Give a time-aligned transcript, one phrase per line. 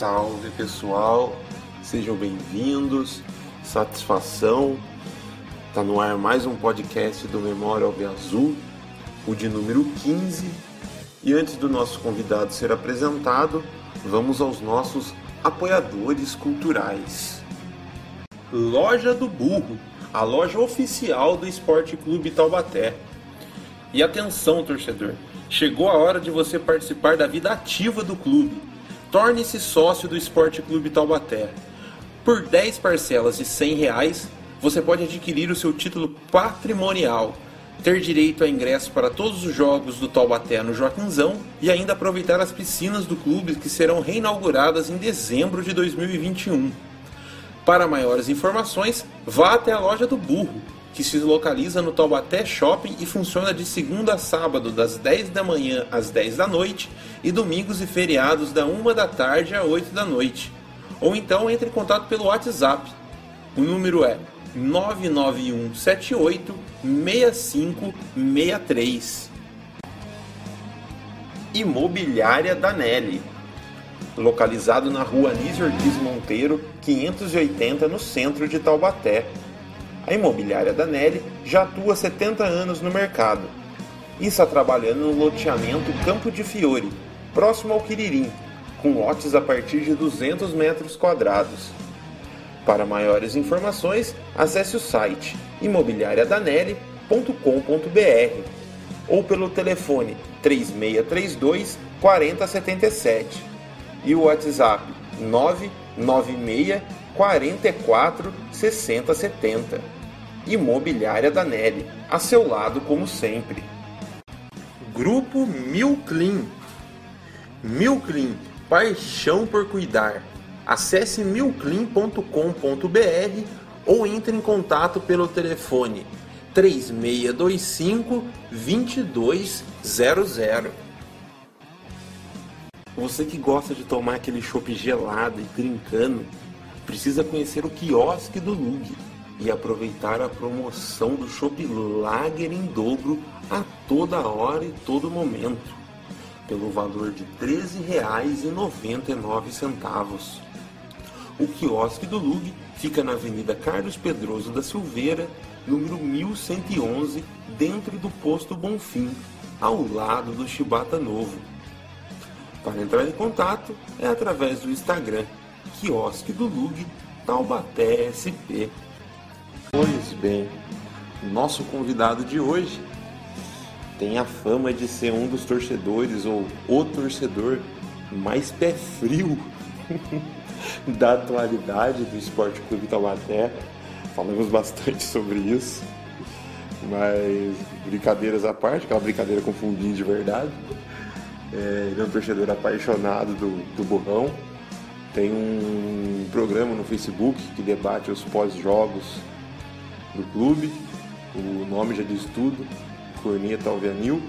[0.00, 1.36] Salve pessoal,
[1.82, 3.20] sejam bem-vindos,
[3.62, 4.78] satisfação.
[5.74, 8.56] Tá no ar mais um podcast do Memória Alve Azul,
[9.26, 10.50] o de número 15.
[11.22, 13.62] E antes do nosso convidado ser apresentado,
[14.02, 15.12] vamos aos nossos
[15.44, 17.42] apoiadores culturais.
[18.50, 19.78] Loja do Burro,
[20.14, 22.96] a loja oficial do Esporte Clube Taubaté.
[23.92, 25.12] E atenção, torcedor,
[25.50, 28.69] chegou a hora de você participar da vida ativa do clube.
[29.10, 31.50] Torne-se sócio do Esporte Clube Taubaté.
[32.24, 34.28] Por 10 parcelas de 100 reais,
[34.62, 37.34] você pode adquirir o seu título patrimonial,
[37.82, 42.38] ter direito a ingresso para todos os jogos do Taubaté no Joaquinzão e ainda aproveitar
[42.38, 46.70] as piscinas do clube que serão reinauguradas em dezembro de 2021.
[47.66, 50.62] Para maiores informações, vá até a loja do Burro,
[50.94, 55.44] que se localiza no Taubaté Shopping e funciona de segunda a sábado, das 10 da
[55.44, 56.90] manhã às 10 da noite,
[57.22, 60.52] e domingos e feriados, da 1 da tarde às 8 da noite.
[61.00, 62.90] Ou então entre em contato pelo WhatsApp.
[63.56, 64.18] O número é
[64.54, 69.30] 99178 6563.
[71.54, 73.22] Imobiliária Danelli.
[74.16, 79.24] Localizado na rua Anísio Ortiz Monteiro, 580, no centro de Taubaté.
[80.06, 83.42] A imobiliária Danelli já atua há 70 anos no mercado
[84.18, 86.90] e está trabalhando no loteamento Campo de Fiore,
[87.32, 88.30] próximo ao Quiririm,
[88.82, 91.70] com lotes a partir de 200 metros quadrados.
[92.64, 98.60] Para maiores informações, acesse o site imobiliariadanelli.com.br
[99.08, 103.42] ou pelo telefone 3632 4077
[104.04, 104.84] e o WhatsApp
[105.18, 109.80] 996 44 6070.
[110.46, 113.62] Imobiliária Danelli, a seu lado como sempre.
[114.94, 116.44] Grupo Milclean.
[117.62, 118.32] Milclean,
[118.68, 120.22] paixão por cuidar.
[120.66, 123.44] Acesse milclean.com.br
[123.86, 126.06] ou entre em contato pelo telefone
[126.54, 130.70] 3625 2200.
[132.96, 136.26] Você que gosta de tomar aquele chopp gelado e trincando,
[136.86, 138.94] precisa conhecer o quiosque do Lug
[139.38, 143.18] e aproveitar a promoção do chopp Lager em dobro
[143.50, 145.74] a toda hora e todo momento,
[146.46, 150.40] pelo valor de R$ 13,99.
[151.38, 155.26] O quiosque do Lug fica na Avenida Carlos Pedroso da Silveira,
[155.66, 157.24] número 1111,
[157.58, 159.10] dentro do posto Bonfim,
[159.58, 161.38] ao lado do Chibata Novo.
[162.62, 165.24] Para entrar em contato é através do Instagram,
[165.80, 166.86] quiosque do Lug,
[167.24, 168.68] Taubaté SP.
[169.72, 170.48] Pois bem,
[171.32, 172.80] nosso convidado de hoje
[173.98, 177.58] tem a fama de ser um dos torcedores ou o torcedor
[178.12, 179.38] mais pé frio
[180.86, 183.50] da atualidade do Esporte Clube Taubaté.
[184.14, 185.82] Falamos bastante sobre isso,
[186.90, 190.50] mas brincadeiras à parte, aquela brincadeira com fundinho de verdade.
[191.52, 194.30] É, ele é um torcedor apaixonado do, do Burrão.
[195.14, 199.16] Tem um programa no Facebook que debate os pós-jogos
[200.14, 200.72] do clube.
[201.34, 202.66] O nome já diz tudo,
[203.22, 204.22] Corneta Alvianil.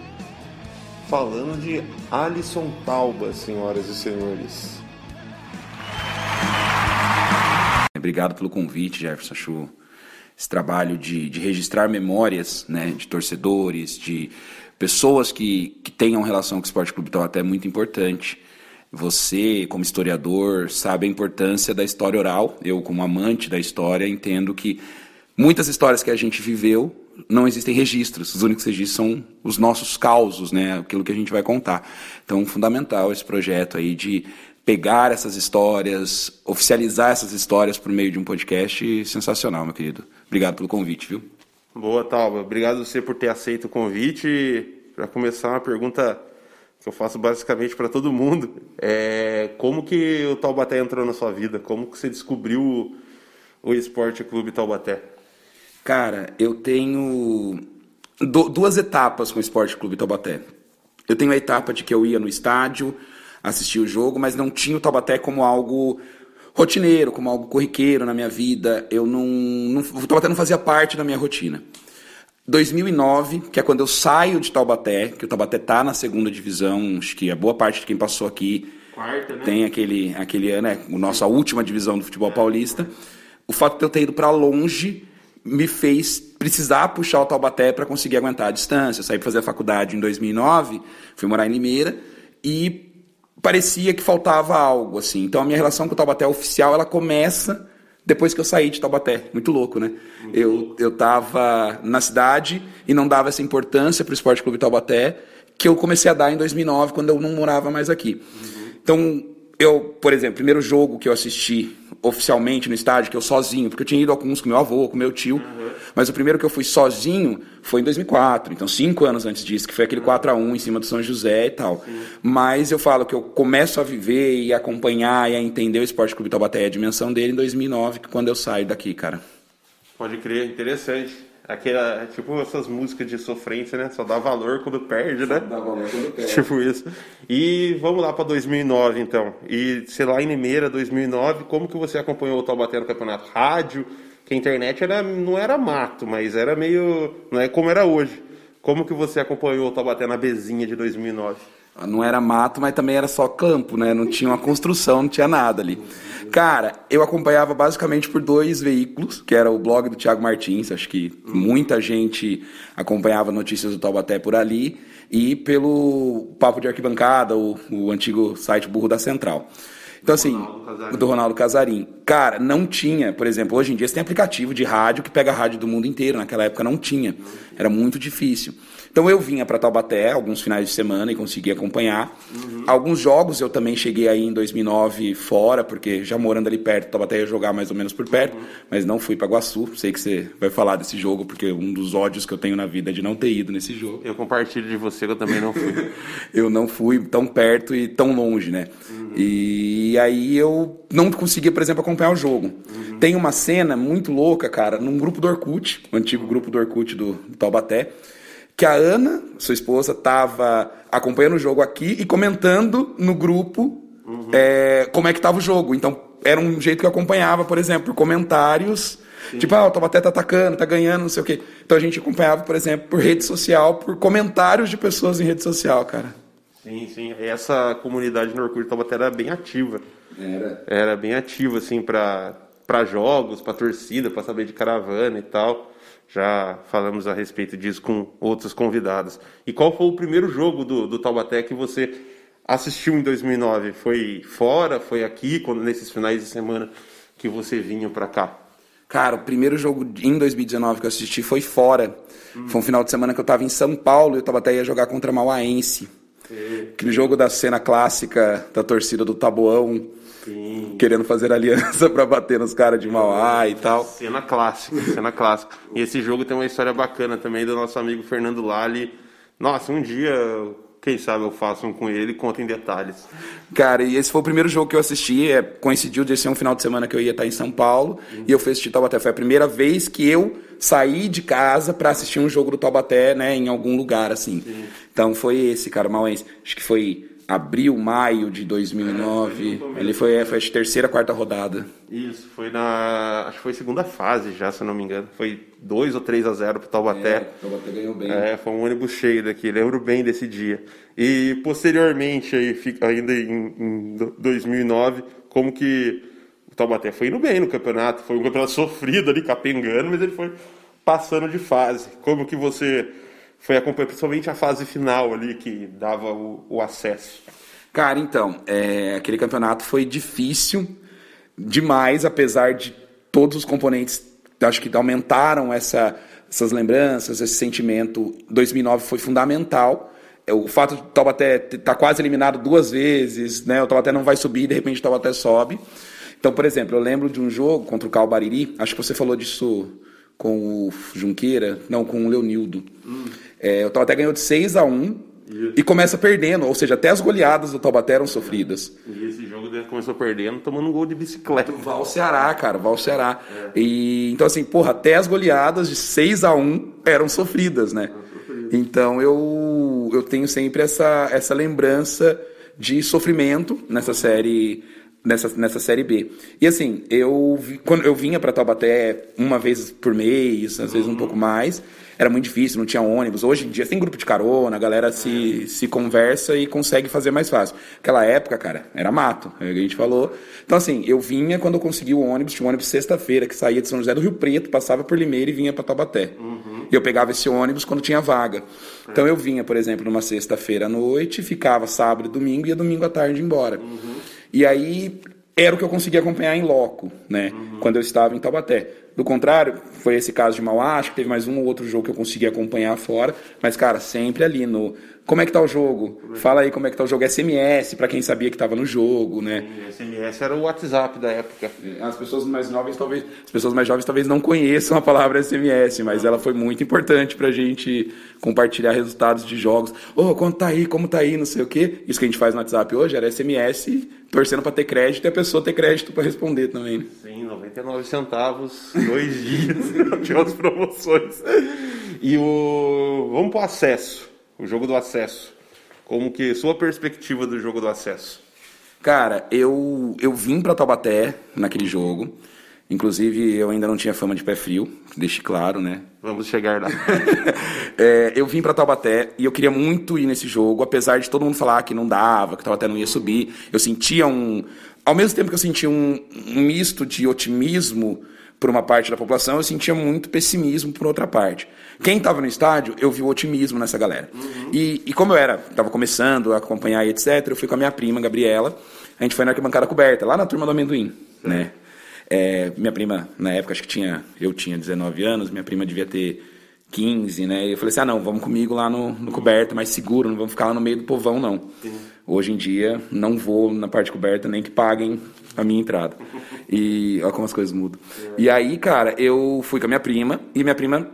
[1.07, 4.81] Falando de Alisson Talba, senhoras e senhores.
[7.95, 9.33] Obrigado pelo convite, Jefferson.
[9.33, 9.69] Acho
[10.35, 14.31] esse trabalho de, de registrar memórias né, de torcedores, de
[14.79, 18.41] pessoas que, que tenham relação com o Esporte Clube Taubaté é muito importante.
[18.91, 22.57] Você, como historiador, sabe a importância da história oral.
[22.63, 24.81] Eu, como amante da história, entendo que
[25.37, 26.93] muitas histórias que a gente viveu
[27.29, 28.35] não existem registros.
[28.35, 30.79] Os únicos registros são os nossos causos, né?
[30.79, 31.87] Aquilo que a gente vai contar.
[32.25, 34.25] Então, fundamental esse projeto aí de
[34.65, 40.03] pegar essas histórias, oficializar essas histórias por meio de um podcast sensacional, meu querido.
[40.27, 41.21] Obrigado pelo convite, viu?
[41.73, 42.41] Boa, Talba.
[42.41, 44.67] Obrigado você por ter aceito o convite.
[44.95, 46.19] Para começar, uma pergunta
[46.81, 48.55] que eu faço basicamente para todo mundo.
[48.77, 51.59] É como que o Taubaté entrou na sua vida?
[51.59, 52.95] Como que você descobriu
[53.61, 55.01] o Esporte Clube Taubaté?
[55.83, 57.61] Cara, eu tenho
[58.19, 60.41] duas etapas com o Esporte Clube Taubaté.
[61.07, 62.95] Eu tenho a etapa de que eu ia no estádio,
[63.43, 65.99] assistir o jogo, mas não tinha o Taubaté como algo
[66.53, 68.87] rotineiro, como algo corriqueiro na minha vida.
[68.89, 71.63] Eu não, não o Taubaté não fazia parte da minha rotina.
[72.47, 76.97] 2009, que é quando eu saio de Taubaté, que o Taubaté tá na segunda divisão,
[76.97, 79.43] acho que a boa parte de quem passou aqui Quarta, né?
[79.43, 82.87] tem aquele, aquele ano, é a nossa última divisão do futebol paulista.
[83.47, 85.07] O fato de eu ter ido para longe
[85.43, 89.01] me fez precisar puxar o Taubaté para conseguir aguentar a distância.
[89.01, 90.81] Eu saí para fazer a faculdade em 2009,
[91.15, 91.97] fui morar em Limeira
[92.43, 92.91] e
[93.41, 95.23] parecia que faltava algo, assim.
[95.23, 97.70] Então a minha relação com o Taubaté oficial, ela começa
[98.05, 99.25] depois que eu saí de Taubaté.
[99.33, 99.91] Muito louco, né?
[100.23, 100.75] Muito eu, louco.
[100.79, 105.17] eu tava na cidade e não dava essa importância para o Esporte Clube Taubaté,
[105.57, 108.21] que eu comecei a dar em 2009, quando eu não morava mais aqui.
[108.43, 108.71] Uhum.
[108.83, 109.25] Então,
[109.61, 113.83] eu, por exemplo, primeiro jogo que eu assisti oficialmente no estádio, que eu sozinho, porque
[113.83, 115.69] eu tinha ido alguns com meu avô, com meu tio, uhum.
[115.93, 119.67] mas o primeiro que eu fui sozinho foi em 2004, então cinco anos antes disso,
[119.67, 121.83] que foi aquele 4 a 1 em cima do São José e tal.
[121.85, 122.01] Sim.
[122.23, 126.15] Mas eu falo que eu começo a viver e acompanhar e a entender o Esporte
[126.15, 129.21] Clube Taubaté, a dimensão dele em 2009, quando eu saio daqui, cara.
[129.95, 131.30] Pode crer, interessante.
[131.53, 133.89] Aquela, tipo essas músicas de sofrência, né?
[133.89, 135.39] Só dá valor quando perde, né?
[135.39, 136.31] Só dá valor quando perde.
[136.33, 136.85] Tipo isso.
[137.29, 139.33] E vamos lá para 2009, então.
[139.49, 143.29] E, sei lá, em Limeira, 2009, como que você acompanhou o Taubaté no campeonato?
[143.33, 143.85] Rádio?
[144.25, 147.13] Que a internet era, não era mato, mas era meio...
[147.31, 148.23] Não é como era hoje.
[148.61, 151.39] Como que você acompanhou o Taubaté na Bezinha de 2009?
[151.87, 153.93] Não era mato, mas também era só campo, né?
[153.93, 155.81] Não tinha uma construção, não tinha nada ali.
[156.31, 160.87] Cara, eu acompanhava basicamente por dois veículos, que era o blog do Thiago Martins, acho
[160.87, 162.43] que muita gente
[162.75, 164.79] acompanhava notícias do Taubaté por ali,
[165.09, 169.49] e pelo Papo de Arquibancada, o, o antigo site Burro da Central.
[170.01, 171.87] Então, assim, Ronaldo do Ronaldo Casarim.
[172.05, 175.31] Cara, não tinha, por exemplo, hoje em dia você tem aplicativo de rádio que pega
[175.31, 176.17] rádio do mundo inteiro.
[176.17, 177.15] Naquela época não tinha.
[177.55, 178.53] Era muito difícil.
[178.91, 182.13] Então eu vinha para Taubaté alguns finais de semana e conseguia acompanhar.
[182.35, 182.63] Uhum.
[182.67, 187.19] Alguns jogos eu também cheguei aí em 2009 fora, porque já morando ali perto, Taubaté
[187.19, 188.43] ia jogar mais ou menos por perto, uhum.
[188.69, 189.69] mas não fui para Guaçu.
[189.77, 192.65] Sei que você vai falar desse jogo, porque um dos ódios que eu tenho na
[192.65, 194.01] vida é de não ter ido nesse jogo.
[194.03, 195.91] Eu compartilho de você que eu também não fui.
[196.33, 198.67] eu não fui tão perto e tão longe, né?
[198.89, 199.11] Uhum.
[199.15, 202.47] E aí eu não conseguia, por exemplo, acompanhar o jogo.
[202.47, 202.99] Uhum.
[202.99, 206.93] Tem uma cena muito louca, cara, num grupo do Orkut, o antigo grupo do Orkut
[206.93, 207.93] do, do Taubaté
[208.55, 214.29] que a Ana, sua esposa, estava acompanhando o jogo aqui e comentando no grupo uhum.
[214.33, 215.73] é, como é que estava o jogo.
[215.73, 218.99] Então, era um jeito que eu acompanhava, por exemplo, por comentários.
[219.29, 219.37] Sim.
[219.39, 221.41] Tipo, ah, o Taubaté tá atacando, tá ganhando, não sei o quê.
[221.65, 225.43] Então a gente acompanhava, por exemplo, por rede social, por comentários de pessoas em rede
[225.43, 226.13] social, cara.
[226.63, 227.15] Sim, sim.
[227.19, 229.79] Essa comunidade no Orkut Taubaté era bem ativa.
[230.19, 230.63] Era.
[230.67, 235.70] Era bem ativa, assim, para jogos, para torcida, para saber de caravana e tal.
[236.13, 239.17] Já falamos a respeito disso com outros convidados.
[239.47, 241.89] E qual foi o primeiro jogo do, do Taubaté que você
[242.45, 243.71] assistiu em 2009?
[243.71, 244.77] Foi fora?
[244.77, 245.39] Foi aqui?
[245.39, 246.69] Quando nesses finais de semana
[247.17, 248.37] que você vinha para cá?
[248.89, 251.97] Cara, o primeiro jogo em 2019 que eu assisti foi fora.
[252.35, 252.45] Hum.
[252.49, 254.65] Foi um final de semana que eu estava em São Paulo e o Taubaté ia
[254.65, 256.00] jogar contra Mauaense.
[256.73, 259.87] Aquele jogo da cena clássica da torcida do Taboão
[260.23, 260.75] Sim.
[260.77, 263.83] querendo fazer aliança para bater nos caras de Mauá e tal.
[263.83, 265.55] Cena clássica, cena clássica.
[265.75, 268.93] E esse jogo tem uma história bacana também do nosso amigo Fernando Lali.
[269.39, 270.13] Nossa, um dia,
[270.81, 273.07] quem sabe eu faço um com ele e conto em detalhes.
[273.53, 275.31] Cara, e esse foi o primeiro jogo que eu assisti.
[275.31, 277.99] É, coincidiu de ser um final de semana que eu ia estar em São Paulo
[278.13, 278.25] uhum.
[278.27, 278.99] e eu fui assistir Taubaté.
[278.99, 283.15] Foi a primeira vez que eu saí de casa para assistir um jogo do Taubaté,
[283.15, 284.41] né, em algum lugar assim.
[284.41, 284.65] Sim.
[284.93, 286.23] Então foi esse, cara, Mauense.
[286.43, 289.61] Acho que foi abril, maio de 2009.
[289.75, 291.65] É, ele foi, foi a terceira, quarta rodada.
[291.89, 293.25] Isso, foi na.
[293.27, 295.07] Acho que foi segunda fase já, se eu não me engano.
[295.17, 297.15] Foi 2 ou 3 a 0 pro Taubaté.
[297.15, 298.11] É, o Taubaté ganhou bem.
[298.11, 300.63] É, foi um ônibus cheio daqui, lembro bem desse dia.
[300.97, 306.03] E posteriormente, aí, ainda em, em 2009, como que
[306.51, 308.03] o Taubaté foi indo bem no campeonato.
[308.03, 310.31] Foi um campeonato sofrido ali, capengando, mas ele foi
[310.83, 311.89] passando de fase.
[312.01, 312.87] Como que você
[313.41, 317.21] foi acompanhar principalmente a fase final ali que dava o, o acesso.
[317.73, 320.67] Cara, então, é, aquele campeonato foi difícil
[321.37, 322.75] demais, apesar de
[323.11, 324.03] todos os componentes,
[324.41, 325.95] acho que aumentaram essa,
[326.29, 328.15] essas lembranças, esse sentimento.
[328.29, 329.91] 2009 foi fundamental.
[330.27, 333.63] É, o fato de Taubaté estar tá quase eliminado duas vezes, né?
[333.63, 335.59] o Taubaté não vai subir, de repente o Taubaté sobe.
[336.19, 339.15] Então, por exemplo, eu lembro de um jogo contra o Calbariri, acho que você falou
[339.15, 339.71] disso
[340.21, 342.63] com o Junqueira, não, com o Leonildo.
[342.85, 343.05] Hum.
[343.39, 345.53] É, o Taubaté ganhou de 6 a 1 Isso.
[345.57, 348.71] e começa perdendo, ou seja, até as goleadas do Taubaté eram sofridas.
[348.85, 351.51] E esse jogo começou perdendo, tomando um gol de bicicleta.
[351.51, 353.19] Val Ceará, cara, Val Ceará.
[353.35, 353.59] É.
[353.59, 357.89] E, então, assim, porra, até as goleadas de 6 a 1 eram sofridas, né?
[358.51, 362.21] Então eu, eu tenho sempre essa, essa lembrança
[362.59, 364.63] de sofrimento nessa série
[365.03, 366.11] nessa, nessa série B.
[366.39, 370.95] E assim, eu quando eu vinha para Taubaté uma vez por mês, às vezes um
[370.95, 371.61] pouco mais,
[371.97, 373.23] era muito difícil, não tinha ônibus.
[373.23, 377.11] Hoje em dia tem grupo de carona, a galera se, se conversa e consegue fazer
[377.11, 377.55] mais fácil.
[377.77, 380.11] Aquela época, cara, era mato, é o que a gente falou.
[380.43, 383.61] Então, assim, eu vinha quando eu consegui o ônibus, tinha um ônibus sexta-feira que saía
[383.61, 386.13] de São José do Rio Preto, passava por Limeira e vinha para Taubaté.
[386.19, 386.65] Uhum.
[386.71, 388.43] E eu pegava esse ônibus quando tinha vaga.
[388.89, 392.55] Então eu vinha, por exemplo, numa sexta-feira à noite, ficava sábado e domingo, e ia
[392.55, 393.59] domingo à tarde embora.
[393.59, 393.95] Uhum.
[394.33, 395.01] E aí
[395.35, 397.31] era o que eu conseguia acompanhar em loco, né?
[397.33, 397.59] Uhum.
[397.59, 398.67] Quando eu estava em Taubaté.
[398.95, 401.85] Do contrário, foi esse caso de Mauá, acho que teve mais um ou outro jogo
[401.85, 404.75] que eu consegui acompanhar fora, mas, cara, sempre ali no
[405.11, 405.99] como é que tá o jogo?
[406.13, 407.05] Fala aí como é que tá o jogo.
[407.05, 409.45] SMS, para quem sabia que estava no jogo, né?
[409.69, 411.51] Sim, SMS era o WhatsApp da época.
[411.81, 415.81] As pessoas mais novas talvez, as pessoas mais jovens talvez não conheçam a palavra SMS,
[415.81, 419.73] mas ela foi muito importante pra gente compartilhar resultados de jogos.
[419.97, 420.65] Ô, oh, quanto tá aí?
[420.65, 421.17] Como tá aí?
[421.17, 421.79] Não sei o quê.
[421.85, 425.09] Isso que a gente faz no WhatsApp hoje era SMS, torcendo para ter crédito e
[425.09, 426.77] a pessoa ter crédito para responder também.
[426.77, 426.85] Né?
[427.03, 429.57] Sim, 99 centavos, dois dias,
[430.03, 431.21] tinha as promoções.
[432.01, 434.10] E o vamos pro acesso
[434.41, 435.31] o jogo do acesso.
[435.85, 438.19] Como que sua perspectiva do jogo do acesso?
[438.81, 442.17] Cara, eu eu vim para Taubaté naquele jogo.
[442.67, 445.81] Inclusive, eu ainda não tinha fama de pé frio, deixe claro, né?
[446.01, 446.69] Vamos chegar lá.
[447.77, 451.25] é, eu vim para Taubaté e eu queria muito ir nesse jogo, apesar de todo
[451.25, 453.35] mundo falar que não dava, que Taubaté não ia subir.
[453.51, 454.43] Eu sentia um.
[454.83, 458.03] Ao mesmo tempo que eu sentia um, um misto de otimismo
[458.39, 461.47] por uma parte da população, eu sentia muito pessimismo por outra parte.
[461.83, 464.09] Quem estava no estádio, eu vi o otimismo nessa galera.
[464.13, 464.51] Uhum.
[464.53, 467.57] E, e, como eu era, estava começando a acompanhar e etc., eu fui com a
[467.57, 468.57] minha prima, Gabriela,
[468.99, 471.51] a gente foi na arquibancada coberta, lá na turma do amendoim, né?
[472.07, 475.85] É, minha prima, na época, acho que tinha, eu tinha 19 anos, minha prima devia
[475.85, 476.23] ter
[476.69, 477.47] 15, né?
[477.47, 480.15] E eu falei assim, ah, não, vamos comigo lá no, no coberto, mais seguro, não
[480.15, 481.49] vamos ficar lá no meio do povão, não.
[481.63, 481.79] Uhum.
[482.05, 484.99] Hoje em dia, não vou na parte coberta, nem que paguem
[485.35, 485.95] a minha entrada.
[486.53, 487.79] E olha como as coisas mudam.
[488.17, 490.85] E aí, cara, eu fui com a minha prima, e minha prima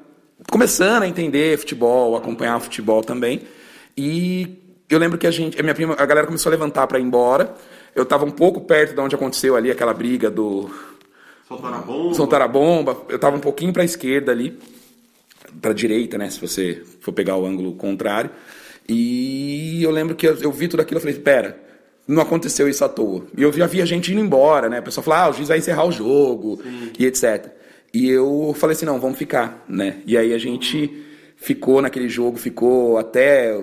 [0.52, 3.42] começando a entender futebol, acompanhar futebol também.
[3.96, 4.58] E
[4.90, 7.04] eu lembro que a gente, a minha prima, a galera começou a levantar para ir
[7.04, 7.54] embora.
[7.96, 10.70] Eu estava um pouco perto de onde aconteceu ali aquela briga do
[11.48, 12.14] soltar a bomba.
[12.14, 12.98] Soltar a bomba.
[13.10, 14.58] Eu estava um pouquinho para a esquerda ali,
[15.62, 18.30] para a direita, né, se você for pegar o ângulo contrário.
[18.88, 21.60] E eu lembro que eu, eu vi tudo aquilo, eu falei, espera,
[22.08, 23.26] não aconteceu isso à toa.
[23.36, 24.78] E eu já via gente indo embora, né?
[24.78, 26.92] A pessoa falava, ah, o juiz vai encerrar o jogo Sim.
[26.98, 27.57] e etc.
[27.94, 30.02] E eu falei assim, não, vamos ficar, né?
[30.06, 31.04] E aí a gente
[31.36, 33.60] ficou naquele jogo, ficou até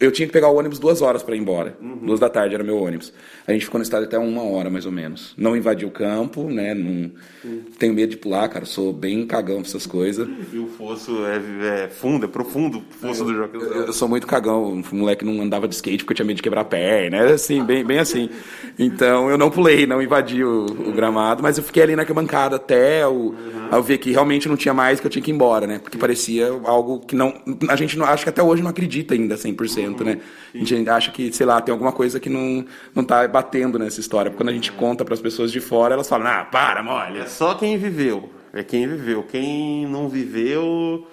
[0.00, 1.76] eu tinha que pegar o ônibus duas horas para ir embora.
[1.78, 1.98] Uhum.
[1.98, 3.12] Duas da tarde era meu ônibus.
[3.46, 5.34] A gente ficou no estádio até uma hora, mais ou menos.
[5.36, 6.72] Não invadi o campo, né?
[6.72, 7.10] Não...
[7.44, 7.64] Uhum.
[7.78, 8.64] Tenho medo de pular, cara.
[8.64, 10.26] Sou bem cagão com essas coisas.
[10.50, 13.58] E o fosso é, é fundo, é profundo o fosso do jogo.
[13.58, 14.82] Eu, eu, sou muito cagão.
[14.90, 17.18] O moleque não andava de skate porque eu tinha medo de quebrar a perna.
[17.18, 18.30] Era assim, bem, bem assim.
[18.78, 22.56] Então eu não pulei, não invadi o, o gramado, mas eu fiquei ali na bancada
[22.56, 23.68] até o, uhum.
[23.70, 25.78] eu ver que realmente não tinha mais, que eu tinha que ir embora, né?
[25.78, 27.34] Porque parecia algo que não.
[27.68, 30.20] A gente não, acho que até hoje não acredita ainda 100% momento, né?
[30.54, 34.00] A gente acha que, sei lá, tem alguma coisa que não, não tá batendo nessa
[34.00, 34.30] história.
[34.30, 37.20] Porque quando a gente conta para as pessoas de fora, elas falam, ah, para, molha.
[37.20, 38.30] É só quem viveu.
[38.52, 39.22] É quem viveu.
[39.22, 41.06] Quem não viveu,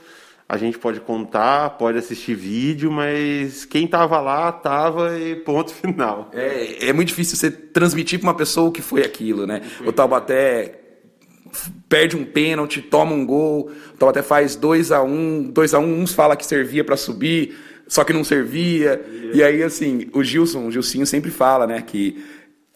[0.50, 6.30] a gente pode contar, pode assistir vídeo, mas quem tava lá, tava e ponto final.
[6.34, 9.62] É, é muito difícil você transmitir para uma pessoa o que foi aquilo, né?
[9.86, 10.84] O Taubaté
[11.88, 15.80] perde um pênalti, toma um gol, o Taubaté faz 2 a 1 um, 2 a
[15.80, 17.56] 1 um, uns fala que servia para subir,
[17.88, 19.01] só que não servia.
[19.34, 22.24] E aí, assim, o Gilson, o Gilcinho sempre fala, né, que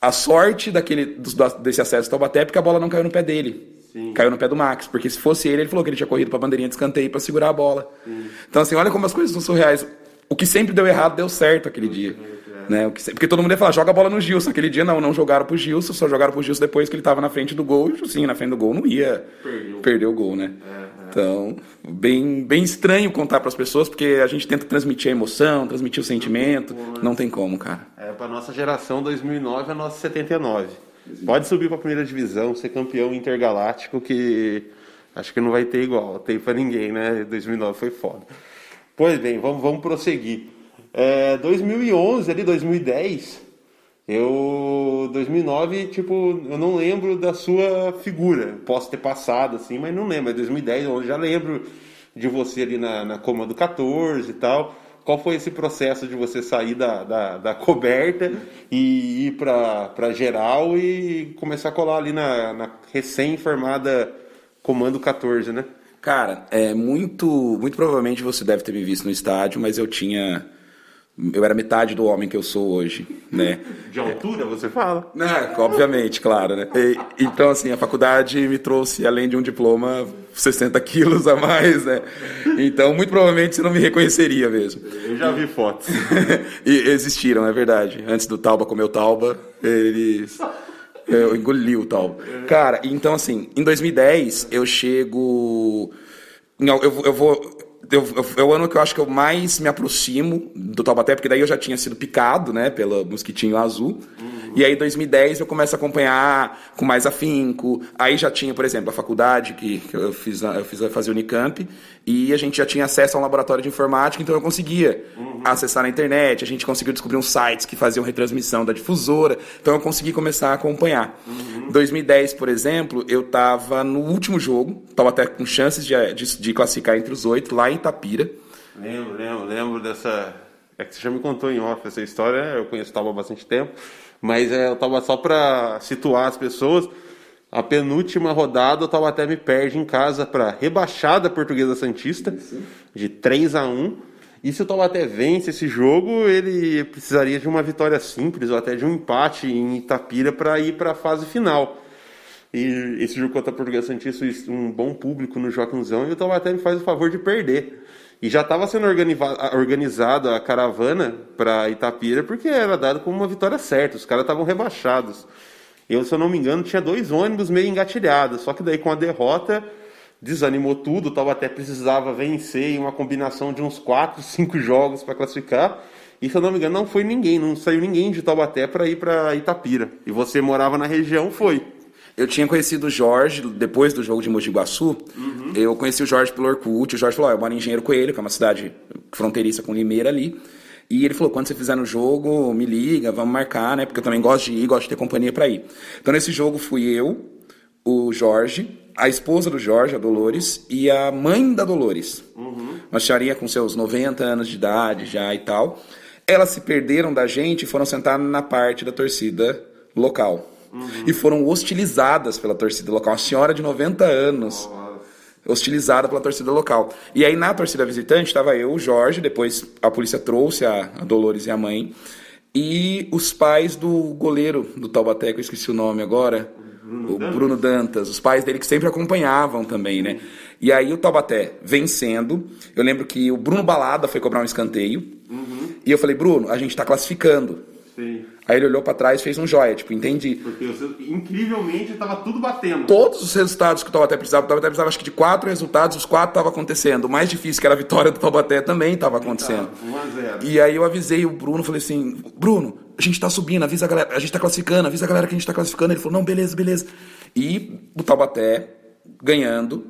[0.02, 1.18] a sorte daquele,
[1.62, 3.72] desse acesso ao Taubaté é porque a bola não caiu no pé dele.
[3.92, 4.14] Sim.
[4.14, 6.30] Caiu no pé do Max, porque se fosse ele, ele falou que ele tinha corrido
[6.30, 7.92] para a bandeirinha de escanteio para segurar a bola.
[8.06, 8.26] Sim.
[8.50, 9.86] Então, assim, olha como as coisas são surreais.
[10.30, 12.16] O que sempre deu errado, deu certo aquele dia.
[12.38, 12.42] É.
[12.72, 12.90] Né?
[12.90, 14.52] porque todo mundo ia falar, joga a bola no Gilson.
[14.52, 17.20] Aquele dia não, não jogaram pro Gilson, só jogaram pro Gilson depois que ele estava
[17.20, 17.90] na frente do gol.
[17.90, 19.80] E o Gilson, na frente do gol, não ia Perdeu.
[19.80, 20.54] perder o gol, né?
[20.66, 20.81] É.
[21.12, 25.68] Então, bem, bem estranho contar para as pessoas, porque a gente tenta transmitir a emoção,
[25.68, 26.74] transmitir o sentimento.
[27.04, 27.86] Não tem como, cara.
[27.98, 30.70] É, para nossa geração, 2009 é a nossa 79.
[31.26, 34.64] Pode subir para a primeira divisão, ser campeão intergaláctico, que
[35.14, 36.20] acho que não vai ter igual.
[36.20, 37.26] Tem para ninguém, né?
[37.26, 38.26] 2009 foi foda.
[38.96, 40.48] Pois bem, vamos, vamos prosseguir.
[40.94, 43.42] É, 2011, ali, 2010,
[44.12, 48.60] eu, 2009, tipo, eu não lembro da sua figura.
[48.66, 50.32] Posso ter passado, assim, mas não lembro.
[50.32, 51.66] É 2010, eu já lembro
[52.14, 54.76] de você ali na, na Comando 14 e tal.
[55.06, 58.34] Qual foi esse processo de você sair da, da, da coberta
[58.70, 64.12] e ir para geral e começar a colar ali na, na recém-formada
[64.62, 65.64] Comando 14, né?
[66.02, 70.46] Cara, é muito, muito provavelmente você deve ter me visto no estádio, mas eu tinha
[71.34, 73.60] eu era metade do homem que eu sou hoje, né?
[73.92, 75.12] De altura, você fala?
[75.20, 76.68] É, obviamente, claro, né?
[76.74, 81.86] E, então, assim, a faculdade me trouxe, além de um diploma, 60 quilos a mais,
[81.86, 82.02] né?
[82.58, 84.82] Então, muito provavelmente você não me reconheceria mesmo.
[84.88, 85.88] Eu já vi fotos.
[86.66, 88.04] e existiram, é verdade.
[88.08, 90.40] Antes do Tauba comer o Tauba, eles...
[91.08, 92.24] Eu engoli o Tauba.
[92.48, 95.92] Cara, então, assim, em 2010, eu chego
[96.58, 97.61] Não, eu, eu vou.
[97.92, 101.16] Eu, eu, é o ano que eu acho que eu mais me aproximo do Taubaté,
[101.16, 104.00] porque daí eu já tinha sido picado, né, pelo mosquitinho azul.
[104.20, 104.54] Uhum.
[104.56, 107.82] E aí, em 2010, eu começo a acompanhar com mais afinco.
[107.98, 111.68] Aí já tinha, por exemplo, a faculdade que, que eu fiz, eu fiz fazer Unicamp,
[112.06, 115.42] e a gente já tinha acesso a um laboratório de informática, então eu conseguia uhum.
[115.44, 116.44] acessar na internet.
[116.44, 120.50] A gente conseguiu descobrir uns sites que faziam retransmissão da difusora, então eu consegui começar
[120.50, 121.20] a acompanhar.
[121.28, 121.72] Em uhum.
[121.72, 126.54] 2010, por exemplo, eu estava no último jogo, estava até com chances de, de, de
[126.54, 128.30] classificar entre os oito, lá em Itapira.
[128.80, 130.34] Lembro, lembro, lembro dessa.
[130.78, 133.14] É que você já me contou em off essa história, eu conheço o Tauba há
[133.14, 133.74] bastante tempo.
[134.20, 136.88] Mas é, eu tava só para situar as pessoas.
[137.52, 142.34] A penúltima rodada, o Taubaté me perde em casa para rebaixada Portuguesa Santista,
[142.96, 143.98] de 3 a 1
[144.42, 148.76] E se o Taubaté vence esse jogo, ele precisaria de uma vitória simples ou até
[148.76, 151.84] de um empate em Itapira para ir para a fase final.
[152.54, 156.54] E esse jogo contra a Portuguesa Santista, um bom público no Joaquimzão, e o Taubaté
[156.54, 157.84] me faz o favor de perder.
[158.22, 163.58] E já estava sendo organizada a caravana para Itapira, porque era dado como uma vitória
[163.58, 163.98] certa.
[163.98, 165.28] Os caras estavam rebaixados.
[165.92, 168.42] Eu, se eu não me engano, tinha dois ônibus meio engatilhados.
[168.42, 169.62] Só que daí com a derrota
[170.22, 171.10] desanimou tudo.
[171.10, 175.84] O Taubaté precisava vencer em uma combinação de uns quatro, cinco jogos para classificar.
[176.22, 178.88] E se eu não me engano, não foi ninguém, não saiu ninguém de Taubaté para
[178.88, 179.92] ir para Itapira.
[180.06, 181.62] E você morava na região, foi.
[182.16, 185.52] Eu tinha conhecido o Jorge, depois do jogo de Mogi Guaçu, uhum.
[185.56, 188.14] eu conheci o Jorge pelo Orkut, o Jorge falou, oh, eu moro em Engenheiro Coelho,
[188.14, 188.72] que é uma cidade
[189.12, 190.40] fronteiriça com Limeira ali,
[190.92, 194.04] e ele falou, quando você fizer no jogo, me liga, vamos marcar, né, porque eu
[194.04, 195.64] também gosto de ir, gosto de ter companhia para ir.
[196.02, 197.26] Então nesse jogo fui eu,
[197.86, 202.24] o Jorge, a esposa do Jorge, a Dolores, e a mãe da Dolores.
[202.36, 202.80] Uhum.
[202.92, 205.82] Uma senhorinha com seus 90 anos de idade já e tal.
[206.28, 209.64] Elas se perderam da gente e foram sentar na parte da torcida
[209.96, 210.88] local uhum.
[211.08, 213.14] e foram hostilizadas pela torcida local.
[213.14, 214.70] Uma senhora de 90 anos.
[215.48, 216.90] Hostilizada pela torcida local.
[217.16, 221.48] E aí, na torcida visitante, estava eu, o Jorge, depois a polícia trouxe a, Dolores
[221.48, 221.94] e a mãe,
[222.54, 226.52] e os pais do goleiro do Taubaté, que eu esqueci o nome agora,
[226.84, 227.36] Bruno o Dantas.
[227.36, 230.20] Bruno Dantas, os pais dele que sempre acompanhavam também, né?
[230.60, 235.00] E aí o Taubaté vencendo, eu lembro que o Bruno Balada foi cobrar um escanteio,
[235.30, 235.76] uhum.
[235.86, 237.71] e eu falei, Bruno, a gente está classificando.
[238.02, 238.26] Sim.
[238.48, 240.36] Aí ele olhou para trás e fez um joia, tipo, entendi.
[240.36, 240.66] Porque
[241.08, 242.88] incrivelmente estava tudo batendo.
[242.88, 245.96] Todos os resultados que o Taubaté precisava, o Taubaté precisava acho que de quatro resultados,
[245.96, 247.06] os quatro estavam acontecendo.
[247.06, 249.70] O mais difícil, que era a vitória do Taubaté, também estava acontecendo.
[249.84, 250.46] 1 a 0.
[250.48, 253.88] E aí eu avisei o Bruno, falei assim, Bruno, a gente está subindo, avisa a
[253.88, 255.94] galera, a gente está classificando, avisa a galera que a gente está classificando.
[255.94, 256.88] Ele falou, não, beleza, beleza.
[257.36, 258.68] E o Taubaté
[259.22, 259.86] ganhando.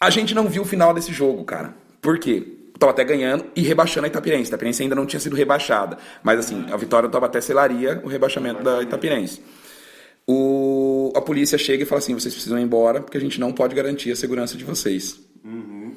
[0.00, 1.74] A gente não viu o final desse jogo, cara.
[2.00, 2.53] Por quê?
[2.74, 4.44] Estava até ganhando e rebaixando a Itapirense.
[4.44, 5.96] A Itapirense ainda não tinha sido rebaixada.
[6.22, 9.40] Mas assim, a vitória do até selaria o rebaixamento da Itapirense.
[10.26, 13.52] O, a polícia chega e fala assim: vocês precisam ir embora porque a gente não
[13.52, 15.20] pode garantir a segurança de vocês.
[15.44, 15.92] Uhum.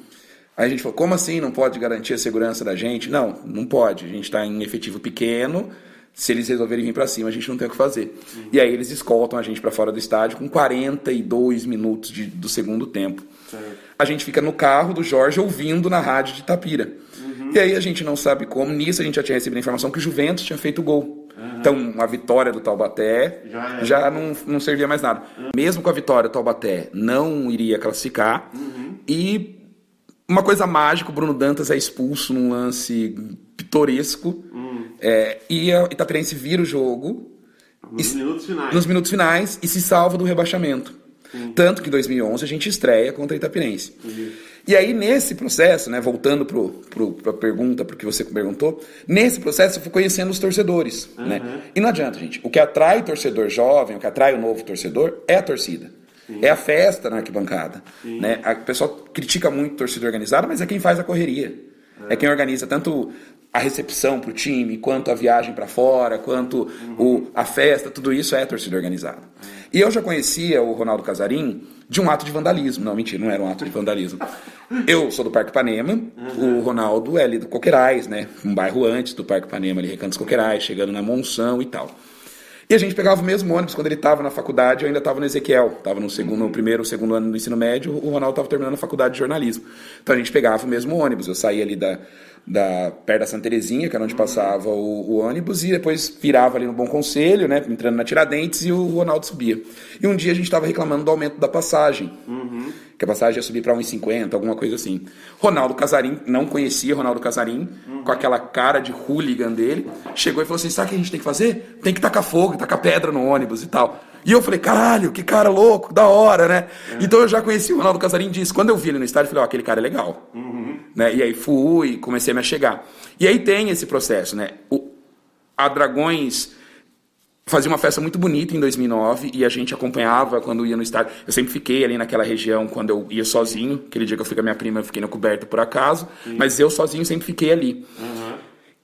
[0.56, 3.10] Aí a gente falou: como assim não pode garantir a segurança da gente?
[3.10, 4.04] Não, não pode.
[4.04, 5.70] A gente está em efetivo pequeno.
[6.14, 8.18] Se eles resolverem vir para cima, a gente não tem o que fazer.
[8.34, 8.48] Uhum.
[8.52, 12.48] E aí eles escoltam a gente para fora do estádio com 42 minutos de, do
[12.48, 13.22] segundo tempo.
[13.48, 16.92] Certo a gente fica no carro do Jorge ouvindo na rádio de Tapira.
[17.20, 17.50] Uhum.
[17.52, 18.72] E aí a gente não sabe como.
[18.72, 21.28] Nisso a gente já tinha recebido a informação que o Juventus tinha feito gol.
[21.36, 21.58] Uhum.
[21.58, 25.22] Então, a vitória do Taubaté já, já não, não servia mais nada.
[25.36, 25.50] Uhum.
[25.56, 28.50] Mesmo com a vitória, o Taubaté não iria classificar.
[28.54, 28.98] Uhum.
[29.08, 29.56] E
[30.28, 33.16] uma coisa mágica, o Bruno Dantas é expulso num lance
[33.56, 34.44] pitoresco.
[34.52, 34.92] Uhum.
[35.00, 37.32] É, e a Itapirense vira o jogo.
[37.90, 38.74] Nos e, minutos finais.
[38.74, 40.97] Nos minutos finais e se salva do rebaixamento.
[41.54, 43.94] Tanto que em 2011 a gente estreia contra a Itapirense.
[44.04, 44.30] Uhum.
[44.66, 49.82] E aí, nesse processo, né, voltando para a pergunta, porque você perguntou, nesse processo eu
[49.82, 51.08] fui conhecendo os torcedores.
[51.16, 51.26] Uhum.
[51.26, 51.62] Né?
[51.74, 52.40] E não adianta, gente.
[52.42, 55.90] O que atrai torcedor jovem, o que atrai o novo torcedor é a torcida.
[56.26, 56.40] Sim.
[56.42, 57.82] É a festa na arquibancada.
[58.04, 58.40] Né?
[58.44, 61.54] A pessoa critica muito o torcedor organizado, mas é quem faz a correria.
[62.08, 63.10] É, é quem organiza tanto
[63.50, 66.94] a recepção para o time, quanto a viagem para fora, quanto uhum.
[66.98, 69.18] o, a festa, tudo isso é torcida organizada.
[69.18, 69.57] Uhum.
[69.72, 72.84] E eu já conhecia o Ronaldo Casarim de um ato de vandalismo.
[72.84, 74.18] Não, mentira, não era um ato de vandalismo.
[74.86, 76.58] Eu sou do Parque Panema, uhum.
[76.58, 78.28] o Ronaldo é ali do Coqueirais, né?
[78.44, 81.90] Um bairro antes do Parque Panema, ali, Recantos Coqueirais, chegando na Monção e tal.
[82.70, 85.18] E a gente pegava o mesmo ônibus quando ele estava na faculdade, eu ainda estava
[85.18, 88.46] no Ezequiel, estava no segundo, no primeiro, segundo ano do ensino médio, o Ronaldo estava
[88.46, 89.64] terminando a faculdade de jornalismo.
[90.02, 91.98] Então a gente pegava o mesmo ônibus, eu saía ali da,
[92.48, 96.56] da perto da Santa Terezinha, que era onde passava o, o, ônibus, e depois virava
[96.56, 99.62] ali no Bom Conselho, né, entrando na Tiradentes, e o Ronaldo subia.
[100.00, 102.10] E um dia a gente estava reclamando do aumento da passagem.
[102.26, 105.06] Uhum que a passagem ia subir para 1,50, alguma coisa assim.
[105.38, 108.02] Ronaldo Casarim, não conhecia Ronaldo Casarim, uhum.
[108.02, 111.10] com aquela cara de hooligan dele, chegou e falou assim: sabe o que a gente
[111.12, 111.78] tem que fazer?
[111.80, 114.04] Tem que tacar fogo, tacar pedra no ônibus e tal.
[114.28, 116.68] E eu falei, caralho, que cara louco, da hora, né?
[116.92, 116.98] É.
[117.02, 118.52] Então eu já conheci o Ronaldo Casarim disso.
[118.52, 120.30] Quando eu vi ele no estádio, eu falei, ó, oh, aquele cara é legal.
[120.34, 120.80] Uhum.
[120.94, 121.14] Né?
[121.14, 122.86] E aí fui, comecei a me chegar.
[123.18, 124.50] E aí tem esse processo, né?
[124.68, 124.90] O,
[125.56, 126.52] a Dragões
[127.46, 131.10] fazia uma festa muito bonita em 2009 e a gente acompanhava quando ia no estádio.
[131.26, 133.82] Eu sempre fiquei ali naquela região quando eu ia sozinho.
[133.86, 136.06] Aquele dia que eu fui com a minha prima, eu fiquei na coberta por acaso.
[136.22, 136.36] Sim.
[136.36, 137.86] Mas eu sozinho sempre fiquei ali.
[137.98, 138.34] Uhum.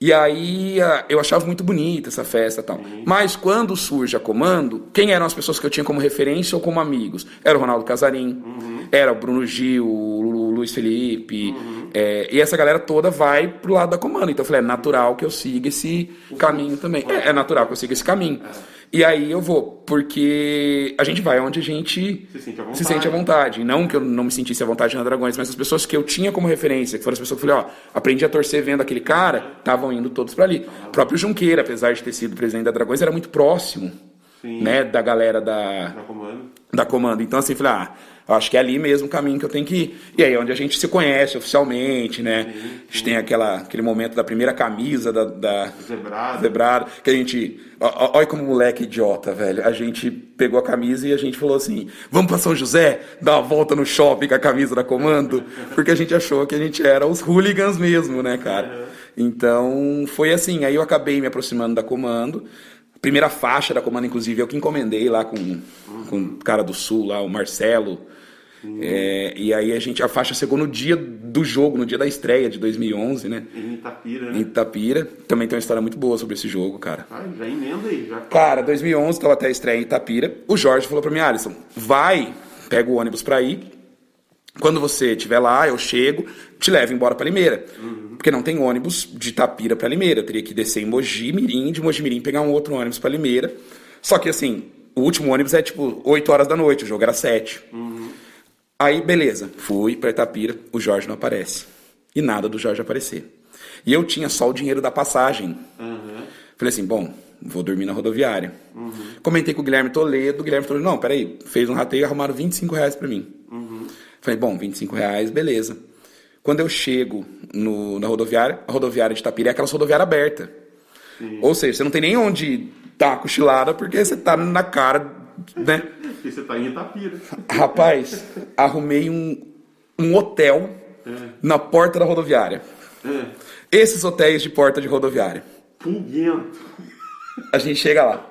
[0.04, 0.76] E aí
[1.08, 2.76] eu achava muito bonita essa festa e tal.
[2.76, 3.04] Uhum.
[3.06, 6.60] Mas quando surge a Comando, quem eram as pessoas que eu tinha como referência ou
[6.60, 7.26] como amigos?
[7.42, 8.86] Era o Ronaldo Casarim, uhum.
[8.92, 11.52] era o Bruno Gil, o Luiz Felipe.
[11.52, 11.88] Uhum.
[11.94, 14.30] É, e essa galera toda vai pro lado da Comando.
[14.30, 17.06] Então eu falei, é natural que eu siga esse caminho também.
[17.08, 18.42] É, é natural que eu siga esse caminho.
[18.92, 22.84] E aí eu vou, porque a gente vai onde a gente se sente à vontade.
[22.84, 23.64] Sente à vontade.
[23.64, 26.02] Não que eu não me sentisse à vontade na Dragões, mas as pessoas que eu
[26.02, 28.80] tinha como referência, que foram as pessoas que eu falei, ó, aprendi a torcer vendo
[28.80, 30.66] aquele cara, estavam indo todos para ali.
[30.86, 33.90] O próprio Junqueira, apesar de ter sido presidente da Dragões, era muito próximo,
[34.40, 34.62] Sim.
[34.62, 35.88] né, da galera da...
[35.88, 36.40] Da Comando.
[36.72, 37.22] Da Comando.
[37.22, 37.94] Então, assim, falei, ah
[38.26, 40.00] eu acho que é ali mesmo o caminho que eu tenho que ir.
[40.16, 42.44] E aí é onde a gente se conhece oficialmente, né?
[42.44, 42.68] Sim, sim.
[42.88, 45.72] A gente tem aquela, aquele momento da primeira camisa da, da
[46.40, 46.86] zebrado.
[47.02, 47.60] que a gente.
[47.80, 49.66] Olha como moleque idiota, velho.
[49.66, 53.32] A gente pegou a camisa e a gente falou assim: vamos para São José, dar
[53.32, 56.58] uma volta no shopping com a camisa da comando, porque a gente achou que a
[56.58, 58.88] gente era os hooligans mesmo, né, cara?
[59.14, 60.64] Então foi assim.
[60.64, 62.44] Aí eu acabei me aproximando da comando
[63.02, 65.60] primeira faixa da comando, inclusive, eu que encomendei lá com,
[66.08, 68.00] com o cara do Sul, lá, o Marcelo.
[68.80, 72.06] É, e aí a gente, a faixa chegou no dia do jogo, no dia da
[72.06, 73.44] estreia de 2011, né?
[73.54, 74.38] Em Itapira, né?
[74.38, 75.08] Em Itapira.
[75.28, 77.06] Também tem uma história muito boa sobre esse jogo, cara.
[77.10, 78.20] Ah, já emenda aí, já.
[78.20, 80.36] Cara, 2011, tava até a estreia em Itapira.
[80.48, 82.32] O Jorge falou pra mim, Alisson, vai,
[82.68, 83.60] pega o ônibus pra ir.
[84.60, 86.26] Quando você estiver lá, eu chego,
[86.60, 87.64] te levo embora pra Limeira.
[87.82, 88.14] Uhum.
[88.16, 90.20] Porque não tem ônibus de Itapira pra Limeira.
[90.20, 93.10] Eu teria que descer em Mogi Mirim, de Mogi Mirim pegar um outro ônibus pra
[93.10, 93.52] Limeira.
[94.00, 97.12] Só que assim, o último ônibus é tipo 8 horas da noite, o jogo era
[97.12, 97.60] 7.
[97.72, 98.10] Uhum.
[98.84, 101.64] Aí, beleza, fui para Itapira, o Jorge não aparece.
[102.14, 103.24] E nada do Jorge aparecer.
[103.86, 105.56] E eu tinha só o dinheiro da passagem.
[105.80, 106.22] Uhum.
[106.58, 108.52] Falei assim, bom, vou dormir na rodoviária.
[108.74, 108.92] Uhum.
[109.22, 112.34] Comentei com o Guilherme Toledo, o Guilherme Toledo, não, peraí, fez um rateio e arrumaram
[112.34, 113.26] 25 reais para mim.
[113.50, 113.86] Uhum.
[114.20, 115.78] Falei, bom, 25 reais, beleza.
[116.42, 120.52] Quando eu chego no, na rodoviária, a rodoviária de Itapira é aquela rodoviária aberta.
[121.16, 121.38] Sim.
[121.40, 122.68] Ou seja, você não tem nem onde
[122.98, 125.24] dar cochilada porque você tá na cara
[125.56, 125.82] né?
[126.24, 127.20] Porque você tá em Itapira.
[127.52, 128.24] Rapaz,
[128.56, 129.42] arrumei um,
[129.98, 130.70] um hotel
[131.06, 131.10] é.
[131.42, 132.62] na porta da rodoviária.
[133.04, 133.26] É.
[133.70, 135.44] Esses hotéis de porta de rodoviária.
[135.78, 136.58] Pungento.
[137.52, 138.26] A gente chega lá.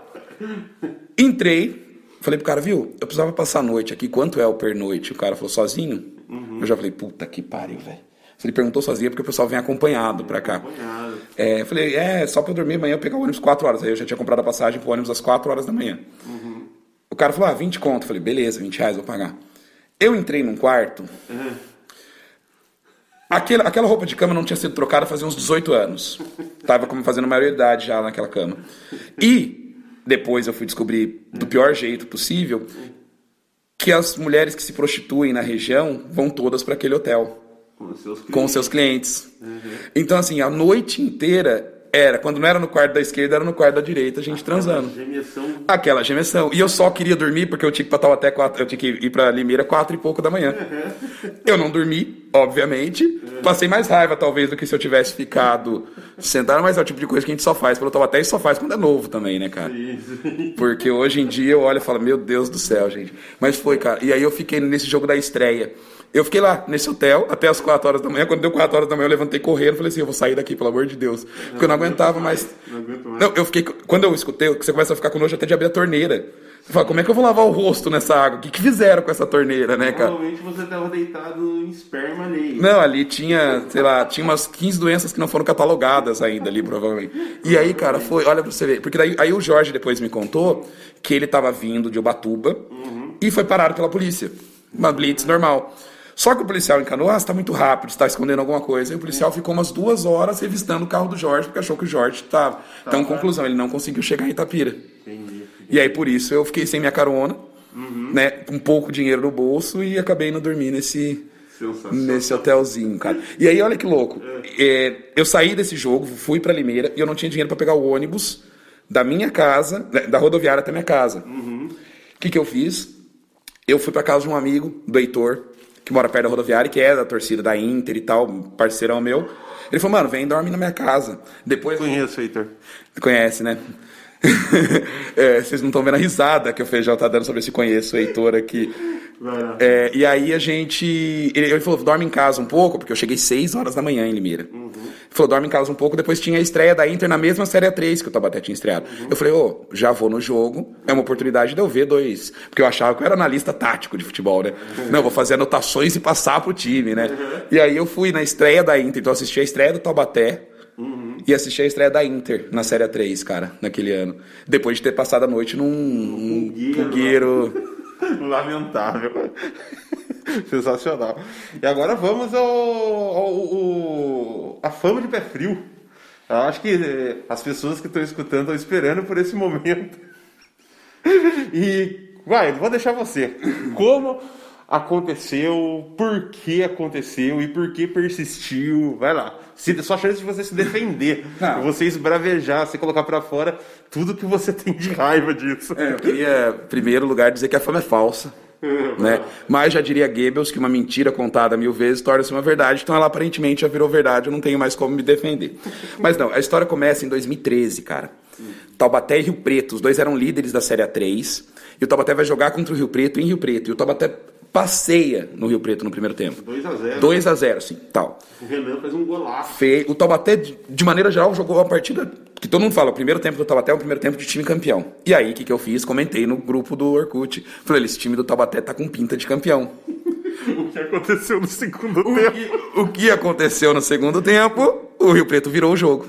[1.16, 2.96] Entrei, falei pro cara, viu?
[3.00, 5.12] Eu precisava passar a noite aqui, quanto é o pernoite?
[5.12, 6.16] O cara falou, sozinho?
[6.28, 6.62] Uhum.
[6.62, 8.00] Eu já falei, puta que pariu, velho.
[8.44, 10.56] Ele perguntou sozinho porque o pessoal vem acompanhado pra cá.
[10.56, 11.18] Acompanhado.
[11.38, 13.84] É, eu falei, é, só pra eu dormir amanhã eu pegar o ônibus 4 horas.
[13.84, 16.00] Aí eu já tinha comprado a passagem pro ônibus às 4 horas da manhã.
[16.26, 16.53] Uhum.
[17.14, 18.04] O cara falou, ah, 20 conto.
[18.04, 19.38] Eu falei, beleza, 20 reais, vou pagar.
[20.00, 21.08] Eu entrei num quarto.
[21.30, 21.52] Uhum.
[23.30, 26.20] Aquela, aquela roupa de cama não tinha sido trocada fazia uns 18 anos.
[26.66, 28.58] Tava como fazendo maioridade já naquela cama.
[29.22, 32.66] E depois eu fui descobrir do pior jeito possível
[33.78, 37.44] que as mulheres que se prostituem na região vão todas para aquele hotel
[37.76, 38.34] com os seus clientes.
[38.34, 39.32] Com seus clientes.
[39.40, 39.78] Uhum.
[39.96, 43.54] Então, assim, a noite inteira era, quando não era no quarto da esquerda, era no
[43.54, 44.96] quarto da direita, a gente Aquela transando.
[44.96, 45.56] Gemessão.
[45.68, 46.50] Aquela gemessão.
[46.52, 48.88] E eu só queria dormir porque eu tinha que pra até quatro, eu tinha que
[48.88, 50.56] ir pra Limeira quatro e pouco da manhã.
[50.60, 51.32] Uhum.
[51.46, 53.06] Eu não dormi, obviamente.
[53.06, 53.44] Uhum.
[53.44, 55.86] Passei mais raiva, talvez, do que se eu tivesse ficado
[56.18, 58.26] sentado, mas é o tipo de coisa que a gente só faz pelo Taubaté e
[58.26, 59.72] só faz quando é novo também, né, cara?
[59.72, 60.54] Sim, sim.
[60.58, 63.14] Porque hoje em dia eu olho e falo, meu Deus do céu, gente.
[63.40, 64.04] Mas foi, cara.
[64.04, 65.72] E aí eu fiquei nesse jogo da estreia.
[66.14, 68.26] Eu fiquei lá, nesse hotel, até as 4 horas da manhã.
[68.28, 69.78] Quando deu 4 horas da manhã, eu levantei correndo.
[69.78, 71.26] Falei assim, eu vou sair daqui, pelo amor de Deus.
[71.50, 72.48] Porque eu não aguentava mais.
[72.68, 73.20] Não aguento mais.
[73.20, 73.64] Não, eu fiquei...
[73.64, 76.28] Quando eu escutei, você começa a ficar com nojo até de abrir a torneira.
[76.62, 78.38] Você fala, como é que eu vou lavar o rosto nessa água?
[78.38, 80.12] O que, que fizeram com essa torneira, né, cara?
[80.12, 82.54] Provavelmente você estava deitado em esperma ali.
[82.62, 86.62] Não, ali tinha, sei lá, tinha umas 15 doenças que não foram catalogadas ainda ali,
[86.64, 87.40] provavelmente.
[87.44, 88.82] E aí, cara, foi, olha pra você ver.
[88.82, 90.70] Porque daí, aí o Jorge depois me contou
[91.02, 93.16] que ele estava vindo de Ubatuba uhum.
[93.20, 94.32] e foi parado pela polícia.
[94.74, 95.76] Uma blitz normal.
[96.16, 98.94] Só que o policial encanou, ah, você está muito rápido, está escondendo alguma coisa.
[98.94, 101.84] E o policial ficou umas duas horas revistando o carro do Jorge, porque achou que
[101.84, 102.60] o Jorge estava.
[102.86, 104.76] Então, conclusão, ele não conseguiu chegar em Itapira.
[105.02, 105.44] Entendi.
[105.70, 107.36] E aí, por isso, eu fiquei sem minha carona,
[107.76, 108.12] uhum.
[108.14, 111.26] né, com pouco dinheiro no bolso e acabei não dormir nesse,
[111.92, 113.20] nesse hotelzinho, cara.
[113.40, 114.22] E aí, olha que louco.
[114.58, 114.64] É.
[114.64, 117.74] É, eu saí desse jogo, fui para Limeira e eu não tinha dinheiro para pegar
[117.74, 118.44] o ônibus
[118.90, 121.24] da minha casa, né, da rodoviária até minha casa.
[121.26, 121.70] O uhum.
[122.20, 122.90] que, que eu fiz?
[123.68, 125.53] Eu fui para casa de um amigo, do Heitor,
[125.84, 129.30] que mora perto da rodoviária, que é da torcida da Inter e tal, parceirão meu.
[129.72, 131.20] Ele falou, mano, vem dorme na minha casa.
[131.46, 131.80] Depois.
[131.80, 132.48] Conheço, Heitor.
[133.02, 133.58] Conhece, né?
[135.18, 137.96] É, vocês não estão vendo a risada que o Feijão tá dando sobre se conheço
[137.96, 138.74] o Heitor aqui.
[139.60, 140.86] É, e aí a gente.
[141.36, 144.06] Ele, ele, falou: dorme em casa um pouco, porque eu cheguei 6 horas da manhã
[144.06, 144.48] em Limeira.
[144.52, 144.72] Uhum.
[144.74, 145.96] Ele falou: dorme em casa um pouco.
[145.96, 148.86] Depois tinha a estreia da Inter na mesma Série 3 que o Tabaté tinha estreado.
[148.86, 149.08] Uhum.
[149.10, 150.76] Eu falei: ô, oh, já vou no jogo.
[150.86, 152.34] É uma oportunidade de eu ver dois.
[152.50, 154.54] Porque eu achava que eu era analista tático de futebol, né?
[154.78, 154.92] Uhum.
[154.92, 157.08] Não, vou fazer anotações e passar pro time, né?
[157.08, 157.42] Uhum.
[157.52, 159.00] E aí eu fui na estreia da Inter.
[159.00, 160.50] Então assisti a estreia do Tabaté.
[161.26, 164.18] E assisti a estreia da Inter na Série 3, cara, naquele ano.
[164.48, 167.54] Depois de ter passado a noite num, num fogueiro.
[168.20, 169.34] Lamentável.
[170.50, 171.20] Sensacional.
[171.62, 175.64] E agora vamos ao, ao, ao, a fama de pé frio.
[176.30, 179.98] Eu acho que eh, as pessoas que estão escutando estão esperando por esse momento.
[181.54, 183.36] E vai, vou deixar você.
[183.76, 184.20] Como
[184.68, 188.98] aconteceu, por que aconteceu e por que persistiu?
[189.00, 189.38] Vai lá.
[189.56, 191.62] Se, só chance de você se defender, Não.
[191.64, 193.58] você esbravejar, você colocar para fora
[193.90, 195.74] tudo que você tem de raiva disso.
[195.78, 198.34] É, eu queria, em primeiro lugar, dizer que a fama é falsa.
[198.98, 199.22] né?
[199.48, 203.06] Mas já diria Goebbels que uma mentira contada mil vezes torna-se uma verdade, então ela
[203.06, 205.58] aparentemente já virou verdade, eu não tenho mais como me defender.
[206.00, 208.12] Mas não, a história começa em 2013, cara.
[208.78, 211.44] Taubaté e Rio Preto, os dois eram líderes da Série A3,
[211.80, 214.12] e o Taubaté vai jogar contra o Rio Preto em Rio Preto, e o Taubaté
[214.54, 216.44] passeia no Rio Preto no primeiro tempo.
[216.44, 218.20] 2 a 0 2 a 0 sim, tal.
[218.40, 219.54] O Renan fez um golaço.
[219.56, 219.84] Fe...
[219.90, 223.38] O Taubaté, de maneira geral, jogou uma partida que todo mundo fala, o primeiro tempo
[223.38, 224.86] do Taubaté é o primeiro tempo de time campeão.
[225.06, 225.84] E aí, o que, que eu fiz?
[225.84, 227.44] Comentei no grupo do Orkut.
[227.66, 229.72] Falei, esse time do Taubaté tá com pinta de campeão.
[230.48, 232.32] o que aconteceu no segundo o tempo?
[232.32, 234.92] Que, o que aconteceu no segundo tempo?
[235.00, 236.06] O Rio Preto virou o jogo.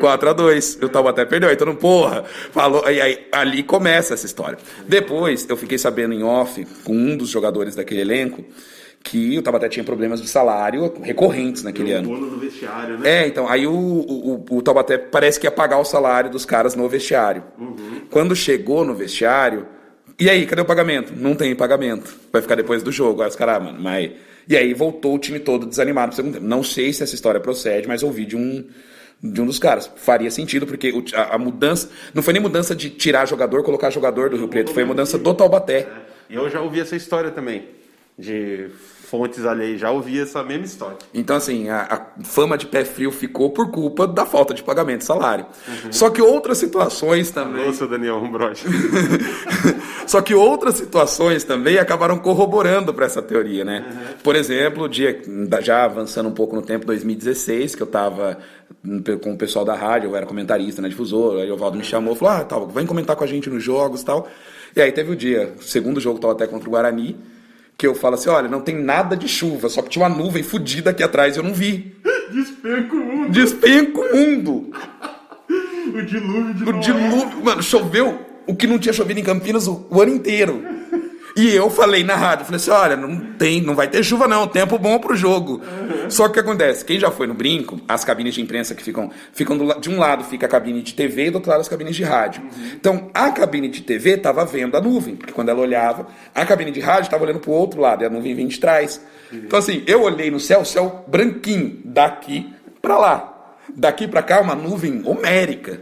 [0.00, 1.50] 4 a 2 O Taubaté perdeu.
[1.66, 2.84] Mundo, porra, falou.
[2.84, 4.58] Aí, aí, ali começa essa história.
[4.86, 8.44] Depois, eu fiquei sabendo em off com um dos jogadores daquele elenco
[9.02, 12.16] que o Taubaté tinha problemas de salário recorrentes naquele ano.
[12.16, 13.22] no vestiário, né?
[13.22, 16.74] É, então, aí o, o, o Taubaté parece que ia pagar o salário dos caras
[16.74, 17.42] no vestiário.
[17.58, 18.02] Uhum.
[18.10, 19.66] Quando chegou no vestiário,
[20.20, 21.14] e aí, cadê o pagamento?
[21.16, 22.14] Não tem pagamento.
[22.30, 23.22] Vai ficar depois do jogo.
[23.22, 24.10] Aí os caras, ah, mano, mas.
[24.46, 26.46] E aí voltou o time todo desanimado pro segundo tempo.
[26.46, 28.66] Não sei se essa história procede, mas ouvi de um
[29.22, 29.90] de um dos caras.
[29.96, 31.90] Faria sentido, porque a, a, mudança.
[32.14, 35.34] Não foi nem mudança de tirar jogador, colocar jogador do Rio Preto, foi mudança do
[35.34, 35.88] Taubaté.
[36.28, 37.64] E eu já ouvi essa história também.
[38.18, 38.70] De
[39.10, 40.96] fontes ali, já ouvi essa mesma história.
[41.12, 45.00] Então, assim, a, a, fama de pé frio ficou por culpa da falta de pagamento
[45.00, 45.46] de salário.
[45.66, 45.92] Uhum.
[45.92, 47.66] Só que outras situações também.
[47.66, 48.66] Nossa, Daniel Umbroche.
[50.06, 53.84] Só que outras situações também acabaram corroborando para essa teoria, né?
[53.84, 54.18] Uhum.
[54.22, 55.20] Por exemplo, dia,
[55.60, 58.38] já avançando um pouco no tempo, 2016, que eu estava
[59.20, 62.14] com o pessoal da rádio, eu era comentarista na difusora, aí o Valdo me chamou,
[62.14, 64.28] falou, ah, tal, vem comentar com a gente nos jogos tal.
[64.74, 67.16] E aí teve o dia, o segundo jogo estava até contra o Guarani,
[67.80, 70.42] que eu falo assim, olha, não tem nada de chuva, só que tinha uma nuvem
[70.42, 71.96] fodida aqui atrás e eu não vi.
[72.30, 73.30] Despenco o mundo.
[73.30, 74.70] Despenco o mundo.
[75.94, 79.86] o dilúvio de O dilúvio, mano, choveu o que não tinha chovido em Campinas o,
[79.88, 80.62] o ano inteiro.
[81.36, 84.46] E eu falei na rádio, falei assim, olha, não tem, não vai ter chuva não,
[84.46, 85.54] tempo bom pro jogo.
[85.54, 86.10] Uhum.
[86.10, 88.82] Só que o que acontece, quem já foi no brinco, as cabines de imprensa que
[88.82, 91.60] ficam, ficam do, de um lado fica a cabine de TV e do outro lado
[91.60, 92.42] as cabines de rádio.
[92.42, 92.70] Uhum.
[92.74, 96.70] Então, a cabine de TV estava vendo a nuvem, porque quando ela olhava, a cabine
[96.70, 99.00] de rádio estava olhando pro outro lado, e a nuvem vinha de trás.
[99.32, 99.42] Uhum.
[99.44, 103.26] Então assim, eu olhei no céu, céu branquinho, daqui para lá.
[103.74, 105.80] Daqui para cá uma nuvem homérica.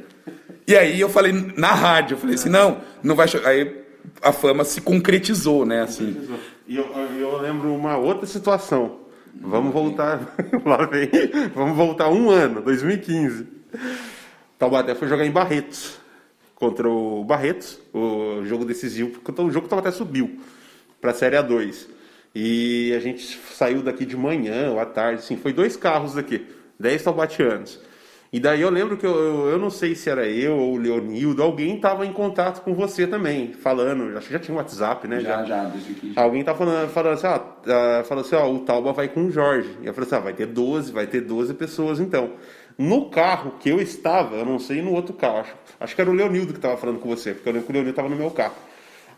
[0.67, 3.47] E aí eu falei na rádio, eu falei assim, não, não vai chover.
[3.47, 3.88] Aí
[4.23, 5.83] a fama se concretizou, né?
[5.83, 6.17] Assim.
[6.67, 6.85] E eu,
[7.19, 9.01] eu lembro uma outra situação.
[9.41, 10.35] Vamos voltar.
[10.65, 11.11] Lá vem.
[11.55, 13.47] Vamos voltar um ano, 2015.
[14.59, 15.99] Taubaté foi jogar em Barretos.
[16.55, 20.41] Contra o Barretos, o jogo decisivo, porque o jogo Taubaté subiu
[21.01, 21.87] para a Série A2.
[22.35, 26.47] E a gente saiu daqui de manhã ou à tarde, assim, foi dois carros daqui,
[26.79, 27.81] 10 taubatianos.
[28.31, 31.43] E daí eu lembro que eu, eu não sei se era eu ou o Leonildo,
[31.43, 35.21] alguém estava em contato com você também, falando, acho que já tinha um WhatsApp, né?
[35.21, 36.23] Já, já, já.
[36.23, 39.31] Alguém tá falando, falando assim, ó, uh, falando assim, ó, o Tauba vai com o
[39.31, 39.71] Jorge.
[39.81, 42.33] E eu falei assim, ah, vai ter 12, vai ter 12 pessoas então.
[42.77, 46.11] No carro que eu estava, eu não sei no outro carro, acho, acho que era
[46.11, 48.17] o Leonildo que estava falando com você, porque eu lembro que o Leonildo estava no
[48.17, 48.55] meu carro.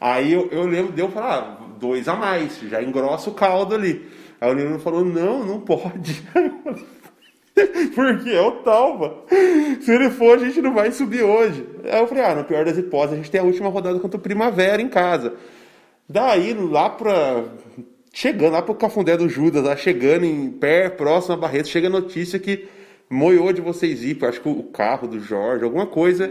[0.00, 3.74] Aí eu, eu lembro de eu falar, ah, dois a mais, já engrossa o caldo
[3.74, 4.08] ali.
[4.40, 6.22] Aí o Leonildo falou, não, não pode.
[7.94, 9.24] Porque é o Talva.
[9.80, 11.66] Se ele for, a gente não vai subir hoje.
[11.84, 14.18] Aí eu falei, ah, no pior das hipóteses, a gente tem a última rodada contra
[14.18, 15.34] o Primavera em casa.
[16.08, 17.44] Daí, lá pra...
[18.12, 21.90] Chegando lá pro Cafundé do Judas, lá chegando em pé, próximo a Barreto, chega a
[21.90, 22.66] notícia que
[23.08, 26.28] moiou de vocês ir, acho que o carro do Jorge, alguma coisa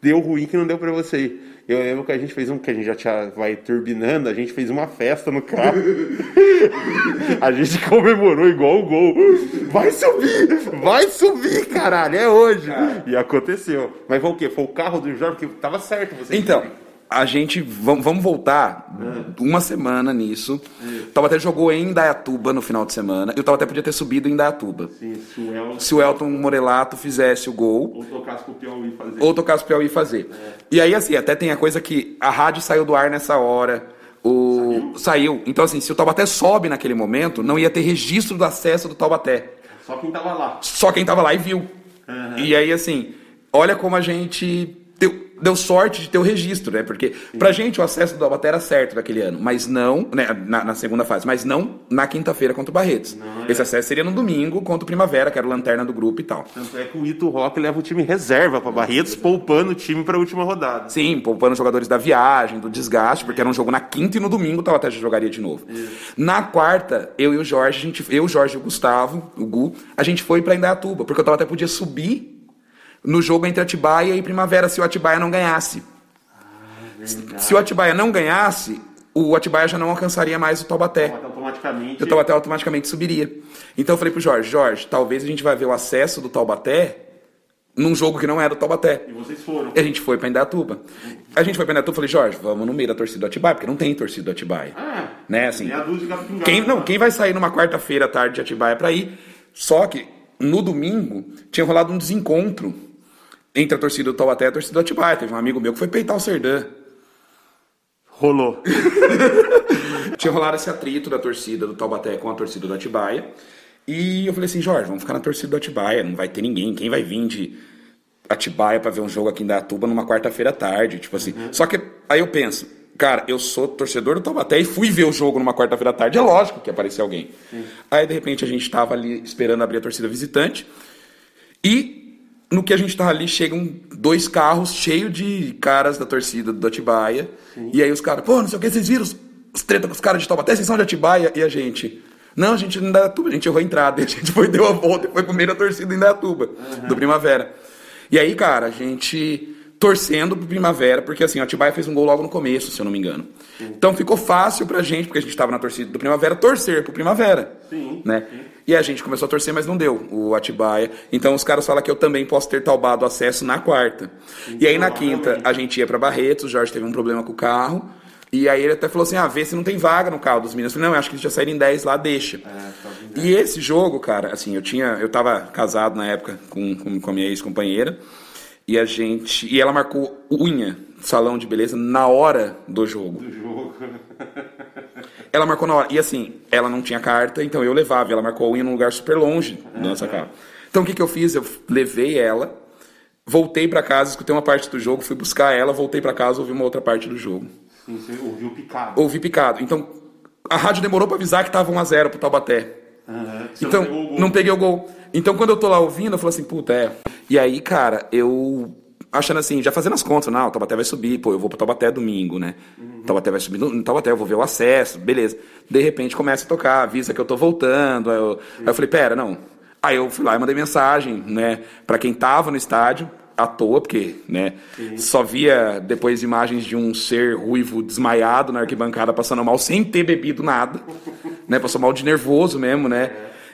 [0.00, 1.57] deu ruim que não deu para você ir.
[1.68, 4.32] Eu lembro que a gente fez um, que a gente já tinha, vai turbinando, a
[4.32, 5.76] gente fez uma festa no carro.
[7.42, 9.14] a gente comemorou igual o gol.
[9.70, 10.48] Vai subir!
[10.82, 12.70] Vai subir, caralho, é hoje.
[13.06, 13.92] E aconteceu.
[14.08, 14.48] Mas foi o quê?
[14.48, 16.38] Foi o carro do Jorge, porque tava certo você.
[16.38, 16.64] Então,
[17.10, 17.60] a gente.
[17.60, 18.94] Vamos, vamos voltar
[19.38, 20.60] uma semana nisso.
[20.82, 23.32] O Taubaté jogou em Indaiatuba no final de semana.
[23.36, 24.90] E o Taubaté podia ter subido em Indaiatuba.
[24.98, 25.80] Sim, se o El...
[25.80, 27.92] Se o Elton Morelato fizesse o gol.
[27.94, 29.22] Ou tocasse pro Piauí fazer.
[29.22, 30.30] Ou tocasse pro Piauí fazer.
[30.70, 33.88] E aí, assim, até tem a coisa que a rádio saiu do ar nessa hora.
[34.22, 34.94] O...
[34.96, 35.42] Saiu?
[35.46, 38.94] Então, assim, se o Taubaté sobe naquele momento, não ia ter registro do acesso do
[38.94, 39.54] Taubaté.
[39.86, 40.58] Só quem tava lá.
[40.60, 41.66] Só quem tava lá e viu.
[42.36, 43.14] E aí, assim,
[43.52, 46.82] olha como a gente deu, deu sorte de ter o registro, né?
[46.82, 50.64] Porque pra gente o acesso do Taubaté era certo naquele ano, mas não, né, na,
[50.64, 53.16] na segunda fase, mas não na quinta-feira contra o Barretos.
[53.46, 53.50] é.
[53.50, 56.24] Esse acesso seria no domingo contra o Primavera, que era o lanterna do grupo e
[56.24, 56.44] tal.
[56.54, 60.04] Tanto é que o Ito Rock leva o time reserva pra Barretos, poupando o time
[60.04, 60.88] pra última rodada.
[60.88, 64.20] Sim, poupando os jogadores da viagem, do desgaste, porque era um jogo na quinta e
[64.20, 65.66] no domingo o Taubaté já jogaria de novo.
[66.16, 69.46] Na quarta, eu e o Jorge, a gente, eu, o Jorge e o Gustavo, o
[69.46, 72.37] Gu, a gente foi pra Indaiatuba, porque o Taubaté podia subir
[73.04, 75.82] no jogo entre Atibaia e Primavera se o Atibaia não ganhasse.
[77.38, 78.80] Se o Atibaia não ganhasse,
[79.14, 81.14] o Atibaia já não alcançaria mais o Taubaté.
[81.22, 82.02] Automaticamente.
[82.02, 83.30] O Taubaté automaticamente subiria.
[83.76, 87.08] Então eu falei pro Jorge, Jorge, talvez a gente vai ver o acesso do Taubaté
[87.76, 89.06] num jogo que não era do Taubaté.
[89.08, 89.72] E vocês foram.
[89.74, 90.80] E a gente foi pra Indaiatuba.
[91.34, 93.54] A gente foi pra Indaiatuba e falei, Jorge, vamos no meio da torcida do Atibaia,
[93.54, 94.72] porque não tem torcida do Atibaia.
[94.76, 95.70] Ah, né, assim.
[96.44, 96.82] Quem, não, né?
[96.84, 99.16] quem vai sair numa quarta-feira à tarde de Atibaia pra ir?
[99.54, 100.06] Só que
[100.40, 102.87] no domingo tinha rolado um desencontro
[103.54, 105.16] entre a torcida do Taubaté e a torcida do Atibaia.
[105.16, 106.64] Teve um amigo meu que foi peitar o Serdã.
[108.06, 108.62] Rolou.
[110.18, 113.32] Tinha rolado esse atrito da torcida do Taubaté com a torcida do Atibaia.
[113.86, 116.74] E eu falei assim, Jorge, vamos ficar na torcida do Atibaia, não vai ter ninguém.
[116.74, 117.58] Quem vai vir de
[118.28, 120.98] Atibaia pra ver um jogo aqui em Datuba numa quarta-feira à tarde?
[120.98, 121.32] Tipo assim.
[121.52, 122.66] Só que aí eu penso,
[122.98, 126.18] cara, eu sou torcedor do Taubaté e fui ver o jogo numa quarta-feira à tarde.
[126.18, 127.30] É lógico que ia aparecer alguém.
[127.90, 130.66] Aí de repente a gente tava ali esperando abrir a torcida visitante.
[131.64, 132.07] E
[132.50, 136.66] no que a gente tava ali, chegam dois carros cheios de caras da torcida do
[136.66, 137.28] Atibaia.
[137.72, 139.16] E aí os caras, pô, não sei o que, vocês viram os,
[139.52, 141.32] os treta com os caras de Taubaté, vocês são de Atibaia?
[141.34, 142.02] E a gente,
[142.34, 144.00] não, a gente não Indaiatuba, a gente errou a entrada.
[144.00, 146.48] E a gente foi, deu a volta e foi pro meio da torcida em Indaiatuba,
[146.88, 147.54] do Primavera.
[148.10, 152.04] E aí, cara, a gente torcendo pro Primavera, porque assim, o Atibaia fez um gol
[152.04, 153.26] logo no começo, se eu não me engano.
[153.60, 156.92] Então ficou fácil pra gente, porque a gente tava na torcida do Primavera, torcer pro
[156.92, 157.58] Primavera.
[157.70, 158.26] Sim, Né?
[158.66, 160.90] E a gente começou a torcer, mas não deu o Atibaia.
[161.10, 164.10] Então os caras falam que eu também posso ter talbado acesso na quarta.
[164.60, 167.32] e aí na quinta a gente ia pra Barretos, o Jorge teve um problema com
[167.32, 167.88] o carro.
[168.30, 170.54] E aí ele até falou assim: ah, vê se não tem vaga no carro dos
[170.54, 170.72] meninos.
[170.74, 172.40] Eu falei, não, eu acho que eles já saíram em 10 lá, deixa.
[173.16, 174.98] e esse jogo, cara, assim, eu tinha.
[175.00, 177.98] Eu tava casado na época com, com, com a minha ex-companheira.
[178.68, 179.52] E a gente.
[179.52, 183.20] E ela marcou unha, salão de beleza, na hora do jogo.
[183.20, 183.74] Do jogo.
[185.32, 185.88] Ela marcou na hora.
[185.90, 188.10] E assim, ela não tinha carta, então eu levava.
[188.10, 190.30] Ela marcou a unha num lugar super longe da nossa casa.
[190.70, 191.34] Então o que, que eu fiz?
[191.34, 192.58] Eu levei ela,
[193.26, 196.52] voltei pra casa, escutei uma parte do jogo, fui buscar ela, voltei pra casa, ouvi
[196.52, 197.46] uma outra parte do jogo.
[197.84, 199.00] Sim, você ouviu picado.
[199.00, 199.62] Ouvi picado.
[199.62, 199.86] Então
[200.48, 202.77] a rádio demorou pra avisar que tava 1x0 pro Taubaté.
[203.60, 204.20] Então, não gol.
[204.20, 204.88] não peguei o gol.
[205.14, 206.92] Então, quando eu tô lá ouvindo, eu falo assim, puta, é.
[207.28, 208.74] E aí, cara, eu.
[209.10, 211.56] Achando assim, já fazendo as contas, não, o Taubaté vai subir, pô, eu vou pro
[211.56, 212.54] Taubaté domingo, né?
[212.76, 213.00] Uhum.
[213.00, 215.38] O Taubaté vai subir no, Taubaté, eu vou ver o acesso, beleza.
[215.68, 218.10] De repente começa a tocar, avisa que eu tô voltando.
[218.10, 219.38] Aí eu, aí eu falei, pera, não.
[219.82, 223.80] Aí eu fui lá e mandei mensagem, né, pra quem tava no estádio, à toa,
[223.80, 224.54] porque, né,
[224.96, 230.02] só via depois imagens de um ser ruivo desmaiado na arquibancada, passando mal, sem ter
[230.02, 230.80] bebido nada,
[231.46, 233.10] né, passou mal de nervoso mesmo, né.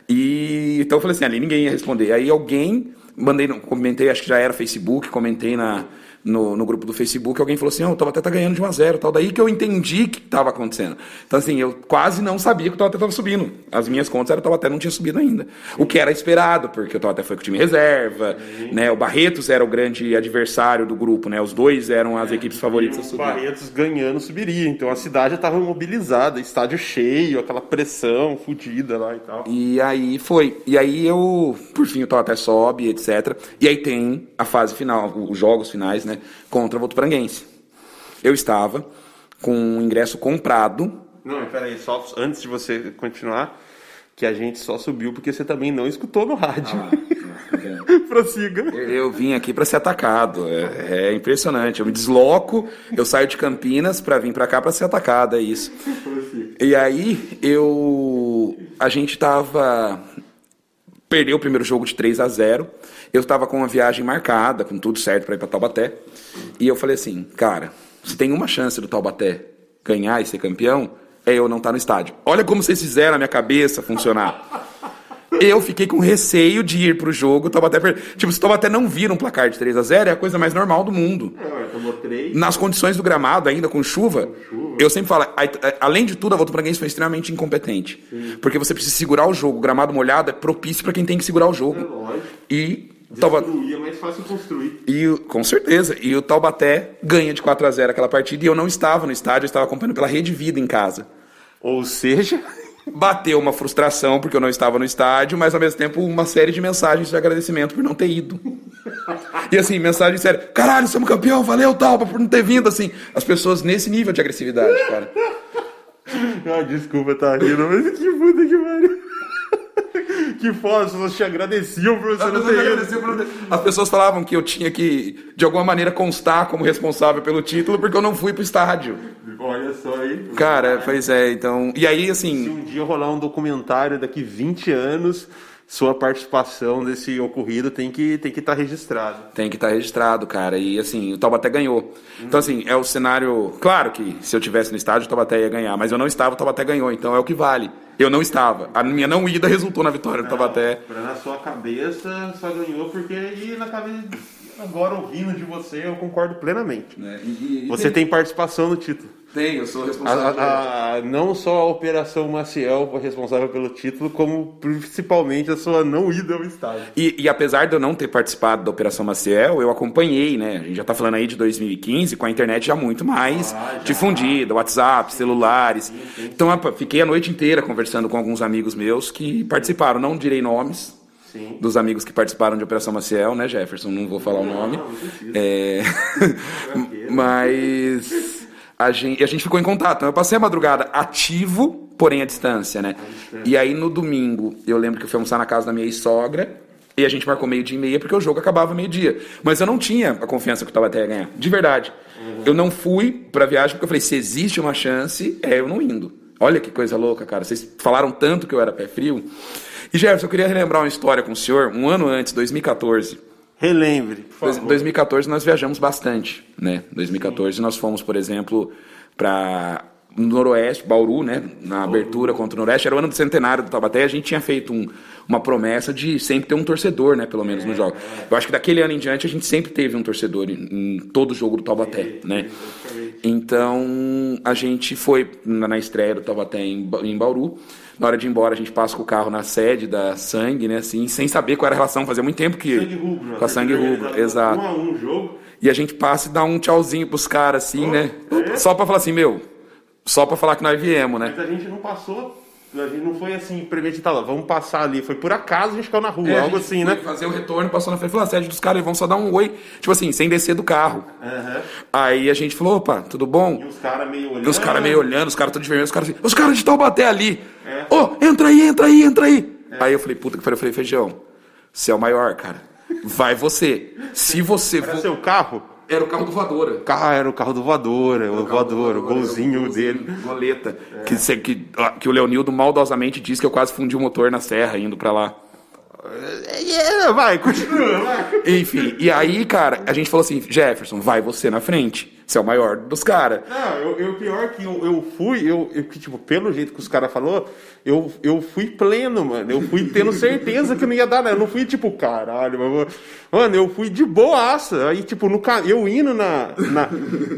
[0.09, 2.13] E então eu falei assim, ali ninguém ia responder.
[2.13, 5.85] Aí alguém, mandei, comentei, acho que já era Facebook, comentei na,
[6.25, 8.65] no, no grupo do Facebook, alguém falou assim, oh, o Taubaté tá ganhando de 1
[8.65, 9.13] a 0 tal.
[9.13, 10.97] Daí que eu entendi o que estava acontecendo.
[11.27, 13.53] Então assim, eu quase não sabia que o Taubaté estava subindo.
[13.71, 15.47] As minhas contas eram que o Taubaté não tinha subido ainda.
[15.77, 18.37] O que era esperado, porque o Taubaté foi com o time reserva,
[18.73, 18.91] né?
[18.91, 21.41] O Barretos era o grande adversário do grupo, né?
[21.41, 23.19] Os dois eram as equipes favoritas a E o subir.
[23.19, 24.69] Barretos ganhando subiria.
[24.69, 29.45] Então a cidade já tava mobilizada, estádio cheio, aquela pressão fodida lá e tal.
[29.47, 30.59] E aí foi.
[30.67, 33.37] E aí eu, por fim, o Taubaté sobe, etc.
[33.61, 36.14] E aí tem a fase final, os jogos finais, né?
[36.51, 37.47] Contra o Votuporanguense.
[38.23, 38.87] Eu estava
[39.41, 41.01] com o ingresso comprado.
[41.25, 43.61] Não, peraí, só antes de você continuar,
[44.17, 46.75] que a gente só subiu porque você também não escutou no rádio.
[48.09, 48.63] Prossiga.
[48.63, 50.47] Eu, eu vim aqui para ser atacado.
[50.49, 51.81] É, é impressionante.
[51.81, 55.41] Eu me desloco, eu saio de Campinas para vir para cá para ser atacado, é
[55.41, 55.73] isso.
[56.61, 60.01] E aí eu a gente tava
[61.09, 62.67] perdeu o primeiro jogo de 3 a 0.
[63.13, 65.93] Eu estava com uma viagem marcada, com tudo certo para ir para Taubaté.
[66.59, 69.47] E eu falei assim, cara, se tem uma chance do Taubaté
[69.85, 70.91] ganhar e ser campeão,
[71.27, 72.15] é eu não estar no estádio.
[72.25, 74.74] Olha como vocês fizeram a minha cabeça funcionar.
[75.41, 77.47] Eu fiquei com receio de ir pro jogo.
[77.47, 77.95] O Taubaté per...
[78.17, 80.39] Tipo, se o Taubaté não vira um placar de 3 a 0 é a coisa
[80.39, 81.35] mais normal do mundo.
[81.41, 82.35] É, tomou três.
[82.37, 84.77] Nas condições do gramado, ainda com chuva, chuva.
[84.79, 88.03] eu sempre falo, a- além de tudo, a Volta Bragança foi extremamente incompetente.
[88.41, 89.59] Porque você precisa segurar o jogo.
[89.59, 91.81] O gramado molhado é propício para quem tem que segurar o jogo.
[91.81, 92.27] É lógico.
[92.51, 93.49] E Taubaté.
[93.49, 94.81] É mais fácil construir.
[94.89, 95.97] E com certeza.
[96.01, 99.13] E o Taubaté ganha de 4 a 0 aquela partida e eu não estava no
[99.13, 101.07] estádio, eu estava acompanhando pela Rede Vida em casa.
[101.61, 102.41] Ou seja,
[102.87, 106.53] Bateu uma frustração porque eu não estava no estádio, mas ao mesmo tempo uma série
[106.53, 108.39] de mensagens de agradecimento por não ter ido.
[109.51, 112.69] E assim, mensagem séria: caralho, somos campeão, valeu, Tauba, por não ter vindo.
[112.69, 115.11] Assim, as pessoas nesse nível de agressividade, cara.
[116.47, 119.05] Ah, desculpa, tá rindo, mas que puta que pariu.
[120.39, 123.27] Que foda, as pessoas te agradeciam por você não ter ido.
[123.51, 127.79] As pessoas falavam que eu tinha que, de alguma maneira, constar como responsável pelo título
[127.79, 128.99] porque eu não fui pro estádio.
[129.45, 130.31] Olha só aí.
[130.37, 131.73] Cara, pois é, então.
[131.77, 132.49] E aí, Se assim.
[132.49, 135.29] um dia rolar um documentário daqui 20 anos,
[135.67, 139.19] sua participação desse ocorrido tem que tem que estar registrado.
[139.35, 140.57] Tem que estar registrado, cara.
[140.57, 141.93] E assim, o Taubaté ganhou.
[142.21, 143.53] Então, assim, é o cenário.
[143.61, 146.35] Claro que se eu tivesse no estádio, o Taubaté ia ganhar, mas eu não estava,
[146.35, 146.91] o Taubaté ganhou.
[146.93, 147.71] Então é o que vale.
[147.99, 148.71] Eu não estava.
[148.75, 150.81] A minha não ida resultou na vitória do Taubaté.
[150.91, 154.03] Na sua cabeça só ganhou porque e na cabeça
[154.59, 156.99] agora ouvindo de você eu concordo plenamente.
[156.99, 157.21] Né?
[157.25, 159.09] E- e- Você tem participação no título.
[159.35, 160.41] Tem, eu sou A- responsável.
[160.41, 165.85] a- a- não só a Operação Maciel foi responsável pelo título, como principalmente a sua
[165.85, 166.85] não ida ao estádio.
[166.97, 170.57] E, e apesar de eu não ter participado da Operação Maciel, eu acompanhei, né?
[170.59, 173.73] A gente já tá falando aí de 2015, com a internet já muito mais Ah,
[173.79, 173.79] já.
[173.85, 175.93] difundida, WhatsApp, celulares.
[176.19, 180.41] Então eu fiquei a noite inteira conversando com alguns amigos meus que participaram, não direi
[180.41, 180.95] nomes.
[181.33, 181.59] Sim.
[181.61, 183.91] Dos amigos que participaram de Operação Maciel, né, Jefferson?
[183.91, 184.77] Não vou falar o nome.
[184.77, 184.85] não.
[185.35, 185.83] É...
[187.11, 188.09] Mas
[188.79, 190.05] a gente, a gente ficou em contato.
[190.05, 192.97] Eu passei a madrugada ativo, porém à distância, né?
[193.45, 196.63] E aí no domingo, eu lembro que eu fui almoçar na casa da minha ex-sogra.
[196.97, 199.21] E a gente marcou meio-dia e meia porque o jogo acabava meio-dia.
[199.43, 201.31] Mas eu não tinha a confiança que o Taubaté ia ganhar.
[201.37, 201.93] De verdade.
[202.47, 205.83] Eu não fui pra viagem porque eu falei: se existe uma chance, é eu não
[205.83, 206.13] indo.
[206.39, 207.43] Olha que coisa louca, cara.
[207.43, 209.25] Vocês falaram tanto que eu era pé frio.
[209.93, 211.73] E Jefferson, eu queria relembrar uma história com o senhor.
[211.75, 213.19] Um ano antes, 2014.
[213.67, 214.69] Relembre, por favor.
[214.69, 216.83] 2014 nós viajamos bastante, né?
[216.93, 218.71] 2014 nós fomos, por exemplo,
[219.17, 219.85] para
[220.17, 221.43] Noroeste, Bauru, né?
[221.63, 222.87] Na abertura contra o Noroeste.
[222.87, 224.05] Era o ano do centenário do Taubaté.
[224.05, 224.87] A gente tinha feito um-
[225.29, 227.27] uma promessa de sempre ter um torcedor, né?
[227.27, 227.97] Pelo menos no jogo.
[228.31, 230.99] Eu acho que daquele ano em diante a gente sempre teve um torcedor em, em
[231.13, 232.49] todo jogo do Taubaté, né?
[233.23, 237.59] Então a gente foi na, na estreia do Taubaté em, em Bauru.
[237.99, 240.67] Na hora de ir embora, a gente passa com o carro na sede da Sangue,
[240.67, 240.79] né?
[240.79, 242.05] Assim, sem saber qual era a relação.
[242.07, 242.79] Fazia muito tempo que.
[242.79, 243.37] Sangue rubro.
[243.37, 244.61] Com a Sangue Rubro, exato.
[244.61, 245.39] Um a um jogo.
[245.63, 248.11] E a gente passa e dá um tchauzinho pros caras, assim, né?
[248.53, 248.57] é?
[248.57, 249.41] Só pra falar assim, meu,
[250.05, 251.33] só pra falar que nós viemos, né?
[251.37, 252.44] Mas a gente não passou.
[252.77, 254.25] A gente não foi assim, premeditado.
[254.25, 255.03] Vamos passar ali.
[255.03, 256.29] Foi por acaso a gente caiu na rua.
[256.29, 256.97] É, algo assim, né?
[256.97, 259.17] Fazer o retorno, passou na frente, falou, a sede dos caras, eles vão só dar
[259.17, 261.05] um oi, tipo assim, sem descer do carro.
[261.23, 261.63] Aham.
[261.93, 263.61] Aí a gente falou, opa, tudo bom?
[263.63, 264.47] E os caras meio olhando.
[264.47, 266.65] E os caras meio olhando, os caras todos vermelhos, os caras assim, os caras de
[266.65, 267.41] Taubaté ali.
[267.67, 267.87] É.
[267.95, 269.55] Ô, entra aí, entra aí, entra aí.
[269.81, 271.21] Aí eu falei, puta que pariu, eu falei, feijão,
[271.73, 272.63] você é o maior, cara.
[273.05, 273.95] Vai você.
[274.13, 274.97] Se você for...
[274.99, 275.63] seu carro?
[275.89, 276.83] Era o carro do voadora.
[276.89, 280.07] Ah, era o carro do voadora, o voador, o golzinho dele.
[280.23, 280.77] Goleta.
[281.05, 284.31] Que, cê- que, ó, que o Leonildo maldosamente disse que eu quase fundi o motor
[284.31, 285.35] na serra indo pra lá.
[286.47, 288.43] É, vai, continua, vai.
[288.47, 292.23] Enfim, e aí, cara, a gente falou assim: Jefferson, vai você na frente.
[292.27, 293.41] Você é o maior dos caras.
[293.49, 296.81] Não, eu, eu pior que eu, eu fui, eu, eu que, tipo, pelo jeito que
[296.81, 297.49] os caras falou,
[297.85, 299.51] eu, eu fui pleno, mano.
[299.53, 301.33] Eu fui tendo certeza que não ia dar, né?
[301.33, 302.87] Eu não fui tipo, caralho, mas vou-
[303.41, 304.89] mano, eu fui de boaça.
[304.89, 306.89] Aí, tipo, no, ca- eu indo na, na,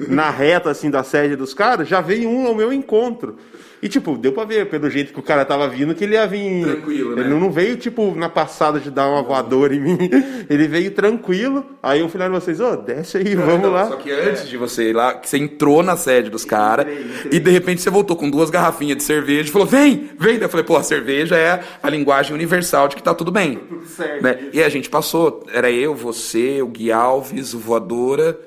[0.08, 3.36] na reta, assim, da sede dos caras, já veio um ao meu encontro.
[3.82, 6.26] E, tipo, deu pra ver, pelo jeito que o cara tava vindo, que ele ia
[6.26, 6.64] vir.
[6.64, 7.20] Tranquilo, né?
[7.22, 9.98] Ele não veio, tipo, na passada de dar uma voadora em mim.
[10.48, 11.62] Ele veio tranquilo.
[11.82, 13.88] Aí eu falei pra vocês, ô, desce aí, vamos Então, lá.
[13.88, 16.86] Só que antes de você lá, que você entrou na sede dos caras
[17.30, 20.34] e de repente você voltou com duas garrafinhas de cerveja e falou: vem, vem.
[20.34, 23.60] Daí eu falei: pô, a cerveja é a linguagem universal de que tá tudo bem.
[23.86, 24.22] certo.
[24.22, 24.50] Né?
[24.52, 28.38] E a gente passou, era eu, você, o Gui Alves, o Voadora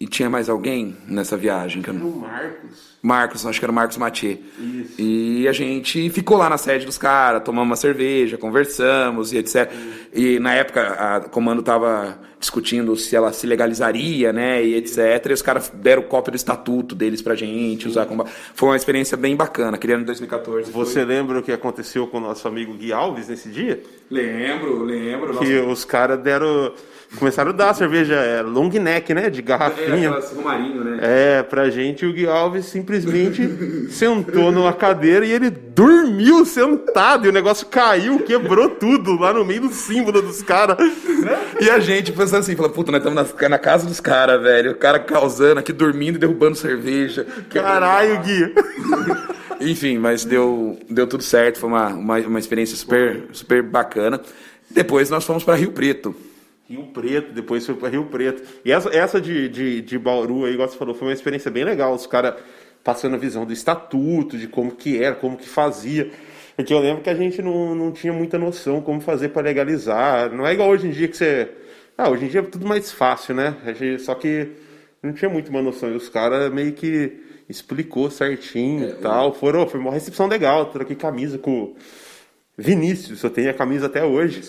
[0.00, 1.94] e tinha mais alguém nessa viagem que eu.
[1.94, 2.90] O Marcos.
[3.02, 4.38] Marcos, acho que era o Marcos Mathieu.
[4.58, 4.94] Isso.
[5.00, 9.70] E a gente ficou lá na sede dos caras, tomamos uma cerveja, conversamos e etc.
[10.14, 15.26] E na época a comando tava discutindo se ela se legalizaria, né, e etc.
[15.28, 18.24] E os caras deram cópia do estatuto deles pra gente usar como...
[18.54, 20.72] Foi uma experiência bem bacana, aquele ano de 2014.
[20.72, 23.82] foi- Você lembra o que aconteceu com o nosso amigo Gui Alves nesse dia?
[24.10, 25.38] Lembro, lembro.
[25.38, 26.72] Que os caras deram.
[27.16, 29.28] Começaram a dar a cerveja é, long neck, né?
[29.28, 30.10] De É, garrafinha.
[30.34, 30.98] Romarinho, né?
[31.02, 33.48] É, pra gente o Gui Alves simplesmente
[33.90, 39.44] sentou numa cadeira e ele dormiu sentado e o negócio caiu, quebrou tudo lá no
[39.44, 40.76] meio do símbolo dos caras.
[41.60, 44.70] E a gente pensando assim, falando, puta, nós estamos na, na, casa dos caras, velho.
[44.70, 47.26] O cara causando aqui, dormindo e derrubando cerveja.
[47.50, 48.54] Caralho, Gui.
[49.60, 54.20] Enfim, mas deu, deu tudo certo, foi uma, uma, uma experiência super, super bacana.
[54.70, 56.14] Depois nós fomos para Rio Preto.
[56.70, 58.44] Rio Preto, depois foi para Rio Preto.
[58.64, 61.64] E essa, essa de, de, de Bauru aí, igual você falou, foi uma experiência bem
[61.64, 61.92] legal.
[61.92, 62.34] Os caras
[62.84, 66.12] passando a visão do estatuto, de como que era, como que fazia.
[66.54, 70.32] Porque eu lembro que a gente não, não tinha muita noção como fazer para legalizar.
[70.32, 71.50] Não é igual hoje em dia que você.
[71.98, 73.56] Ah, hoje em dia é tudo mais fácil, né?
[73.98, 74.52] Só que
[75.02, 75.90] não tinha muito uma noção.
[75.90, 79.34] E os caras meio que explicou certinho é, e tal.
[79.34, 80.66] Foram, foi uma recepção legal.
[80.66, 81.74] Troquei camisa com
[82.60, 84.42] Vinícius, eu tenho a camisa até hoje.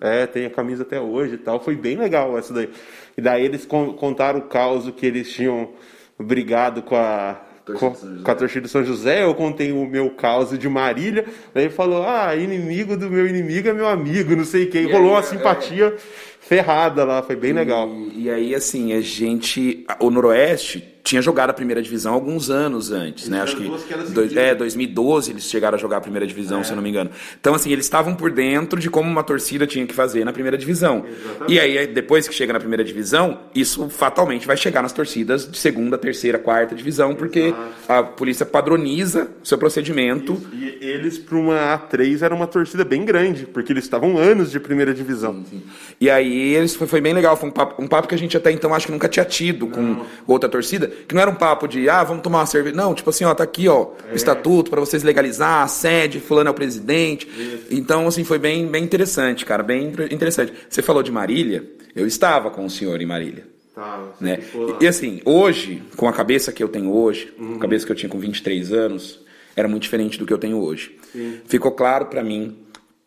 [0.00, 1.60] É, tenho a camisa até hoje e tal.
[1.60, 2.70] Foi bem legal essa daí.
[3.16, 5.70] E daí eles contaram o caos que eles tinham
[6.18, 10.58] brigado com a com, com, a torcida de São José, eu contei o meu caos
[10.58, 11.24] de Marília,
[11.54, 14.86] daí falou, ah, inimigo do meu inimigo é meu amigo, não sei quem.
[14.86, 15.96] Rolou aí, uma é, simpatia é...
[16.40, 17.88] ferrada lá, foi bem e, legal.
[18.14, 19.86] E aí, assim, a gente.
[20.00, 23.42] O Noroeste tinha jogado a primeira divisão alguns anos antes, né?
[23.42, 26.64] Acho que, que é 2012 eles chegaram a jogar a primeira divisão, é.
[26.64, 27.10] se eu não me engano.
[27.40, 30.56] Então assim, eles estavam por dentro de como uma torcida tinha que fazer na primeira
[30.56, 31.04] divisão.
[31.06, 31.52] Exatamente.
[31.52, 35.58] E aí depois que chega na primeira divisão, isso fatalmente vai chegar nas torcidas de
[35.58, 37.72] segunda, terceira, quarta divisão, porque Exato.
[37.88, 40.34] a polícia padroniza o seu procedimento.
[40.34, 40.50] Isso.
[40.54, 44.60] E eles para uma A3 era uma torcida bem grande, porque eles estavam anos de
[44.60, 45.34] primeira divisão.
[45.34, 45.62] Sim, sim.
[46.00, 48.36] E aí eles foi, foi, bem legal, foi um papo, um papo que a gente
[48.36, 49.96] até então acho que nunca tinha tido não.
[49.96, 52.76] com outra torcida que não era um papo de, ah, vamos tomar uma cerveja.
[52.76, 54.12] Não, tipo assim, ó, tá aqui, ó, é.
[54.12, 57.28] o estatuto para vocês legalizar, a sede, fulano é o presidente.
[57.28, 57.66] Isso.
[57.70, 60.52] Então, assim, foi bem, bem interessante, cara, bem interessante.
[60.68, 61.64] Você falou de Marília,
[61.94, 63.46] eu estava com o senhor em Marília.
[63.74, 64.40] Tá, né?
[64.80, 67.56] E assim, hoje, com a cabeça que eu tenho hoje, uhum.
[67.56, 69.20] a cabeça que eu tinha com 23 anos,
[69.56, 70.96] era muito diferente do que eu tenho hoje.
[71.12, 71.40] Sim.
[71.46, 72.56] Ficou claro para mim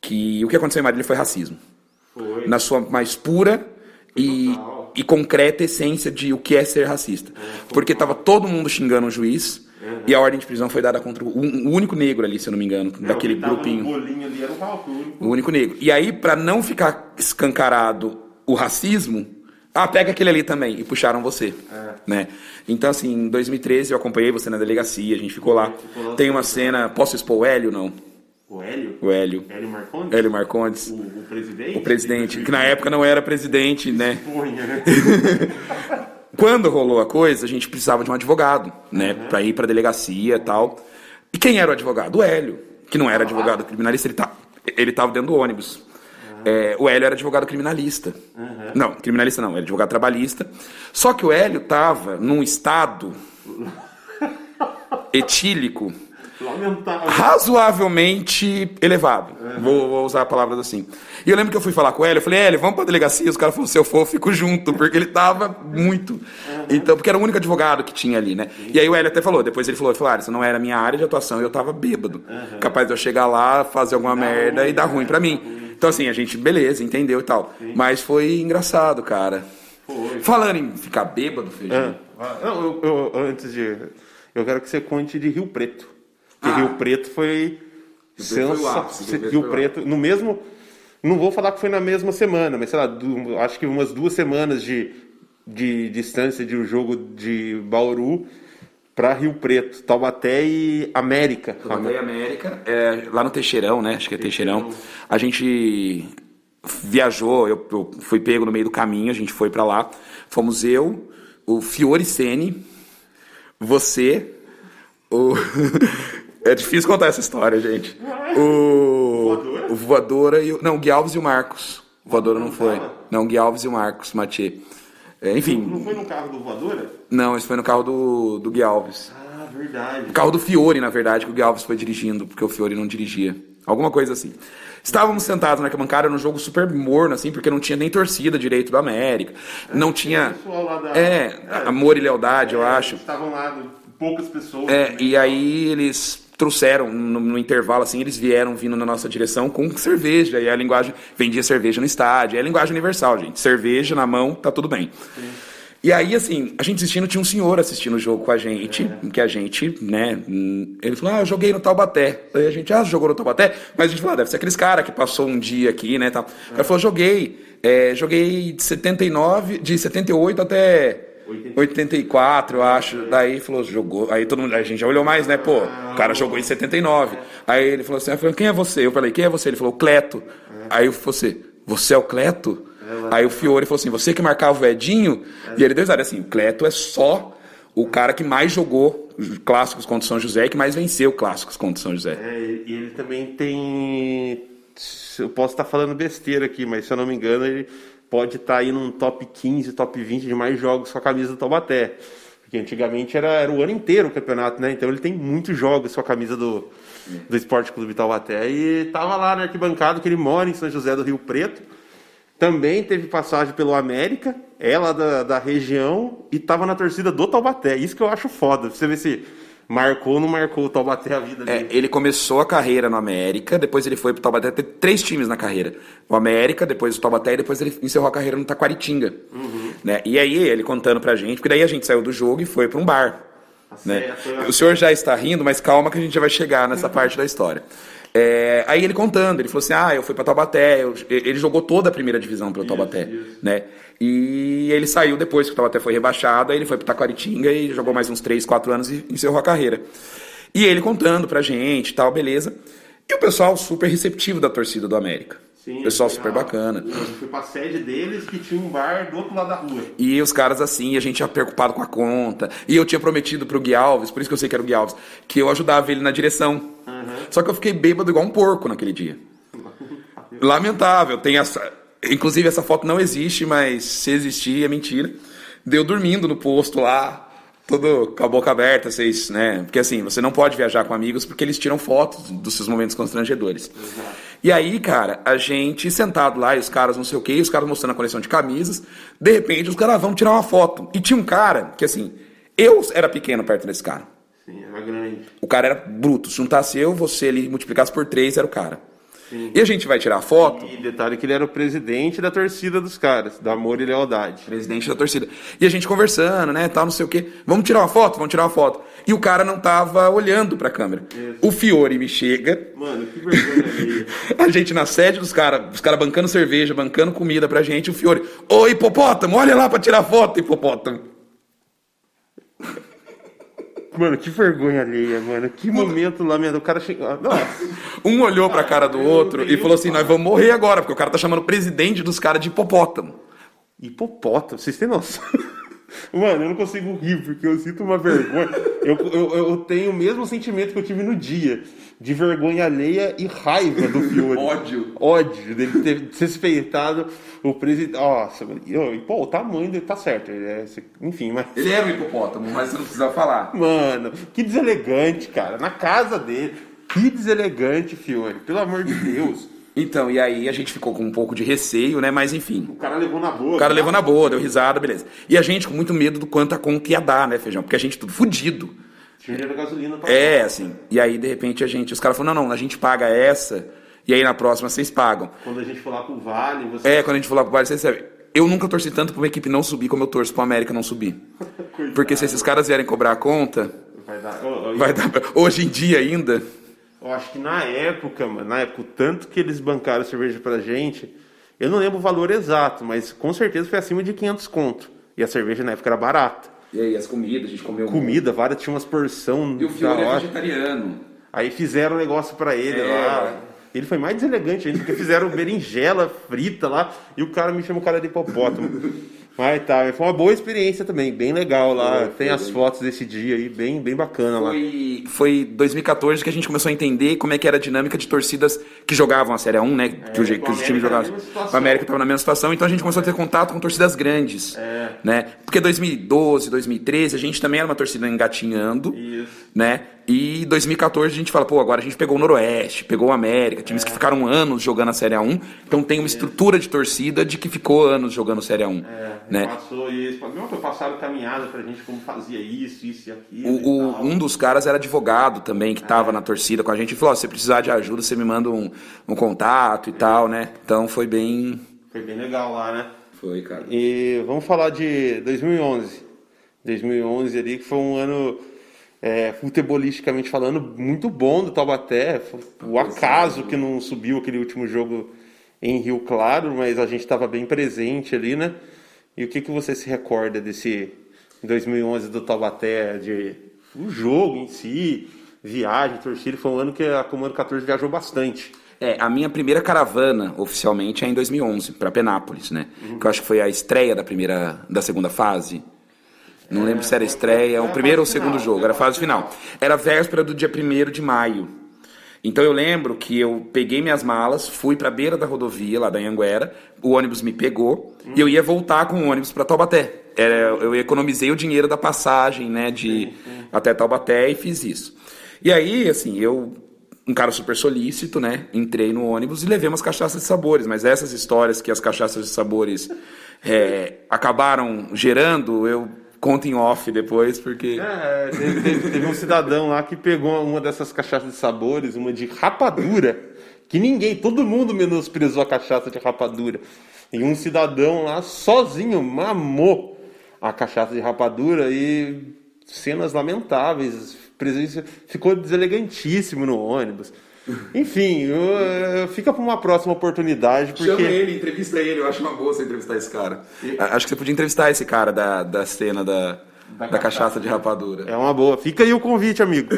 [0.01, 1.57] que o que aconteceu em Marília foi racismo.
[2.13, 2.47] Foi.
[2.47, 3.65] Na sua mais pura
[4.15, 7.31] e Total e concreta essência de o que é ser racista.
[7.69, 9.65] Porque estava todo mundo xingando o juiz.
[9.81, 9.99] Uhum.
[10.07, 12.51] E a ordem de prisão foi dada contra o, o único negro ali, se eu
[12.51, 13.93] não me engano, não, daquele grupinho.
[13.93, 15.25] Ali era o, único.
[15.25, 15.77] o único negro.
[15.79, 19.27] E aí, para não ficar escancarado o racismo,
[19.75, 20.79] ah, pega aquele ali também.
[20.79, 21.53] E puxaram você.
[21.71, 21.93] É.
[22.07, 22.27] Né?
[22.67, 25.71] Então, assim, em 2013 eu acompanhei você na delegacia, a gente ficou lá.
[25.71, 26.87] Ficou Tem uma cena.
[26.87, 27.91] Posso expor o Hélio não?
[28.47, 28.97] O Hélio?
[29.01, 29.45] O Hélio.
[29.49, 30.13] Hélio Marcondes?
[30.13, 30.87] Hélio Marcondes.
[30.87, 31.77] O, o presidente?
[31.77, 34.19] O presidente, que na época não era presidente, né?
[36.37, 39.13] Quando rolou a coisa, a gente precisava de um advogado, né?
[39.13, 39.27] Uhum.
[39.27, 40.79] Pra ir pra delegacia e tal.
[41.33, 42.17] E quem era o advogado?
[42.17, 43.25] O Hélio, que não era ah.
[43.25, 44.31] advogado criminalista, ele, tá,
[44.77, 45.77] ele tava dentro do ônibus.
[45.77, 46.41] Uhum.
[46.45, 48.13] É, o Hélio era advogado criminalista.
[48.37, 48.71] Uhum.
[48.75, 50.47] Não, criminalista não, era advogado trabalhista.
[50.93, 53.11] Só que o Hélio tava num estado
[55.11, 55.91] etílico
[56.41, 57.09] Lamentável.
[57.09, 59.33] razoavelmente elevado.
[59.39, 59.61] Uhum.
[59.61, 60.85] Vou, vou, usar palavras assim.
[61.25, 63.29] E eu lembro que eu fui falar com ele, eu falei, ele, vamos pra delegacia?
[63.29, 66.19] Os caras falaram, se eu for, eu fico junto, porque ele tava muito.
[66.69, 68.47] Então, porque era o único advogado que tinha ali, né?
[68.73, 70.57] E aí o Hélio até falou, depois ele falou, ele falou, ah, isso não era
[70.57, 72.23] a minha área de atuação, e eu tava bêbado.
[72.59, 75.41] Capaz de eu chegar lá, fazer alguma dá merda ruim, e dar ruim para mim.
[75.77, 77.53] Então, assim, a gente, beleza, entendeu e tal.
[77.59, 77.73] Sim.
[77.75, 79.43] Mas foi engraçado, cara.
[79.85, 80.19] Foi.
[80.21, 81.95] Falando em ficar bêbado, Feijão.
[82.19, 82.37] Ah.
[82.43, 83.77] Não, eu, eu, antes de.
[84.33, 85.94] Eu quero que você conte de Rio Preto.
[86.39, 86.63] Porque ah.
[86.63, 87.59] Rio Preto foi
[88.17, 88.89] sensacional.
[89.29, 90.39] Rio Preto, no mesmo.
[91.01, 92.97] Não vou falar que foi na mesma semana, mas sei lá,
[93.43, 94.91] acho que umas duas semanas de,
[95.45, 98.25] de distância de um jogo de Bauru
[98.95, 101.53] para Rio Preto, Taubaté e América.
[101.53, 103.95] Taubaté e América, é, lá no Teixeirão, né?
[103.95, 104.63] Acho que é Teixeirão.
[104.63, 104.85] Teixeirão.
[105.07, 106.09] A gente
[106.83, 109.91] viajou, eu, eu, fui pego no meio do caminho, a gente foi para lá.
[110.29, 111.11] Fomos eu,
[111.45, 112.65] o Fiore Sene,
[113.59, 114.31] você,
[115.11, 115.33] o
[116.45, 117.99] É difícil contar essa história, gente.
[118.37, 119.71] O, Voadora?
[119.71, 120.59] o Voadora e o.
[120.61, 121.81] Não, o Gui Alves e o Marcos.
[122.05, 122.81] O Voadora não foi.
[123.09, 124.61] Não, o Gui Alves e o Marcos Mathieu.
[125.21, 125.61] É, enfim.
[125.61, 126.91] Não, não, foi no carro do Voadora?
[127.09, 129.11] Não, esse foi no carro do, do Gui Alves.
[129.15, 130.09] Ah, verdade.
[130.09, 132.75] O carro do Fiore, na verdade, que o Gui Alves foi dirigindo, porque o Fiore
[132.75, 133.35] não dirigia.
[133.65, 134.33] Alguma coisa assim.
[134.83, 138.69] Estávamos sentados na arquibancada num jogo super morno, assim, porque não tinha nem torcida direito
[138.69, 139.33] do América.
[139.73, 140.35] Não tinha.
[140.45, 140.99] Da...
[140.99, 142.95] É, amor e lealdade, é, eu acho.
[142.95, 143.57] Estavam lá
[143.97, 144.67] poucas pessoas.
[144.67, 149.49] É, e aí eles trouxeram no, no, intervalo assim, eles vieram vindo na nossa direção
[149.49, 153.39] com cerveja e a linguagem vendia cerveja no estádio, é a linguagem universal, gente.
[153.39, 154.91] Cerveja na mão, tá tudo bem.
[155.15, 155.29] Sim.
[155.85, 158.89] E aí, assim, a gente assistindo, tinha um senhor assistindo o jogo com a gente,
[159.05, 159.09] é.
[159.11, 160.17] que a gente, né,
[160.81, 162.21] ele falou, ah, eu joguei no Taubaté.
[162.33, 163.53] Aí a gente, ah, jogou no Taubaté?
[163.77, 166.09] Mas a gente falou, ah, deve ser aqueles cara que passou um dia aqui, né,
[166.09, 166.25] tal.
[166.49, 166.55] É.
[166.55, 171.14] Ele falou, joguei, é, joguei de 79, de 78 até
[171.55, 173.05] 84, eu acho.
[173.07, 174.11] Daí falou, jogou.
[174.11, 175.37] Aí todo mundo, a gente já olhou mais, né?
[175.37, 177.17] Pô, o cara jogou em 79.
[177.47, 178.85] Aí ele falou assim: eu falei, quem é você?
[178.85, 179.49] Eu falei, quem é você?
[179.49, 180.23] Ele falou, Cleto.
[180.69, 182.65] Aí eu falei, você é o Cleto?
[183.11, 185.23] Aí o Fiore falou assim: você que marcava o Edinho?
[185.57, 187.37] E ele deu risada assim: o Cleto é só
[187.73, 189.09] o cara que mais jogou
[189.43, 192.17] clássicos contra o São José e que mais venceu clássicos contra o São José.
[192.21, 194.43] É, e ele também tem.
[195.17, 197.67] Eu posso estar falando besteira aqui, mas se eu não me engano, ele
[198.15, 201.37] pode estar aí num top 15, top 20 de mais jogos com a camisa do
[201.37, 201.95] Taubaté.
[202.41, 204.71] Porque antigamente era, era o ano inteiro o campeonato, né?
[204.71, 206.69] Então ele tem muitos jogos com a camisa do,
[207.29, 208.49] do Esporte Clube Taubaté.
[208.49, 211.61] E tava lá na arquibancada, que ele mora em São José do Rio Preto.
[212.39, 217.75] Também teve passagem pelo América, ela da, da região, e tava na torcida do Taubaté.
[217.75, 218.69] Isso que eu acho foda.
[218.69, 219.25] Você vê se
[219.67, 221.67] marcou ou não marcou o Taubaté a vida dele.
[221.71, 225.27] É, ele começou a carreira no América, depois ele foi pro Taubaté, teve três times
[225.27, 225.75] na carreira.
[226.07, 229.13] O América, depois o Taubaté e depois ele encerrou a carreira no Taquaritinga.
[229.33, 229.73] Uhum.
[229.83, 230.01] Né?
[230.05, 232.67] E aí ele contando pra gente, porque daí a gente saiu do jogo e foi
[232.67, 233.23] para um bar.
[233.69, 234.15] Tá né?
[234.47, 237.17] O senhor já está rindo, mas calma que a gente já vai chegar nessa parte
[237.17, 237.63] da história.
[238.17, 241.61] É, aí ele contando, ele falou assim: ah, eu fui para Taubaté, eu, ele jogou
[241.61, 243.39] toda a primeira divisão pelo Taubaté, isso.
[243.43, 243.63] né?
[243.99, 247.73] E ele saiu depois que o Taubaté foi rebaixado, aí ele foi para Taquaritinga e
[247.73, 249.81] jogou mais uns 3, 4 anos e encerrou a carreira.
[250.53, 252.55] E ele contando pra gente tal, beleza.
[253.09, 255.37] E o pessoal super receptivo da torcida do América.
[255.65, 256.85] Sim, pessoal super bacana.
[256.87, 259.81] Eu fui pra sede deles que tinha um bar do outro lado da rua.
[259.97, 262.51] E os caras assim, a gente ia preocupado com a conta.
[262.67, 264.65] E eu tinha prometido pro Gui Alves, por isso que eu sei que era o
[264.65, 264.95] Gui Alves,
[265.27, 266.61] que eu ajudava ele na direção.
[266.85, 267.15] Uhum.
[267.31, 269.17] Só que eu fiquei bêbado igual um porco naquele dia.
[270.39, 271.17] Lamentável.
[271.17, 271.73] Tem essa.
[272.07, 275.11] Inclusive, essa foto não existe, mas se existir, é mentira.
[275.65, 277.27] Deu dormindo no posto lá,
[277.65, 279.63] todo com a boca aberta, vocês, né?
[279.63, 282.95] Porque assim, você não pode viajar com amigos porque eles tiram fotos dos seus momentos
[282.95, 283.71] constrangedores.
[283.75, 284.24] Exato.
[284.45, 287.49] E aí, cara, a gente sentado lá e os caras não sei o que, os
[287.49, 288.83] caras mostrando a coleção de camisas,
[289.19, 290.87] de repente os caras vão tirar uma foto.
[290.93, 292.13] E tinha um cara que assim,
[292.55, 294.03] eu era pequeno perto desse cara.
[294.45, 295.21] Sim, era grande.
[295.41, 296.29] O cara era bruto.
[296.29, 298.79] Se juntasse eu, você ali multiplicasse por três, era o cara.
[299.29, 299.51] Sim.
[299.53, 300.65] E a gente vai tirar foto.
[300.65, 304.43] E detalhe que ele era o presidente da torcida dos caras, da Amor e Lealdade.
[304.43, 305.27] Presidente da torcida.
[305.59, 307.27] E a gente conversando, né, tal, não sei o quê.
[307.45, 308.15] Vamos tirar uma foto?
[308.15, 308.81] Vamos tirar uma foto.
[309.07, 311.03] E o cara não tava olhando pra câmera.
[311.11, 311.39] Isso.
[311.41, 312.69] O Fiore me chega.
[312.75, 314.05] Mano, que vergonha
[314.37, 317.89] A gente na sede dos caras, os caras bancando cerveja, bancando comida pra gente.
[317.89, 321.14] O Fiore, ô hipopótamo, olha lá pra tirar foto, hipopótamo.
[323.97, 325.49] Mano, que vergonha alheia, mano.
[325.49, 327.07] Que momento lá, O cara chegou.
[327.21, 327.47] Nossa.
[328.03, 330.95] Um olhou pra cara do outro e falou assim: Nós vamos morrer agora, porque o
[330.95, 333.15] cara tá chamando o presidente dos caras de hipopótamo.
[333.81, 334.59] Hipopótamo?
[334.59, 335.23] Vocês têm noção?
[336.11, 338.49] Mano, eu não consigo rir porque eu sinto uma vergonha.
[338.81, 341.63] Eu, eu, eu tenho o mesmo sentimento que eu tive no dia
[341.99, 344.37] de vergonha alheia e raiva do Fiore.
[344.39, 344.91] Ódio.
[344.99, 347.07] Ódio dele ter desrespeitado
[347.41, 347.93] o presidente.
[347.93, 350.31] Nossa, e, pô, o tamanho dele tá certo.
[350.31, 350.65] Ele é,
[351.01, 351.47] enfim, mas.
[351.55, 353.55] Ele era um hipopótamo, mas você não precisa falar.
[353.55, 355.57] Mano, que deselegante, cara.
[355.57, 356.53] Na casa dele.
[356.89, 358.39] Que deselegante, Fiore.
[358.45, 359.49] Pelo amor de Deus.
[359.77, 362.09] Então, e aí a gente ficou com um pouco de receio, né?
[362.09, 362.65] Mas enfim.
[362.69, 363.55] O cara levou na boa.
[363.57, 363.75] O cara né?
[363.75, 365.05] levou na boa, deu risada, beleza.
[365.27, 367.61] E a gente com muito medo do quanto a conta ia dar, né, Feijão?
[367.61, 368.73] Porque a gente tudo fudido.
[369.25, 370.75] Dinheiro da gasolina tá É, assim.
[370.89, 371.93] E aí, de repente, a gente.
[371.93, 373.67] Os caras falaram, não, não, a gente paga essa,
[374.07, 375.31] e aí na próxima vocês pagam.
[375.43, 376.87] Quando a gente for lá pro Vale, você.
[376.87, 378.03] É, quando a gente for lá pro Vale, você recebe.
[378.33, 380.83] Eu nunca torci tanto pra uma equipe não subir como eu torço pro América não
[380.83, 381.15] subir.
[381.95, 383.71] Porque se esses caras vierem cobrar a conta.
[384.05, 384.41] Vai dar.
[384.43, 385.09] Oh, vai dar.
[385.33, 386.43] Hoje em dia ainda.
[387.01, 390.59] Eu acho que na época, mano, na época, o tanto que eles bancaram cerveja pra
[390.59, 391.15] gente,
[391.59, 394.91] eu não lembro o valor exato, mas com certeza foi acima de 500 conto.
[395.17, 396.49] E a cerveja na época era barata.
[396.75, 397.85] E aí, as comidas, a gente comeu.
[397.87, 398.33] Comida, muito.
[398.33, 399.57] várias, tinha umas porção.
[399.59, 400.99] E o Fiore é vegetariano.
[401.31, 402.83] Aí fizeram um negócio para ele é.
[402.83, 403.41] lá.
[403.73, 407.79] Ele foi mais deselegante ainda, porque fizeram berinjela frita lá, e o cara me chama
[407.79, 408.93] o cara de hipopótamo.
[409.37, 411.99] Mas tá, foi uma boa experiência também, bem legal lá.
[411.99, 415.09] Foi, Tem as fotos desse dia aí, bem, bem bacana foi, lá.
[415.09, 418.07] Foi 2014 que a gente começou a entender como é que era a dinâmica de
[418.07, 418.57] torcidas
[418.87, 419.85] que jogavam a Série 1, né?
[419.85, 421.13] É, que, o, que os times jogavam.
[421.51, 423.93] O América estava na mesma situação, então a gente começou a ter contato com torcidas
[423.93, 424.55] grandes.
[424.57, 424.91] É.
[425.03, 425.25] Né?
[425.45, 428.95] Porque 2012, 2013, a gente também era uma torcida engatinhando.
[428.95, 429.45] Isso.
[429.53, 429.81] Né?
[430.07, 433.63] E 2014 a gente fala, pô, agora a gente pegou o Noroeste, pegou o América,
[433.63, 433.85] times é.
[433.85, 437.49] que ficaram anos jogando a Série A1, então tem uma estrutura de torcida de que
[437.49, 438.85] ficou anos jogando a Série A1.
[438.85, 439.47] É, né?
[439.47, 443.49] Passou isso, não passaram caminhada pra gente como fazia isso, isso e aquilo.
[443.49, 446.13] O, o um dos caras era advogado também, que estava é.
[446.13, 448.49] na torcida com a gente, e falou, oh, se precisar de ajuda, você me manda
[448.49, 448.71] um,
[449.07, 449.95] um contato e é.
[449.95, 450.49] tal, né?
[450.63, 451.59] Então foi bem...
[451.91, 452.87] Foi bem legal lá, né?
[453.13, 453.65] Foi, cara.
[453.69, 456.03] E vamos falar de 2011.
[456.63, 458.39] 2011 ali, que foi um ano
[459.01, 462.21] é, futebolisticamente falando, muito bom do Taubaté.
[462.63, 465.11] O acaso que não subiu aquele último jogo
[465.61, 468.53] em Rio Claro, mas a gente estava bem presente ali, né?
[469.17, 470.91] E o que, que você se recorda desse,
[471.43, 473.35] em 2011 do Taubaté, de
[473.75, 475.09] o jogo em si,
[475.43, 478.51] viagem, torcida, foi um ano que a Comando 14 viajou bastante.
[478.79, 482.67] É, a minha primeira caravana, oficialmente, é em 2011, para Penápolis, né?
[482.81, 482.99] Uhum.
[482.99, 485.63] Que eu acho que foi a estreia da primeira, da segunda fase.
[486.49, 488.99] Não é, lembro se era estreia, o primeiro ou o segundo jogo, era a fase
[488.99, 489.31] final.
[489.59, 491.64] Era véspera do dia 1 de maio.
[492.27, 495.91] Então eu lembro que eu peguei minhas malas, fui para a beira da rodovia, lá
[495.91, 500.01] da Anhanguera, o ônibus me pegou e eu ia voltar com o ônibus para Taubaté.
[500.17, 503.13] Eu economizei o dinheiro da passagem, né, de
[503.51, 504.97] até Taubaté e fiz isso.
[505.39, 506.53] E aí, assim, eu
[507.07, 508.47] um cara super solícito, né?
[508.51, 512.25] Entrei no ônibus e levei umas cachaças de sabores, mas essas histórias que as cachaças
[512.25, 512.89] de sabores
[513.43, 515.87] é, acabaram gerando, eu
[516.19, 517.79] conta em off depois, porque.
[517.81, 522.11] É, teve, teve, teve, um cidadão lá que pegou uma dessas cachaças de sabores, uma
[522.11, 523.19] de rapadura,
[523.67, 526.59] que ninguém, todo mundo menosprezou a cachaça de rapadura.
[527.11, 529.95] E um cidadão lá sozinho mamou
[530.41, 532.33] a cachaça de rapadura e
[532.65, 534.17] cenas lamentáveis.
[534.37, 537.13] Presença ficou deselegantíssimo no ônibus.
[537.73, 540.73] Enfim, uh, fica para uma próxima oportunidade.
[540.73, 540.85] Porque...
[540.85, 543.41] Chama ele, entrevista ele, eu acho uma boa você entrevistar esse cara.
[543.63, 543.75] E...
[543.79, 546.39] Acho que você podia entrevistar esse cara da, da cena da,
[546.69, 548.09] da, da cachaça de rapadura.
[548.09, 548.57] É uma boa.
[548.57, 549.69] Fica aí o convite, amigo.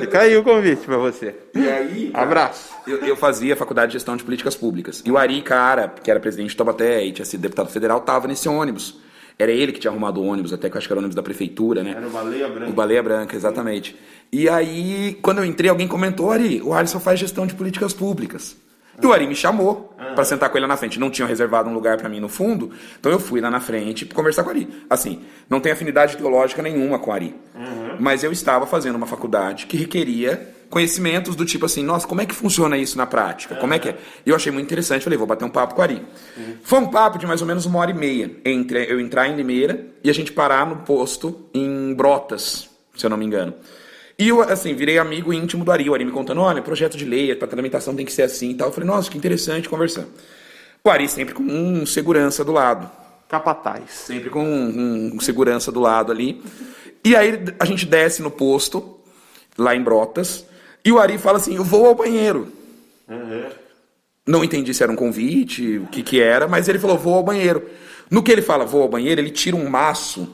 [0.00, 1.34] Fica aí o convite para você.
[1.54, 2.74] E aí, cara, abraço.
[2.86, 5.02] Eu, eu, fazia faculdade de gestão de políticas públicas.
[5.04, 8.28] E o Ari, cara, que era presidente de Taubaté e tinha sido deputado federal, tava
[8.28, 9.05] nesse ônibus.
[9.38, 11.14] Era ele que tinha arrumado o ônibus, até que eu acho que era o ônibus
[11.14, 11.94] da prefeitura, né?
[11.96, 12.70] Era o Baleia Branca.
[12.70, 13.94] O Baleia Branca, exatamente.
[14.32, 18.56] E aí, quando eu entrei, alguém comentou, Ari, o só faz gestão de políticas públicas.
[19.00, 20.14] E o Ari me chamou uhum.
[20.14, 20.98] para sentar com ele na frente.
[20.98, 24.06] Não tinham reservado um lugar para mim no fundo, então eu fui lá na frente
[24.06, 24.68] conversar com o Ari.
[24.88, 25.20] Assim,
[25.50, 27.34] não tem afinidade teológica nenhuma com o Ari.
[27.54, 27.96] Uhum.
[28.00, 32.26] Mas eu estava fazendo uma faculdade que requeria conhecimentos do tipo assim, nossa, como é
[32.26, 33.54] que funciona isso na prática?
[33.56, 33.96] Como é que é?
[34.24, 36.02] E eu achei muito interessante, falei, vou bater um papo com o Ari.
[36.36, 36.56] Uhum.
[36.62, 39.36] Foi um papo de mais ou menos uma hora e meia, entre eu entrar em
[39.36, 43.54] Limeira e a gente parar no posto em Brotas, se eu não me engano.
[44.18, 45.90] E eu, assim, virei amigo íntimo do Ari.
[45.90, 48.54] O Ari me contando, olha, projeto de lei, a tramitação tem que ser assim e
[48.54, 48.68] tal.
[48.68, 50.06] Eu falei, nossa, que interessante conversar.
[50.82, 52.90] O Ari sempre com um segurança do lado.
[53.28, 53.90] Capataz.
[53.90, 56.42] Sempre com um, um segurança do lado ali.
[57.04, 58.98] E aí a gente desce no posto,
[59.58, 60.46] lá em Brotas,
[60.88, 62.52] e o Ari fala assim, eu vou ao banheiro.
[63.08, 63.44] Uhum.
[64.26, 67.22] Não entendi se era um convite, o que que era, mas ele falou, vou ao
[67.22, 67.62] banheiro.
[68.10, 70.28] No que ele fala, vou ao banheiro, ele tira um maço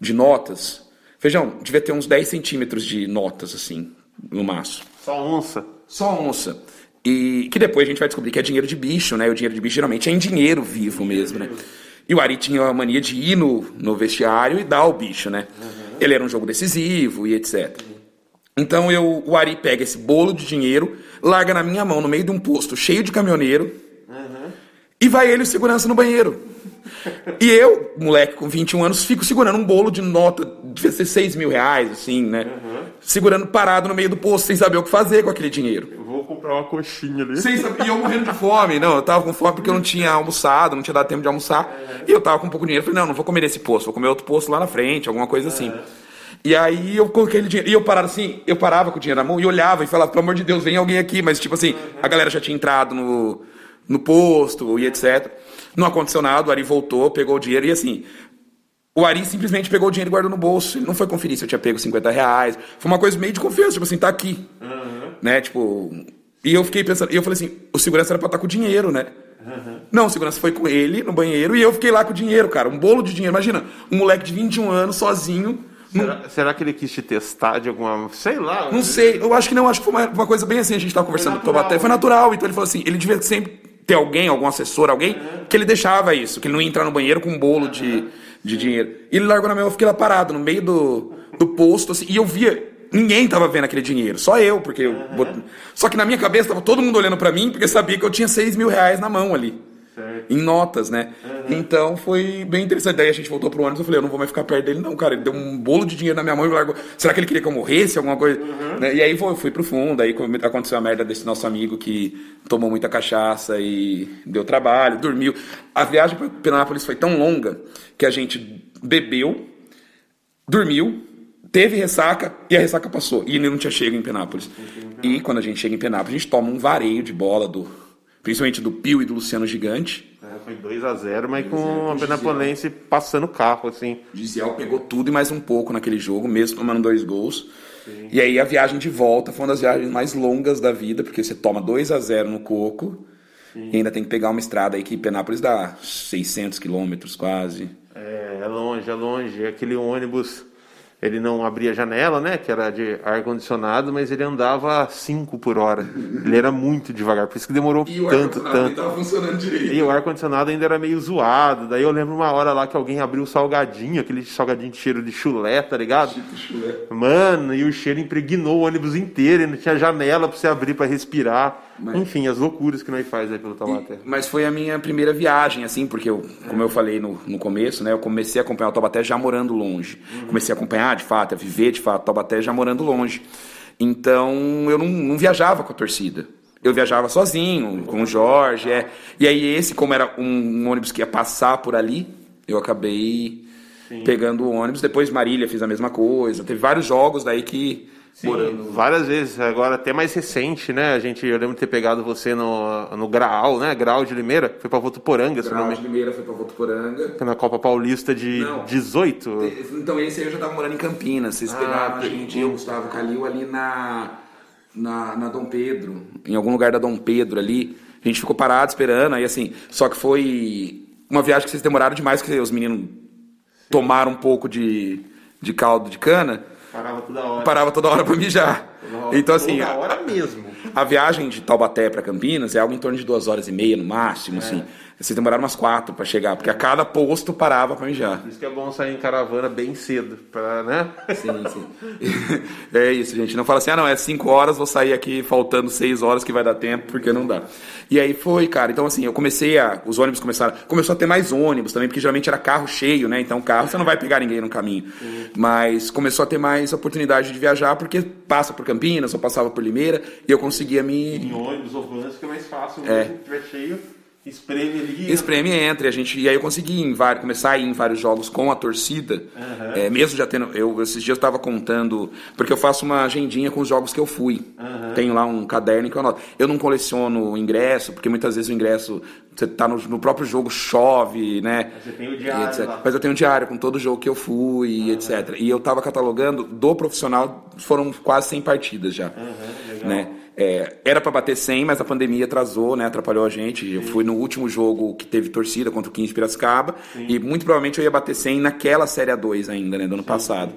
[0.00, 0.84] de notas
[1.24, 3.90] Feijão, devia ter uns 10 centímetros de notas, assim,
[4.30, 4.84] no maço.
[5.02, 5.64] Só onça?
[5.88, 6.62] Só onça.
[7.02, 9.26] E que depois a gente vai descobrir que é dinheiro de bicho, né?
[9.30, 11.48] O dinheiro de bicho geralmente é em dinheiro vivo mesmo, né?
[12.06, 15.30] E o Ari tinha a mania de ir no, no vestiário e dar ao bicho,
[15.30, 15.48] né?
[15.58, 15.96] Uhum.
[15.98, 17.80] Ele era um jogo decisivo e etc.
[18.56, 22.22] Então eu, o Ari pega esse bolo de dinheiro, larga na minha mão, no meio
[22.22, 23.72] de um posto cheio de caminhoneiro,
[24.08, 24.52] uhum.
[25.00, 26.40] e vai ele segurança no banheiro.
[27.40, 31.34] E eu, moleque com 21 anos, fico segurando um bolo de nota, devia ser 6
[31.34, 32.44] mil reais, assim, né?
[32.44, 32.82] Uhum.
[33.00, 35.88] Segurando parado no meio do posto, sem saber o que fazer com aquele dinheiro.
[35.92, 37.36] Eu vou comprar uma coxinha ali.
[37.36, 38.78] Sem saber, e eu morrendo de fome.
[38.78, 41.28] Não, eu tava com fome porque eu não tinha almoçado, não tinha dado tempo de
[41.28, 41.64] almoçar.
[41.64, 42.04] Uhum.
[42.06, 42.86] E eu tava com pouco de dinheiro.
[42.86, 45.26] Falei, não, não vou comer nesse posto, vou comer outro posto lá na frente, alguma
[45.26, 45.72] coisa assim.
[46.44, 47.70] E aí eu coloquei aquele dinheiro.
[47.70, 50.10] E eu parava assim, eu parava com o dinheiro na mão e olhava e falava,
[50.10, 51.22] pelo amor de Deus, vem alguém aqui.
[51.22, 53.42] Mas, tipo assim, a galera já tinha entrado no,
[53.88, 55.30] no posto e etc.
[55.74, 58.04] Não aconteceu nada, o Ari voltou, pegou o dinheiro e assim.
[58.94, 60.76] O Ari simplesmente pegou o dinheiro e guardou no bolso.
[60.76, 62.58] Ele não foi conferir se eu tinha pego 50 reais.
[62.78, 64.46] Foi uma coisa meio de confiança, tipo assim, tá aqui.
[64.60, 65.12] Uhum.
[65.22, 65.40] Né?
[65.40, 65.90] Tipo.
[66.44, 68.44] E eu fiquei pensando, e eu falei assim, o segurança era pra estar tá com
[68.44, 69.06] o dinheiro, né?
[69.46, 69.80] Uhum.
[69.90, 72.50] Não, o segurança foi com ele no banheiro e eu fiquei lá com o dinheiro,
[72.50, 72.68] cara.
[72.68, 73.32] Um bolo de dinheiro.
[73.32, 75.64] Imagina, um moleque de 21 anos, sozinho.
[76.00, 78.08] Será, será, que ele quis te testar de alguma.
[78.12, 78.70] Sei lá.
[78.72, 80.78] Não sei, eu acho que não, acho que foi uma, uma coisa bem assim, a
[80.78, 81.78] gente tava conversando com o Tobaté.
[81.78, 83.52] Foi natural, então ele falou assim, ele devia sempre
[83.86, 85.16] ter alguém, algum assessor, alguém,
[85.48, 88.04] que ele deixava isso, que ele não ia entrar no banheiro com um bolo de,
[88.42, 88.90] de dinheiro.
[89.12, 91.92] E ele largou na minha mão, eu fiquei lá parado, no meio do, do posto,
[91.92, 94.94] assim, e eu via, ninguém tava vendo aquele dinheiro, só eu, porque eu,
[95.74, 98.10] Só que na minha cabeça tava todo mundo olhando para mim, porque sabia que eu
[98.10, 99.60] tinha 6 mil reais na mão ali.
[99.94, 100.32] Certo.
[100.32, 101.14] Em notas, né?
[101.24, 101.58] Uhum.
[101.58, 102.96] Então foi bem interessante.
[102.96, 104.80] Daí a gente voltou pro ônibus eu falei, eu não vou mais ficar perto dele,
[104.80, 105.14] não, cara.
[105.14, 106.74] Ele deu um bolo de dinheiro na minha mão e largou.
[106.98, 107.96] Será que ele queria que eu morresse?
[107.96, 108.40] Alguma coisa?
[108.40, 108.80] Uhum.
[108.80, 108.94] Né?
[108.96, 112.68] E aí foi, fui pro fundo, aí aconteceu a merda desse nosso amigo que tomou
[112.68, 115.32] muita cachaça e deu trabalho, dormiu.
[115.72, 117.60] A viagem para Penápolis foi tão longa
[117.96, 119.46] que a gente bebeu,
[120.48, 121.04] dormiu,
[121.52, 123.22] teve ressaca e a ressaca passou.
[123.28, 124.50] E ele não tinha chego em Penápolis.
[125.04, 127.83] E quando a gente chega em Penápolis, a gente toma um vareio de bola do
[128.24, 130.10] principalmente do Pio e do Luciano Gigante.
[130.22, 133.98] É, foi 2 a 0 mas com a Penapolense passando o carro, assim.
[134.14, 137.50] Gisel pegou tudo e mais um pouco naquele jogo, mesmo tomando dois gols.
[137.84, 138.08] Sim.
[138.10, 141.22] E aí a viagem de volta foi uma das viagens mais longas da vida, porque
[141.22, 143.06] você toma 2 a 0 no Coco
[143.52, 143.68] Sim.
[143.70, 147.68] e ainda tem que pegar uma estrada aí que Penápolis dá 600 quilômetros quase.
[147.94, 149.46] É, é longe, é longe.
[149.46, 150.46] Aquele ônibus
[151.02, 155.38] ele não abria janela, né, que era de ar condicionado, mas ele andava a 5
[155.38, 155.86] por hora.
[156.24, 158.76] Ele era muito devagar, por isso que demorou E tanto, ar-condicionado tanto.
[158.76, 159.74] tava funcionando direito.
[159.74, 161.68] E o ar condicionado ainda era meio zoado.
[161.68, 165.02] Daí eu lembro uma hora lá que alguém abriu o salgadinho, aquele salgadinho de cheiro
[165.02, 166.14] de chulé, tá ligado?
[166.90, 170.74] Mano, e o cheiro impregnou o ônibus inteiro, e não tinha janela pra você abrir
[170.74, 171.63] pra respirar.
[171.78, 173.98] Mas- Enfim, as loucuras que nós faz aí pelo Taubaté.
[174.04, 177.82] Mas foi a minha primeira viagem, assim, porque eu, como eu falei no, no começo,
[177.82, 177.92] né?
[177.92, 180.00] Eu comecei a acompanhar o Taubaté já morando longe.
[180.26, 183.22] Comecei a acompanhar, de fato, a viver, de fato, o Taubaté já morando longe.
[183.78, 184.32] Então,
[184.70, 186.26] eu não, não viajava com a torcida.
[186.62, 188.88] Eu viajava sozinho, com o Jorge, é.
[189.20, 192.06] E aí esse, como era um, um ônibus que ia passar por ali,
[192.48, 193.44] eu acabei
[194.04, 194.80] pegando o ônibus.
[194.80, 196.42] Depois Marília fez a mesma coisa.
[196.44, 197.90] Teve vários jogos daí que...
[198.22, 198.70] Morando.
[198.70, 200.94] Várias vezes, agora até mais recente, né?
[200.94, 203.74] A gente, eu lembro de ter pegado você no, no Graal, né?
[203.74, 207.16] Graal de Limeira, foi pra Votuporanga, se não me Limeira foi pra Votuporanga.
[207.24, 208.64] na Copa Paulista de Não.
[208.64, 209.30] 18.
[209.72, 211.34] Então esse aí eu já tava morando em Campinas.
[211.34, 214.12] Vocês Ah, pegaram a gente, eu, Gustavo Calil, ali na,
[214.74, 216.02] na, na Dom Pedro.
[216.24, 217.76] Em algum lugar da Dom Pedro ali.
[218.04, 219.14] A gente ficou parado esperando.
[219.14, 222.88] Aí assim, só que foi uma viagem que vocês demoraram demais, que os meninos
[223.68, 225.00] tomaram um pouco de,
[225.40, 226.44] de caldo de cana.
[226.74, 227.44] Parava toda hora.
[227.44, 228.66] Parava toda hora pra mijar.
[228.92, 229.16] Hora.
[229.18, 230.44] Então assim, Toda a, hora mesmo.
[230.74, 233.76] a viagem de Taubaté para Campinas é algo em torno de duas horas e meia
[233.76, 234.64] no máximo, assim.
[234.98, 238.20] Vocês demoraram umas quatro para chegar, porque a cada posto parava para mijar.
[238.20, 240.88] Por isso que é bom sair em caravana bem cedo, pra, né?
[241.14, 242.44] Sim, sim.
[242.72, 243.36] É isso, gente.
[243.36, 246.32] Não fala assim, ah, não, é 5 horas, vou sair aqui faltando 6 horas que
[246.32, 247.42] vai dar tempo, porque não dá.
[247.90, 248.72] E aí foi, cara.
[248.72, 249.82] Então, assim, eu comecei a.
[249.84, 250.54] Os ônibus começaram.
[250.68, 253.20] Começou a ter mais ônibus também, porque geralmente era carro cheio, né?
[253.20, 254.84] Então, carro você não vai pegar ninguém no caminho.
[255.36, 259.62] Mas começou a ter mais oportunidade de viajar, porque passa por Campinas, ou passava por
[259.62, 261.16] Limeira, e eu conseguia me.
[261.16, 262.82] Em ônibus ou vans fica mais fácil.
[262.86, 263.04] É.
[263.04, 263.78] Se tiver cheio,
[264.26, 265.12] espreme ali.
[265.12, 268.28] Espreme entre a gente e aí eu consegui vários, começar a ir em vários jogos
[268.28, 269.22] com a torcida.
[269.74, 273.50] É, mesmo já tendo eu esses dias eu estava contando porque eu faço uma agendinha
[273.50, 274.42] com os jogos que eu fui.
[274.94, 276.20] Tenho lá um caderno que eu anoto.
[276.38, 279.02] Eu não coleciono ingresso porque muitas vezes o ingresso
[279.34, 281.72] você tá no, no próprio jogo chove né?
[281.82, 284.70] Você tem o diário mas eu tenho um diário com todo jogo que eu fui
[284.70, 289.10] e etc e eu estava catalogando do profissional foram quase 100 partidas já.
[289.84, 292.86] Né é, era para bater 100, mas a pandemia atrasou, né?
[292.86, 293.70] Atrapalhou a gente.
[293.70, 296.74] Eu fui no último jogo que teve torcida contra o 15 de Piracicaba
[297.08, 299.86] e muito provavelmente eu ia bater 100 naquela Série A2 ainda, né?
[299.86, 300.54] Do ano passado.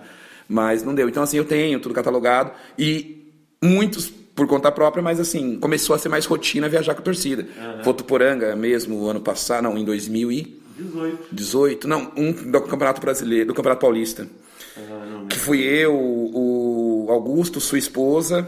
[0.50, 1.08] Mas não deu.
[1.08, 6.00] Então, assim, eu tenho tudo catalogado e muitos por conta própria, mas assim, começou a
[6.00, 7.48] ser mais rotina viajar com a torcida.
[7.84, 11.88] Votuporanga mesmo, ano passado, não, em 2018, 18.
[11.88, 14.28] não, um do Campeonato Brasileiro, do Campeonato Paulista.
[15.28, 18.48] Que fui eu, o Augusto, sua esposa,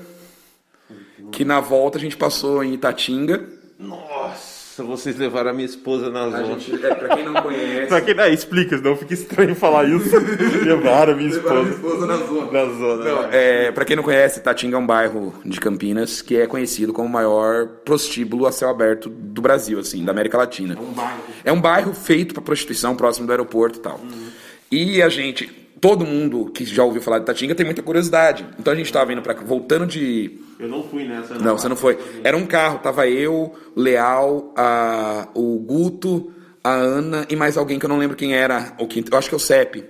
[1.31, 3.43] que na volta a gente passou em Itatinga.
[3.79, 6.45] Nossa, vocês levaram a minha esposa na A zona.
[6.59, 10.15] gente, é, pra quem não conhece, Pra quem não explica, senão fica estranho falar isso.
[10.65, 11.69] levaram a minha esposa.
[11.69, 12.51] esposa na zona.
[12.51, 13.03] Na zona.
[13.05, 13.29] Não, né?
[13.31, 17.07] é, pra quem não conhece, Tatinga é um bairro de Campinas que é conhecido como
[17.07, 20.77] o maior prostíbulo a céu aberto do Brasil, assim, da América Latina.
[20.79, 21.19] um bairro.
[21.43, 23.99] É um bairro feito para prostituição, próximo do aeroporto e tal.
[24.71, 25.49] E a gente,
[25.81, 28.45] todo mundo que já ouviu falar de Tatinga tem muita curiosidade.
[28.59, 31.35] Então a gente tava indo para voltando de Eu não fui nessa.
[31.35, 31.97] não, você não foi.
[32.23, 36.31] Era um carro, tava eu, Leal, a, o Guto,
[36.63, 38.73] a Ana e mais alguém que eu não lembro quem era.
[38.79, 39.83] O quinto, eu acho que é o CEP.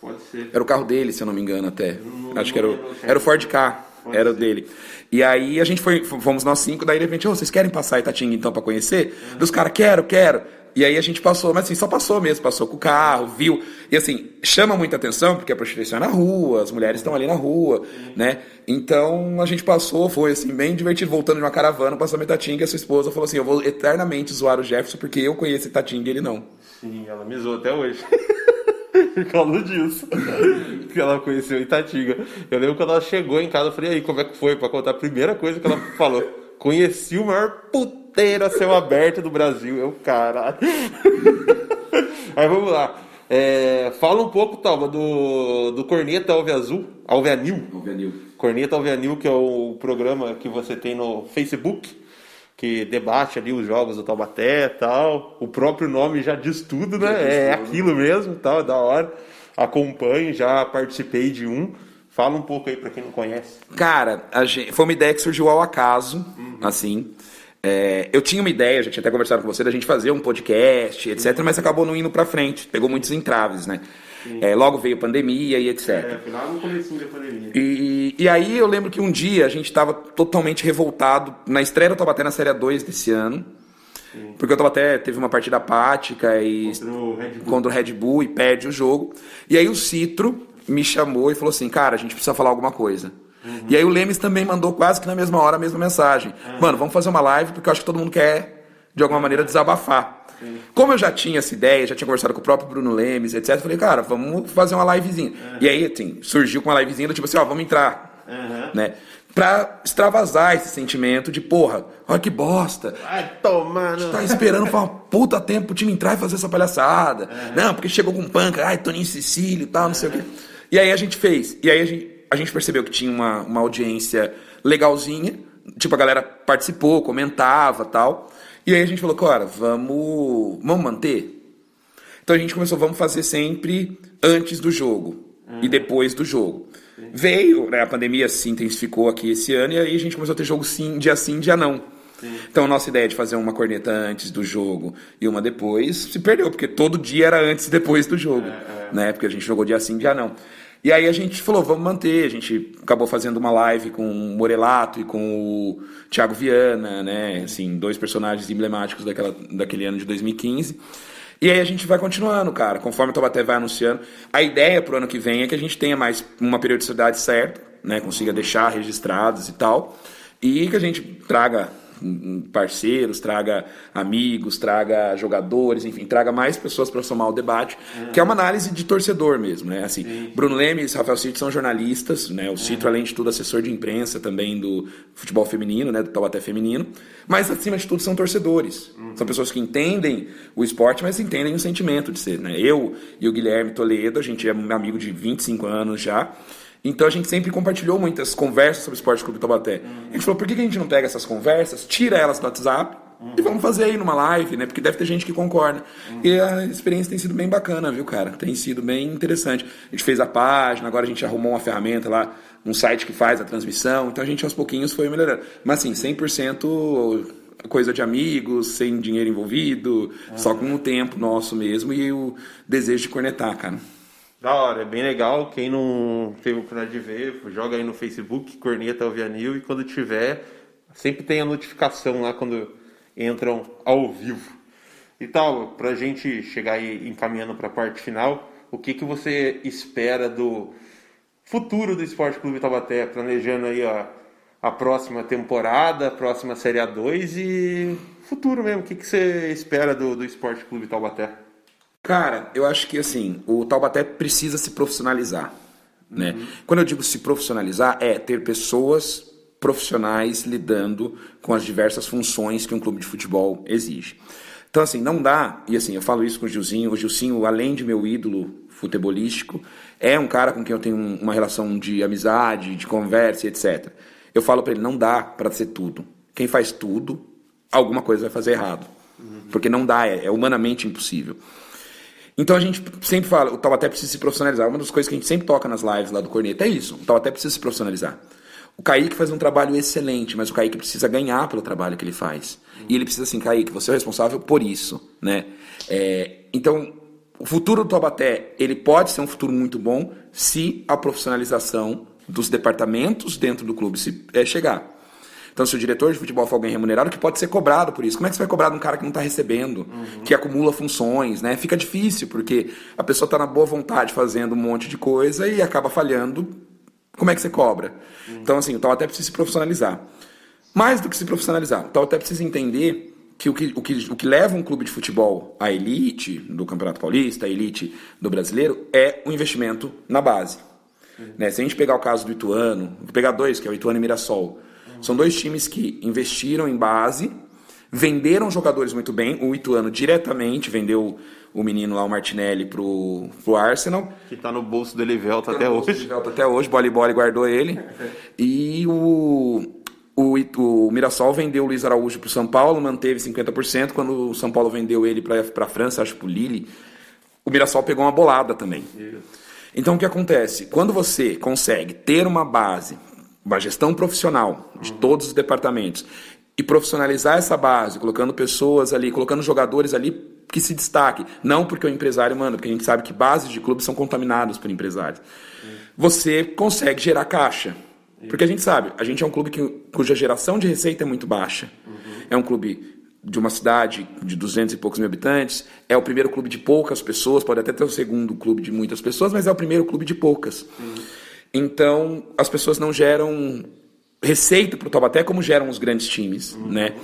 [0.00, 0.50] Pode ser.
[0.52, 1.98] Era o carro dele, se eu não me engano, até.
[2.04, 3.84] não- acho que era o, não era o Ford K.
[4.04, 4.68] Pode Era o dele.
[5.10, 7.98] E aí a gente foi, fomos nós cinco, daí de repente, ô, vocês querem passar
[7.98, 9.16] Itatinga então pra conhecer?
[9.38, 10.42] Dos caras, quero, quero.
[10.76, 13.62] E aí a gente passou, mas assim, só passou mesmo, passou com o carro, viu.
[13.90, 17.26] E assim, chama muita atenção, porque a prostituição é na rua, as mulheres estão ali
[17.26, 17.82] na rua,
[18.14, 18.40] né?
[18.68, 22.64] Então a gente passou, foi assim, bem divertido, voltando de uma caravana, passamos Itatinga, e
[22.64, 26.08] a sua esposa falou assim, eu vou eternamente zoar o Jefferson, porque eu conheço Itatinga
[26.08, 26.44] e ele não.
[26.78, 28.04] Sim, ela me zoou até hoje.
[29.14, 30.06] Por causa disso.
[30.92, 32.18] que ela conheceu Itatiga.
[32.50, 34.56] Eu lembro quando ela chegou em casa, eu falei, aí, como é que foi?
[34.56, 36.22] Pra contar a primeira coisa que ela falou.
[36.58, 37.62] Conheci o maior
[38.16, 39.76] puteiro a céu aberto do Brasil.
[39.76, 40.56] Eu, caralho.
[42.34, 42.96] Aí vamos lá.
[43.28, 47.62] É, fala um pouco, Talma, do, do Corneta Alve Azul, Alve Anil.
[48.38, 51.94] Corneta Alve Anil, que é o programa que você tem no Facebook,
[52.56, 55.36] que debate ali os jogos do Taubaté e tal.
[55.38, 57.48] O próprio nome já diz tudo, né?
[57.48, 59.12] é aquilo mesmo, tal, é da hora.
[59.56, 61.74] Acompanhe, já participei de um.
[62.10, 63.58] Fala um pouco aí pra quem não conhece.
[63.76, 66.58] Cara, a gente- foi uma ideia que surgiu ao acaso, Uhum.
[66.62, 67.10] assim.
[67.68, 70.20] É, eu tinha uma ideia, já tinha até conversado com você, da gente fazer um
[70.20, 72.68] podcast, etc., mas acabou não indo pra frente.
[72.68, 73.80] Pegou muitos entraves, né?
[74.40, 75.88] É, logo veio pandemia e etc.
[75.88, 77.50] É, afinal, no comecinho da pandemia.
[77.54, 81.88] E, e aí eu lembro que um dia a gente estava totalmente revoltado na estreia
[81.88, 83.44] do Taubaté na Série 2 desse ano.
[84.38, 88.28] Porque o Taubaté teve uma partida apática e Contra o contra o Red Bull e
[88.28, 89.12] perde o jogo.
[89.50, 92.70] E aí o Citro me chamou e falou assim, cara, a gente precisa falar alguma
[92.70, 93.12] coisa.
[93.68, 96.32] E aí o Lemes também mandou quase que na mesma hora a mesma mensagem.
[96.60, 99.44] Mano, vamos fazer uma live porque eu acho que todo mundo quer, de alguma maneira,
[99.44, 100.26] desabafar.
[100.74, 103.54] Como eu já tinha essa ideia, já tinha conversado com o próprio Bruno Lemes, etc.,
[103.56, 105.32] eu falei, cara, vamos fazer uma livezinha.
[105.60, 108.24] E aí, assim, surgiu com uma livezinha do tipo assim, ó, vamos entrar.
[108.74, 108.94] Né?
[109.34, 112.94] Pra extravasar esse sentimento de, porra, olha que bosta.
[113.02, 114.10] Vai tomar, não.
[114.10, 117.28] Tá esperando pra uma puta tempo o time entrar e fazer essa palhaçada.
[117.54, 120.20] Não, porque chegou com panca, ai, Toninho Cecílio e tal, não sei o quê.
[120.72, 121.56] E aí a gente fez.
[121.62, 125.38] E aí a gente, a gente percebeu que tinha uma, uma audiência legalzinha.
[125.78, 128.32] Tipo, a galera participou, comentava tal.
[128.66, 131.36] E aí a gente falou, cara, vamos, vamos manter?
[132.22, 135.24] Então a gente começou, vamos fazer sempre antes do jogo
[135.62, 136.68] e depois do jogo.
[137.12, 140.36] Veio, né, a pandemia se intensificou aqui esse ano e aí a gente começou a
[140.36, 141.80] ter jogo sim, dia sim, dia não.
[142.50, 146.18] Então a nossa ideia de fazer uma corneta antes do jogo e uma depois se
[146.18, 148.46] perdeu, porque todo dia era antes e depois do jogo,
[148.92, 149.12] né?
[149.12, 150.34] Porque a gente jogou dia sim, dia não.
[150.82, 152.24] E aí a gente falou, vamos manter.
[152.24, 157.42] A gente acabou fazendo uma live com o Morelato e com o Thiago Viana, né?
[157.44, 160.78] Assim, dois personagens emblemáticos daquela, daquele ano de 2015.
[161.40, 164.00] E aí a gente vai continuando, cara, conforme o Taubaté vai anunciando.
[164.32, 167.60] A ideia pro ano que vem é que a gente tenha mais uma periodicidade certa,
[167.82, 168.00] né?
[168.00, 169.98] Consiga deixar registrados e tal.
[170.40, 171.68] E que a gente traga
[172.52, 177.78] parceiros, traga amigos, traga jogadores, enfim, traga mais pessoas para somar o debate,
[178.12, 179.84] que é uma análise de torcedor mesmo, né?
[179.84, 182.50] Assim, Bruno Lemes, Rafael Cito são jornalistas, né?
[182.50, 186.02] O Citro, além de tudo, assessor de imprensa também do futebol feminino, né?
[186.02, 186.86] Do Taubaté feminino,
[187.26, 188.90] mas acima de tudo são torcedores.
[189.14, 192.58] São pessoas que entendem o esporte, mas entendem o sentimento de ser, né?
[192.58, 196.32] Eu e o Guilherme Toledo, a gente é amigo de 25 anos já.
[196.88, 199.80] Então a gente sempre compartilhou muitas conversas sobre o Esporte Clube Taubaté.
[200.10, 202.96] A gente falou, por que a gente não pega essas conversas, tira elas do WhatsApp
[203.36, 204.66] e vamos fazer aí numa live, né?
[204.66, 205.82] Porque deve ter gente que concorda.
[206.22, 208.30] E a experiência tem sido bem bacana, viu, cara?
[208.30, 209.64] Tem sido bem interessante.
[209.64, 213.12] A gente fez a página, agora a gente arrumou uma ferramenta lá, um site que
[213.12, 214.08] faz a transmissão.
[214.08, 215.42] Então a gente aos pouquinhos foi melhorando.
[215.64, 217.32] Mas assim, 100%
[217.68, 222.36] coisa de amigos, sem dinheiro envolvido, só com o tempo nosso mesmo e o
[222.68, 223.76] desejo de cornetar, cara.
[224.40, 225.50] Da hora, é bem legal.
[225.50, 229.82] Quem não teve a oportunidade de ver, joga aí no Facebook, Corneta Alvianil, e quando
[229.82, 230.44] tiver,
[230.94, 232.76] sempre tem a notificação lá quando
[233.16, 234.52] entram ao vivo.
[235.18, 240.28] E tal, pra gente chegar aí encaminhando pra parte final, o que, que você espera
[240.28, 240.74] do
[241.42, 244.10] futuro do Esporte Clube Taubaté, planejando aí a,
[244.60, 249.94] a próxima temporada, a próxima Série A2 e futuro mesmo, o que, que você espera
[249.94, 251.45] do, do Esporte Clube Taubaté?
[252.06, 255.52] Cara, eu acho que assim, o Taubaté precisa se profissionalizar.
[256.08, 256.36] Né?
[256.66, 259.24] Quando eu digo se profissionalizar, é ter pessoas
[259.58, 264.16] profissionais lidando com as diversas funções que um clube de futebol exige.
[264.70, 267.74] Então, assim, não dá, e assim, eu falo isso com o Gilzinho, o Gilzinho, além
[267.74, 269.60] de meu ídolo futebolístico,
[269.98, 273.88] é um cara com quem eu tenho um- uma relação de amizade, de conversa etc.
[274.34, 276.04] Eu falo pra ele, não dá pra ser tudo.
[276.34, 277.26] Quem faz tudo,
[277.72, 278.86] alguma coisa vai fazer errado.
[279.50, 281.36] Porque não dá, é, é humanamente impossível.
[282.38, 284.68] Então a gente sempre fala, o Taubaté precisa se profissionalizar.
[284.68, 286.94] Uma das coisas que a gente sempre toca nas lives lá do Corneta é isso.
[286.96, 288.18] O Taubaté precisa se profissionalizar.
[288.76, 292.12] O Kaique faz um trabalho excelente, mas o Kaique precisa ganhar pelo trabalho que ele
[292.12, 292.60] faz.
[292.88, 295.46] E ele precisa assim, Kaique, você é responsável por isso, né?
[295.88, 296.92] É, então,
[297.38, 302.50] o futuro do Taubaté, ele pode ser um futuro muito bom se a profissionalização dos
[302.50, 304.95] departamentos dentro do clube se, é, chegar.
[305.56, 308.18] Então, se o diretor de futebol for alguém remunerado, que pode ser cobrado por isso.
[308.18, 309.86] Como é que você vai cobrar de um cara que não está recebendo,
[310.22, 311.56] que acumula funções, né?
[311.56, 315.62] Fica difícil, porque a pessoa está na boa vontade fazendo um monte de coisa e
[315.62, 316.46] acaba falhando.
[317.16, 317.94] Como é que você cobra?
[318.28, 319.98] Então, assim, o tal até precisa se profissionalizar.
[320.74, 323.94] Mais do que se profissionalizar, o tal até precisa entender que o que, o, que,
[324.10, 328.28] o que leva um clube de futebol à elite do Campeonato Paulista, à elite do
[328.28, 330.58] brasileiro, é o investimento na base.
[331.38, 331.50] Né?
[331.50, 333.98] Se a gente pegar o caso do Ituano, vou pegar dois, que é o Ituano
[333.98, 334.65] e Mirassol.
[335.00, 337.30] São dois times que investiram em base,
[337.90, 339.38] venderam jogadores muito bem.
[339.42, 341.18] O Ituano diretamente vendeu
[341.52, 344.12] o menino lá, o Martinelli, pro, pro Arsenal.
[344.28, 346.06] Que tá no bolso do Elivelto até hoje.
[346.06, 347.80] Volta Até hoje, Boli Boli guardou ele.
[348.38, 349.62] E o,
[350.14, 353.92] o, o Mirassol vendeu o Luiz Araújo pro São Paulo, manteve 50%.
[353.92, 356.68] Quando o São Paulo vendeu ele pra, pra França, acho pro Lille,
[357.44, 358.84] o Mirassol pegou uma bolada também.
[359.74, 360.66] Então o que acontece?
[360.66, 362.98] Quando você consegue ter uma base,
[363.46, 366.04] uma gestão profissional de todos os departamentos
[366.58, 371.86] e profissionalizar essa base, colocando pessoas ali, colocando jogadores ali que se destaquem, não porque
[371.86, 375.20] o empresário manda, porque a gente sabe que bases de clubes são contaminados por empresários.
[375.96, 377.76] Você consegue gerar caixa.
[378.28, 379.62] Porque a gente sabe, a gente é um clube que,
[379.94, 381.70] cuja geração de receita é muito baixa.
[382.30, 386.30] É um clube de uma cidade de 200 e poucos mil habitantes, é o primeiro
[386.30, 389.50] clube de poucas pessoas, pode até ter o segundo clube de muitas pessoas, mas é
[389.50, 390.64] o primeiro clube de poucas.
[390.78, 390.94] Uhum.
[391.52, 393.64] Então, as pessoas não geram
[394.22, 396.68] receita para o Taubaté como geram os grandes times, uhum.
[396.68, 396.94] né?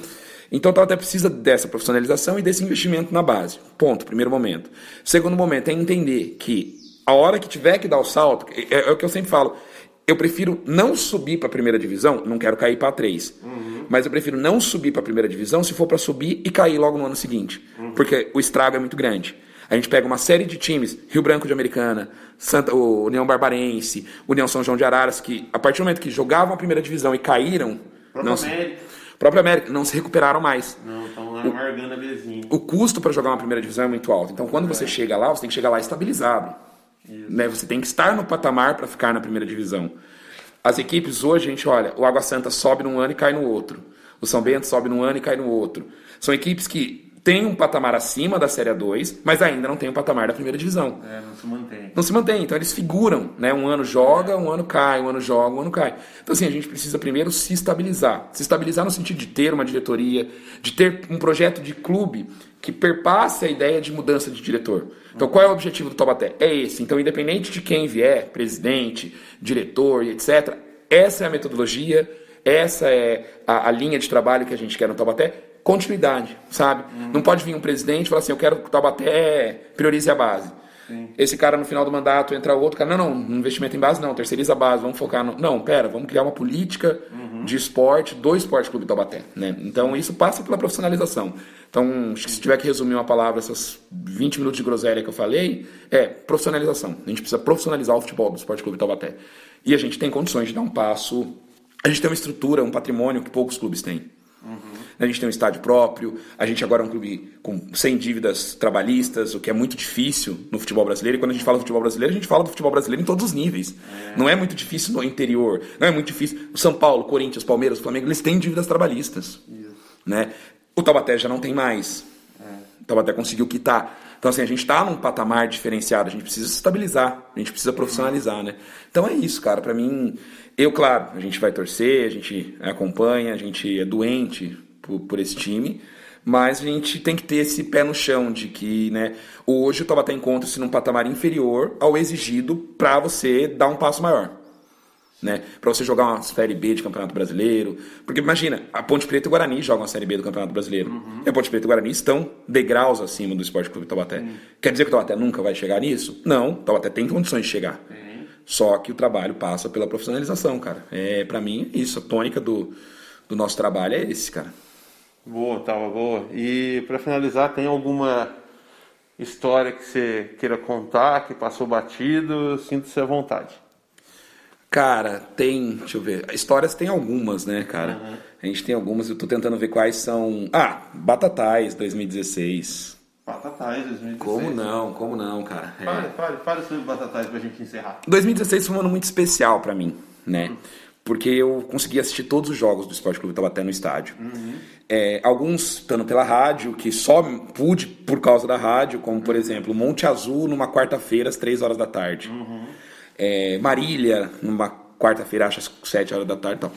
[0.51, 3.59] Então o Taubaté precisa dessa profissionalização e desse investimento na base.
[3.79, 4.71] Ponto, primeiro momento.
[5.03, 8.91] Segundo momento é entender que a hora que tiver que dar o salto, é, é
[8.91, 9.57] o que eu sempre falo,
[10.07, 13.41] eu prefiro não subir para a primeira divisão, não quero cair para a 3.
[13.43, 13.87] Uhum.
[13.89, 16.79] Mas eu prefiro não subir para a primeira divisão se for para subir e cair
[16.79, 17.65] logo no ano seguinte.
[17.79, 17.93] Uhum.
[17.93, 19.35] Porque o estrago é muito grande.
[19.73, 24.07] A gente pega uma série de times, Rio Branco de Americana, Santa, o União Barbarense,
[24.29, 27.15] União São João de Araras, que a partir do momento que jogavam a primeira divisão
[27.15, 27.81] e caíram.
[28.13, 28.83] Próprio não América.
[29.19, 30.77] Próprio América, não se recuperaram mais.
[30.85, 32.43] Não, estão amargando a bezinha.
[32.51, 34.35] O custo para jogar uma primeira divisão é muito alto.
[34.35, 34.69] Então quando é.
[34.69, 36.55] você chega lá, você tem que chegar lá estabilizado.
[37.09, 37.49] Né?
[37.49, 39.91] Você tem que estar no patamar para ficar na primeira divisão.
[40.63, 43.49] As equipes hoje, a gente olha, o Água Santa sobe num ano e cai no
[43.49, 43.83] outro.
[44.21, 45.89] O São Bento sobe num ano e cai no outro.
[46.21, 49.93] São equipes que têm um patamar acima da Série 2, mas ainda não tem um
[49.93, 51.01] patamar da primeira divisão.
[51.09, 51.93] É, não se mantém.
[51.95, 53.55] Não se mantém, então eles figuram, né?
[53.55, 55.95] Um ano joga, um ano cai, um ano joga, um ano cai.
[56.23, 58.31] Então assim, a gente precisa primeiro se estabilizar.
[58.33, 60.29] Se estabilizar no sentido de ter uma diretoria,
[60.61, 62.27] de ter um projeto de clube
[62.61, 64.87] que perpasse a ideia de mudança de diretor.
[65.15, 66.35] Então, qual é o objetivo do Taubaté?
[66.39, 66.83] É esse.
[66.83, 70.57] Então, independente de quem vier, presidente, diretor e etc.,
[70.89, 72.09] essa é a metodologia,
[72.45, 75.52] essa é a, a, linha de trabalho que a gente quer no Taubaté.
[75.63, 76.85] Continuidade, sabe?
[76.95, 77.13] Uhum.
[77.13, 80.15] Não pode vir um presidente e falar assim: eu quero que o Taubaté priorize a
[80.15, 80.51] base.
[80.87, 81.11] Sim.
[81.17, 84.15] Esse cara no final do mandato entra outro cara, não, não, investimento em base não,
[84.15, 85.37] terceiriza a base, vamos focar no.
[85.39, 87.45] Não, pera, vamos criar uma política uhum.
[87.45, 89.23] de esporte do Esporte Clube Taubaté.
[89.37, 89.57] Né?
[89.61, 91.35] Então isso passa pela profissionalização.
[91.71, 95.67] Então, se tiver que resumir uma palavra, essas 20 minutos de groselha que eu falei,
[95.91, 96.97] é profissionalização.
[97.07, 99.17] A gente precisa profissionalizar o futebol do Esporte Clube Taubaté.
[99.65, 101.35] E a gente tem condições de dar um passo.
[101.83, 104.11] A gente tem uma estrutura, um patrimônio que poucos clubes têm.
[104.45, 104.72] Uhum.
[104.99, 108.55] A gente tem um estádio próprio, a gente agora é um clube com, sem dívidas
[108.55, 111.19] trabalhistas, o que é muito difícil no futebol brasileiro.
[111.19, 113.05] E quando a gente fala do futebol brasileiro, a gente fala do futebol brasileiro em
[113.05, 113.75] todos os níveis.
[114.13, 114.17] É.
[114.17, 116.49] Não é muito difícil no interior, não é muito difícil.
[116.53, 119.41] O São Paulo, Corinthians, Palmeiras, Flamengo, eles têm dívidas trabalhistas.
[119.49, 119.75] Isso.
[120.07, 120.33] Né?
[120.75, 122.05] O Taubaté já não tem mais.
[122.41, 122.45] É.
[122.81, 123.99] O Taubaté conseguiu quitar.
[124.23, 127.51] Então, assim, a gente está num patamar diferenciado, a gente precisa se estabilizar, a gente
[127.51, 128.55] precisa profissionalizar, né?
[128.89, 129.61] Então é isso, cara.
[129.61, 130.17] Para mim,
[130.57, 135.19] eu, claro, a gente vai torcer, a gente acompanha, a gente é doente por, por
[135.19, 135.81] esse time,
[136.25, 139.15] mas a gente tem que ter esse pé no chão de que, né,
[139.47, 144.31] hoje o Taubaté encontra-se num patamar inferior ao exigido para você dar um passo maior.
[145.21, 147.79] Né, para você jogar uma Série B de Campeonato Brasileiro.
[148.05, 150.91] Porque imagina, a Ponte Preta e o Guarani jogam a Série B do Campeonato Brasileiro.
[150.91, 151.23] Uhum.
[151.25, 154.19] E a Ponte Preta e o Guarani estão degraus acima do Esporte Clube Taubaté.
[154.19, 154.35] Uhum.
[154.61, 156.21] Quer dizer que o Taubaté nunca vai chegar nisso?
[156.25, 157.81] Não, o Taubaté tem condições de chegar.
[157.89, 158.27] Uhum.
[158.45, 160.85] Só que o trabalho passa pela profissionalização, cara.
[160.91, 162.01] É, para mim, é isso.
[162.01, 162.75] A tônica do,
[163.29, 164.53] do nosso trabalho é esse, cara.
[165.25, 166.27] Boa, Tava, boa.
[166.33, 168.29] E para finalizar, tem alguma
[169.19, 172.59] história que você queira contar, que passou batido?
[172.59, 173.55] Sinta-se à vontade.
[174.69, 175.77] Cara, tem.
[175.77, 176.33] Deixa eu ver.
[176.33, 178.01] Histórias tem algumas, né, cara?
[178.03, 178.17] Uhum.
[178.43, 180.49] A gente tem algumas, eu tô tentando ver quais são.
[180.53, 182.97] Ah, Batatais 2016.
[183.25, 184.19] Batatais 2016.
[184.19, 185.75] Como não, como não, cara?
[185.79, 185.85] É.
[185.85, 188.01] Fale, fale, fale sobre Batatais pra gente encerrar.
[188.09, 189.95] 2016 foi um ano muito especial para mim,
[190.27, 190.49] né?
[190.49, 190.57] Uhum.
[191.05, 194.15] Porque eu consegui assistir todos os jogos do Esporte Clube Taubaté no estádio.
[194.21, 194.55] Uhum.
[194.89, 197.23] É, alguns estando pela rádio, que só
[197.55, 201.77] pude por causa da rádio, como por exemplo Monte Azul numa quarta-feira às 3 horas
[201.77, 202.29] da tarde.
[202.29, 202.67] Uhum.
[203.19, 206.73] É, Marília numa quarta-feira, acho às 7 horas da tarde e tal.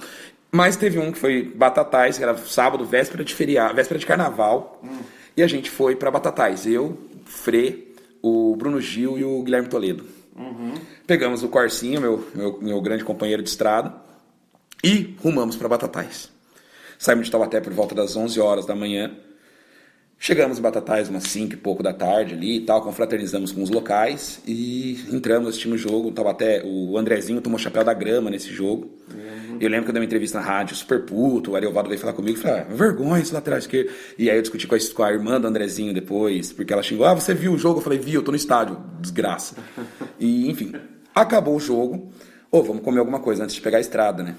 [0.51, 4.79] Mas teve um que foi Batatais, que era sábado, véspera de feriado, véspera de carnaval.
[4.81, 4.99] Uhum.
[5.37, 6.65] E a gente foi para Batatais.
[6.65, 7.89] Eu, Frê,
[8.23, 10.05] o Bruno Gil e o Guilherme Toledo.
[10.35, 10.73] Uhum.
[11.05, 14.04] Pegamos o Corsinho, meu, meu, meu grande companheiro de estrada
[14.83, 16.29] e rumamos para Batatais.
[16.97, 19.11] Saímos de Taubaté por volta das 11 horas da manhã.
[20.17, 23.69] Chegamos em Batatais umas 5 e pouco da tarde ali e tal, confraternizamos com os
[23.69, 26.07] locais e entramos, assistimos o jogo.
[26.07, 28.89] O Taubaté, o Andrezinho tomou chapéu da grama nesse jogo.
[29.13, 29.57] Uhum.
[29.59, 32.13] Eu lembro que eu dei uma entrevista na rádio super puto, o Ariovaldo veio falar
[32.13, 33.91] comigo e falou: ah, vergonha esse lateral esquerdo.
[34.17, 37.05] E aí eu discuti com a, com a irmã do Andrezinho depois, porque ela xingou:
[37.05, 37.79] ah, você viu o jogo?
[37.79, 39.55] Eu falei: vi, eu tô no estádio, desgraça.
[40.17, 40.73] e enfim,
[41.13, 42.09] acabou o jogo.
[42.51, 44.35] Ô, oh, vamos comer alguma coisa antes de pegar a estrada, né?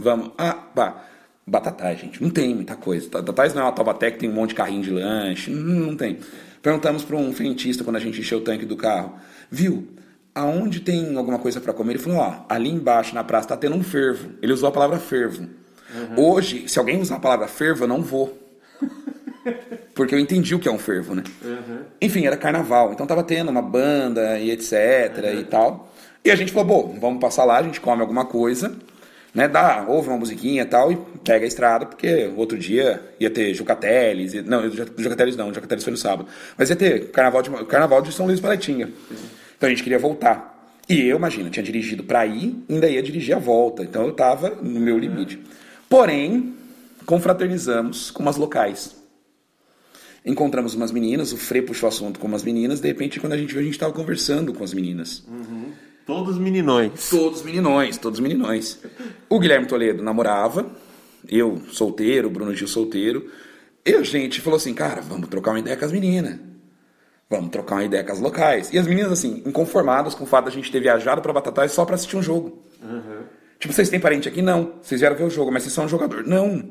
[0.00, 0.30] Vamos.
[0.36, 1.04] Ah, pá.
[1.46, 2.22] Batatais, gente.
[2.22, 3.08] Não tem muita coisa.
[3.10, 5.50] Batatais não é uma Taubaté que tem um monte de carrinho de lanche.
[5.50, 6.18] Não, não tem.
[6.62, 9.14] Perguntamos para um frentista quando a gente encheu o tanque do carro.
[9.50, 9.88] Viu?
[10.34, 11.94] Aonde tem alguma coisa para comer?
[11.94, 14.30] Ele falou: ó, ali embaixo na praça tá tendo um fervo.
[14.40, 15.48] Ele usou a palavra fervo.
[15.92, 16.24] Uhum.
[16.24, 18.38] Hoje, se alguém usar a palavra fervo, eu não vou.
[19.94, 21.24] Porque eu entendi o que é um fervo, né?
[21.42, 21.80] Uhum.
[22.00, 22.92] Enfim, era carnaval.
[22.92, 24.72] Então tava tendo uma banda e etc
[25.16, 25.40] uhum.
[25.40, 25.92] e tal.
[26.24, 28.76] E a gente falou, bom, vamos passar lá, a gente come alguma coisa.
[29.34, 33.30] Né, dá, ouve uma musiquinha e tal, e pega a estrada, porque outro dia ia
[33.30, 36.28] ter Jucateles, não, Jucateles não, Jucateles foi no sábado,
[36.58, 38.90] mas ia ter Carnaval de, Carnaval de São Luís Paletinha.
[39.56, 40.58] Então a gente queria voltar.
[40.88, 44.50] E eu, imagina, tinha dirigido para ir, ainda ia dirigir a volta, então eu tava
[44.50, 45.38] no meu limite.
[45.88, 46.54] Porém,
[47.06, 48.96] confraternizamos com umas locais.
[50.24, 53.52] Encontramos umas meninas, o Frei puxou assunto com umas meninas, de repente, quando a gente
[53.52, 55.24] viu, a gente estava conversando com as meninas.
[55.28, 55.72] Uhum.
[56.10, 57.08] Todos meninões.
[57.08, 58.80] Todos meninões, todos meninões.
[59.28, 60.66] O Guilherme Toledo namorava,
[61.28, 63.30] eu solteiro, Bruno Gil solteiro.
[63.86, 66.36] E a gente falou assim, cara, vamos trocar uma ideia com as meninas.
[67.30, 68.72] Vamos trocar uma ideia com as locais.
[68.72, 71.70] E as meninas, assim, inconformadas com o fato de a gente ter viajado para Batatais
[71.70, 72.60] só para assistir um jogo.
[72.82, 73.22] Uhum.
[73.60, 74.42] Tipo, vocês têm parente aqui?
[74.42, 74.72] Não.
[74.82, 76.24] Vocês vieram ver o jogo, mas vocês são um jogador.
[76.26, 76.70] Não.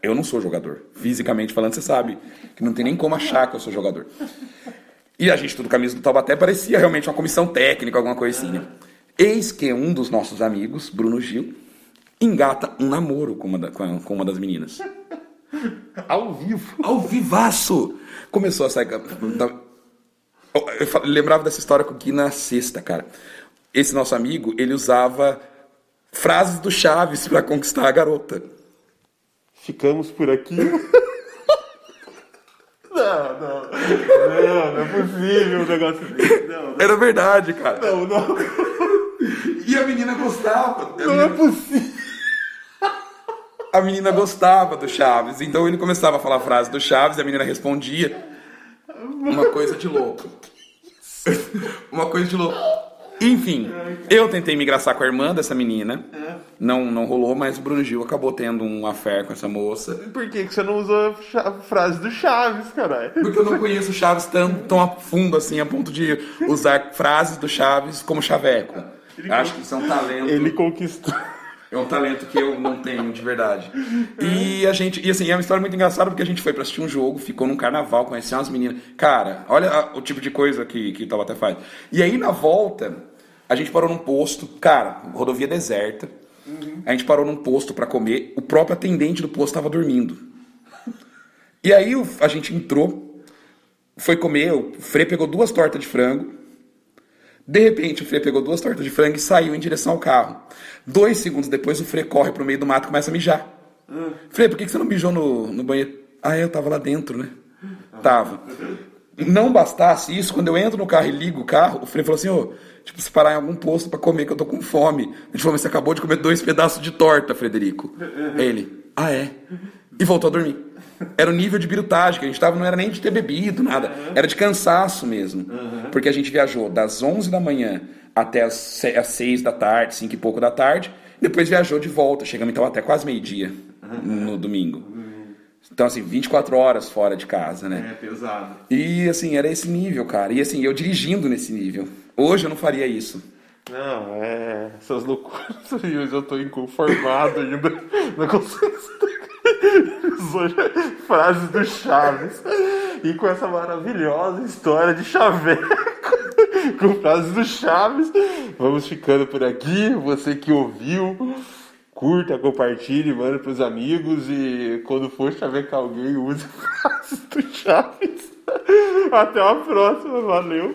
[0.00, 0.82] Eu não sou jogador.
[0.94, 2.16] Fisicamente falando, você sabe
[2.54, 4.06] que não tem nem como achar que eu sou jogador.
[5.20, 8.52] E a gente, tudo camisa do Taubaté, parecia realmente uma comissão técnica, alguma coisa assim.
[8.52, 8.66] Né?
[9.18, 11.54] Eis que um dos nossos amigos, Bruno Gil,
[12.18, 14.80] engata um namoro com uma, da, com uma das meninas.
[16.08, 16.74] Ao vivo.
[16.82, 18.00] Ao vivaço!
[18.30, 18.88] Começou a sair.
[20.54, 23.04] Eu lembrava dessa história com o Gui na sexta, cara.
[23.74, 25.38] Esse nosso amigo, ele usava
[26.10, 28.42] frases do Chaves para conquistar a garota.
[29.52, 30.56] Ficamos por aqui.
[33.00, 33.62] Não, não.
[33.62, 36.46] Não, não é possível um negócio desse.
[36.46, 36.74] Não, não.
[36.78, 37.80] Era verdade, cara.
[37.80, 38.36] Não, não.
[39.66, 40.82] E a menina gostava.
[40.82, 41.24] A não menina...
[41.24, 42.00] é possível.
[43.72, 45.40] A menina gostava do Chaves.
[45.40, 48.28] Então ele começava a falar a frase do Chaves e a menina respondia.
[48.98, 50.28] Uma coisa de louco.
[51.92, 52.58] Uma coisa de louco.
[53.20, 53.70] Enfim,
[54.08, 56.04] eu tentei me engraçar com a irmã dessa menina.
[56.58, 59.94] Não, não rolou, mas o Bruno Gil acabou tendo um affair com essa moça.
[60.12, 63.10] Por que, que você não usou a frase do Chaves, caralho?
[63.12, 66.18] Porque eu não conheço o Chaves tão, tão a fundo assim, a ponto de
[66.48, 68.82] usar frases do Chaves como chaveco.
[69.18, 70.28] Ele Acho que isso é um talento.
[70.28, 71.14] Ele conquistou.
[71.70, 73.70] É um talento que eu não tenho de verdade.
[74.20, 76.62] E a gente, e assim, é uma história muito engraçada porque a gente foi para
[76.62, 78.82] assistir um jogo, ficou num carnaval, conheceu umas meninas.
[78.96, 81.56] Cara, olha o tipo de coisa que, que o Taubaté faz.
[81.92, 82.96] E aí na volta,
[83.50, 86.08] a gente parou num posto, cara, rodovia deserta.
[86.46, 86.84] Uhum.
[86.86, 90.16] A gente parou num posto para comer, o próprio atendente do posto estava dormindo.
[91.62, 93.20] E aí a gente entrou,
[93.96, 96.32] foi comer, o Frei pegou duas tortas de frango.
[97.44, 100.40] De repente, o Frei pegou duas tortas de frango e saiu em direção ao carro.
[100.86, 103.52] Dois segundos depois, o Frei corre pro meio do mato e começa a mijar.
[103.88, 104.12] Uhum.
[104.30, 105.98] Frei, por que você não mijou no, no banheiro?
[106.22, 107.28] Ah, eu tava lá dentro, né?
[108.00, 108.40] Tava.
[109.26, 112.16] Não bastasse isso, quando eu entro no carro e ligo o carro, o Frei falou
[112.16, 112.52] assim: ô.
[112.52, 115.04] Oh, Tipo, se parar em algum posto para comer, que eu tô com fome.
[115.04, 117.94] A gente falou, mas você acabou de comer dois pedaços de torta, Frederico.
[118.36, 119.30] Ele, ah, é?
[119.98, 120.56] E voltou a dormir.
[121.16, 123.62] Era o nível de birutagem que a gente tava, não era nem de ter bebido,
[123.62, 123.92] nada.
[124.14, 125.46] Era de cansaço mesmo.
[125.92, 127.80] Porque a gente viajou das 11 da manhã
[128.14, 130.92] até as 6 da tarde, 5 e pouco da tarde.
[131.20, 132.24] Depois viajou de volta.
[132.24, 133.52] Chegamos então até quase meio-dia
[134.02, 134.82] no domingo.
[135.72, 137.90] Então, assim, 24 horas fora de casa, né?
[137.92, 138.56] É pesado.
[138.70, 140.32] E, assim, era esse nível, cara.
[140.32, 141.88] E, assim, eu dirigindo nesse nível.
[142.16, 143.22] Hoje eu não faria isso.
[143.70, 144.72] Não, é.
[144.78, 145.72] Essas loucuras.
[145.72, 147.70] Hoje eu tô inconformado ainda.
[148.16, 148.80] Não consigo.
[151.06, 152.42] Frases do Chaves.
[153.02, 155.62] E com essa maravilhosa história de chaveco.
[156.78, 158.12] com frases do Chaves.
[158.58, 159.94] Vamos ficando por aqui.
[159.94, 161.34] Você que ouviu
[162.00, 168.32] curta, compartilhe, manda pros amigos e quando for chavecar alguém, use frases do Chaves.
[169.12, 170.74] Até a próxima, valeu!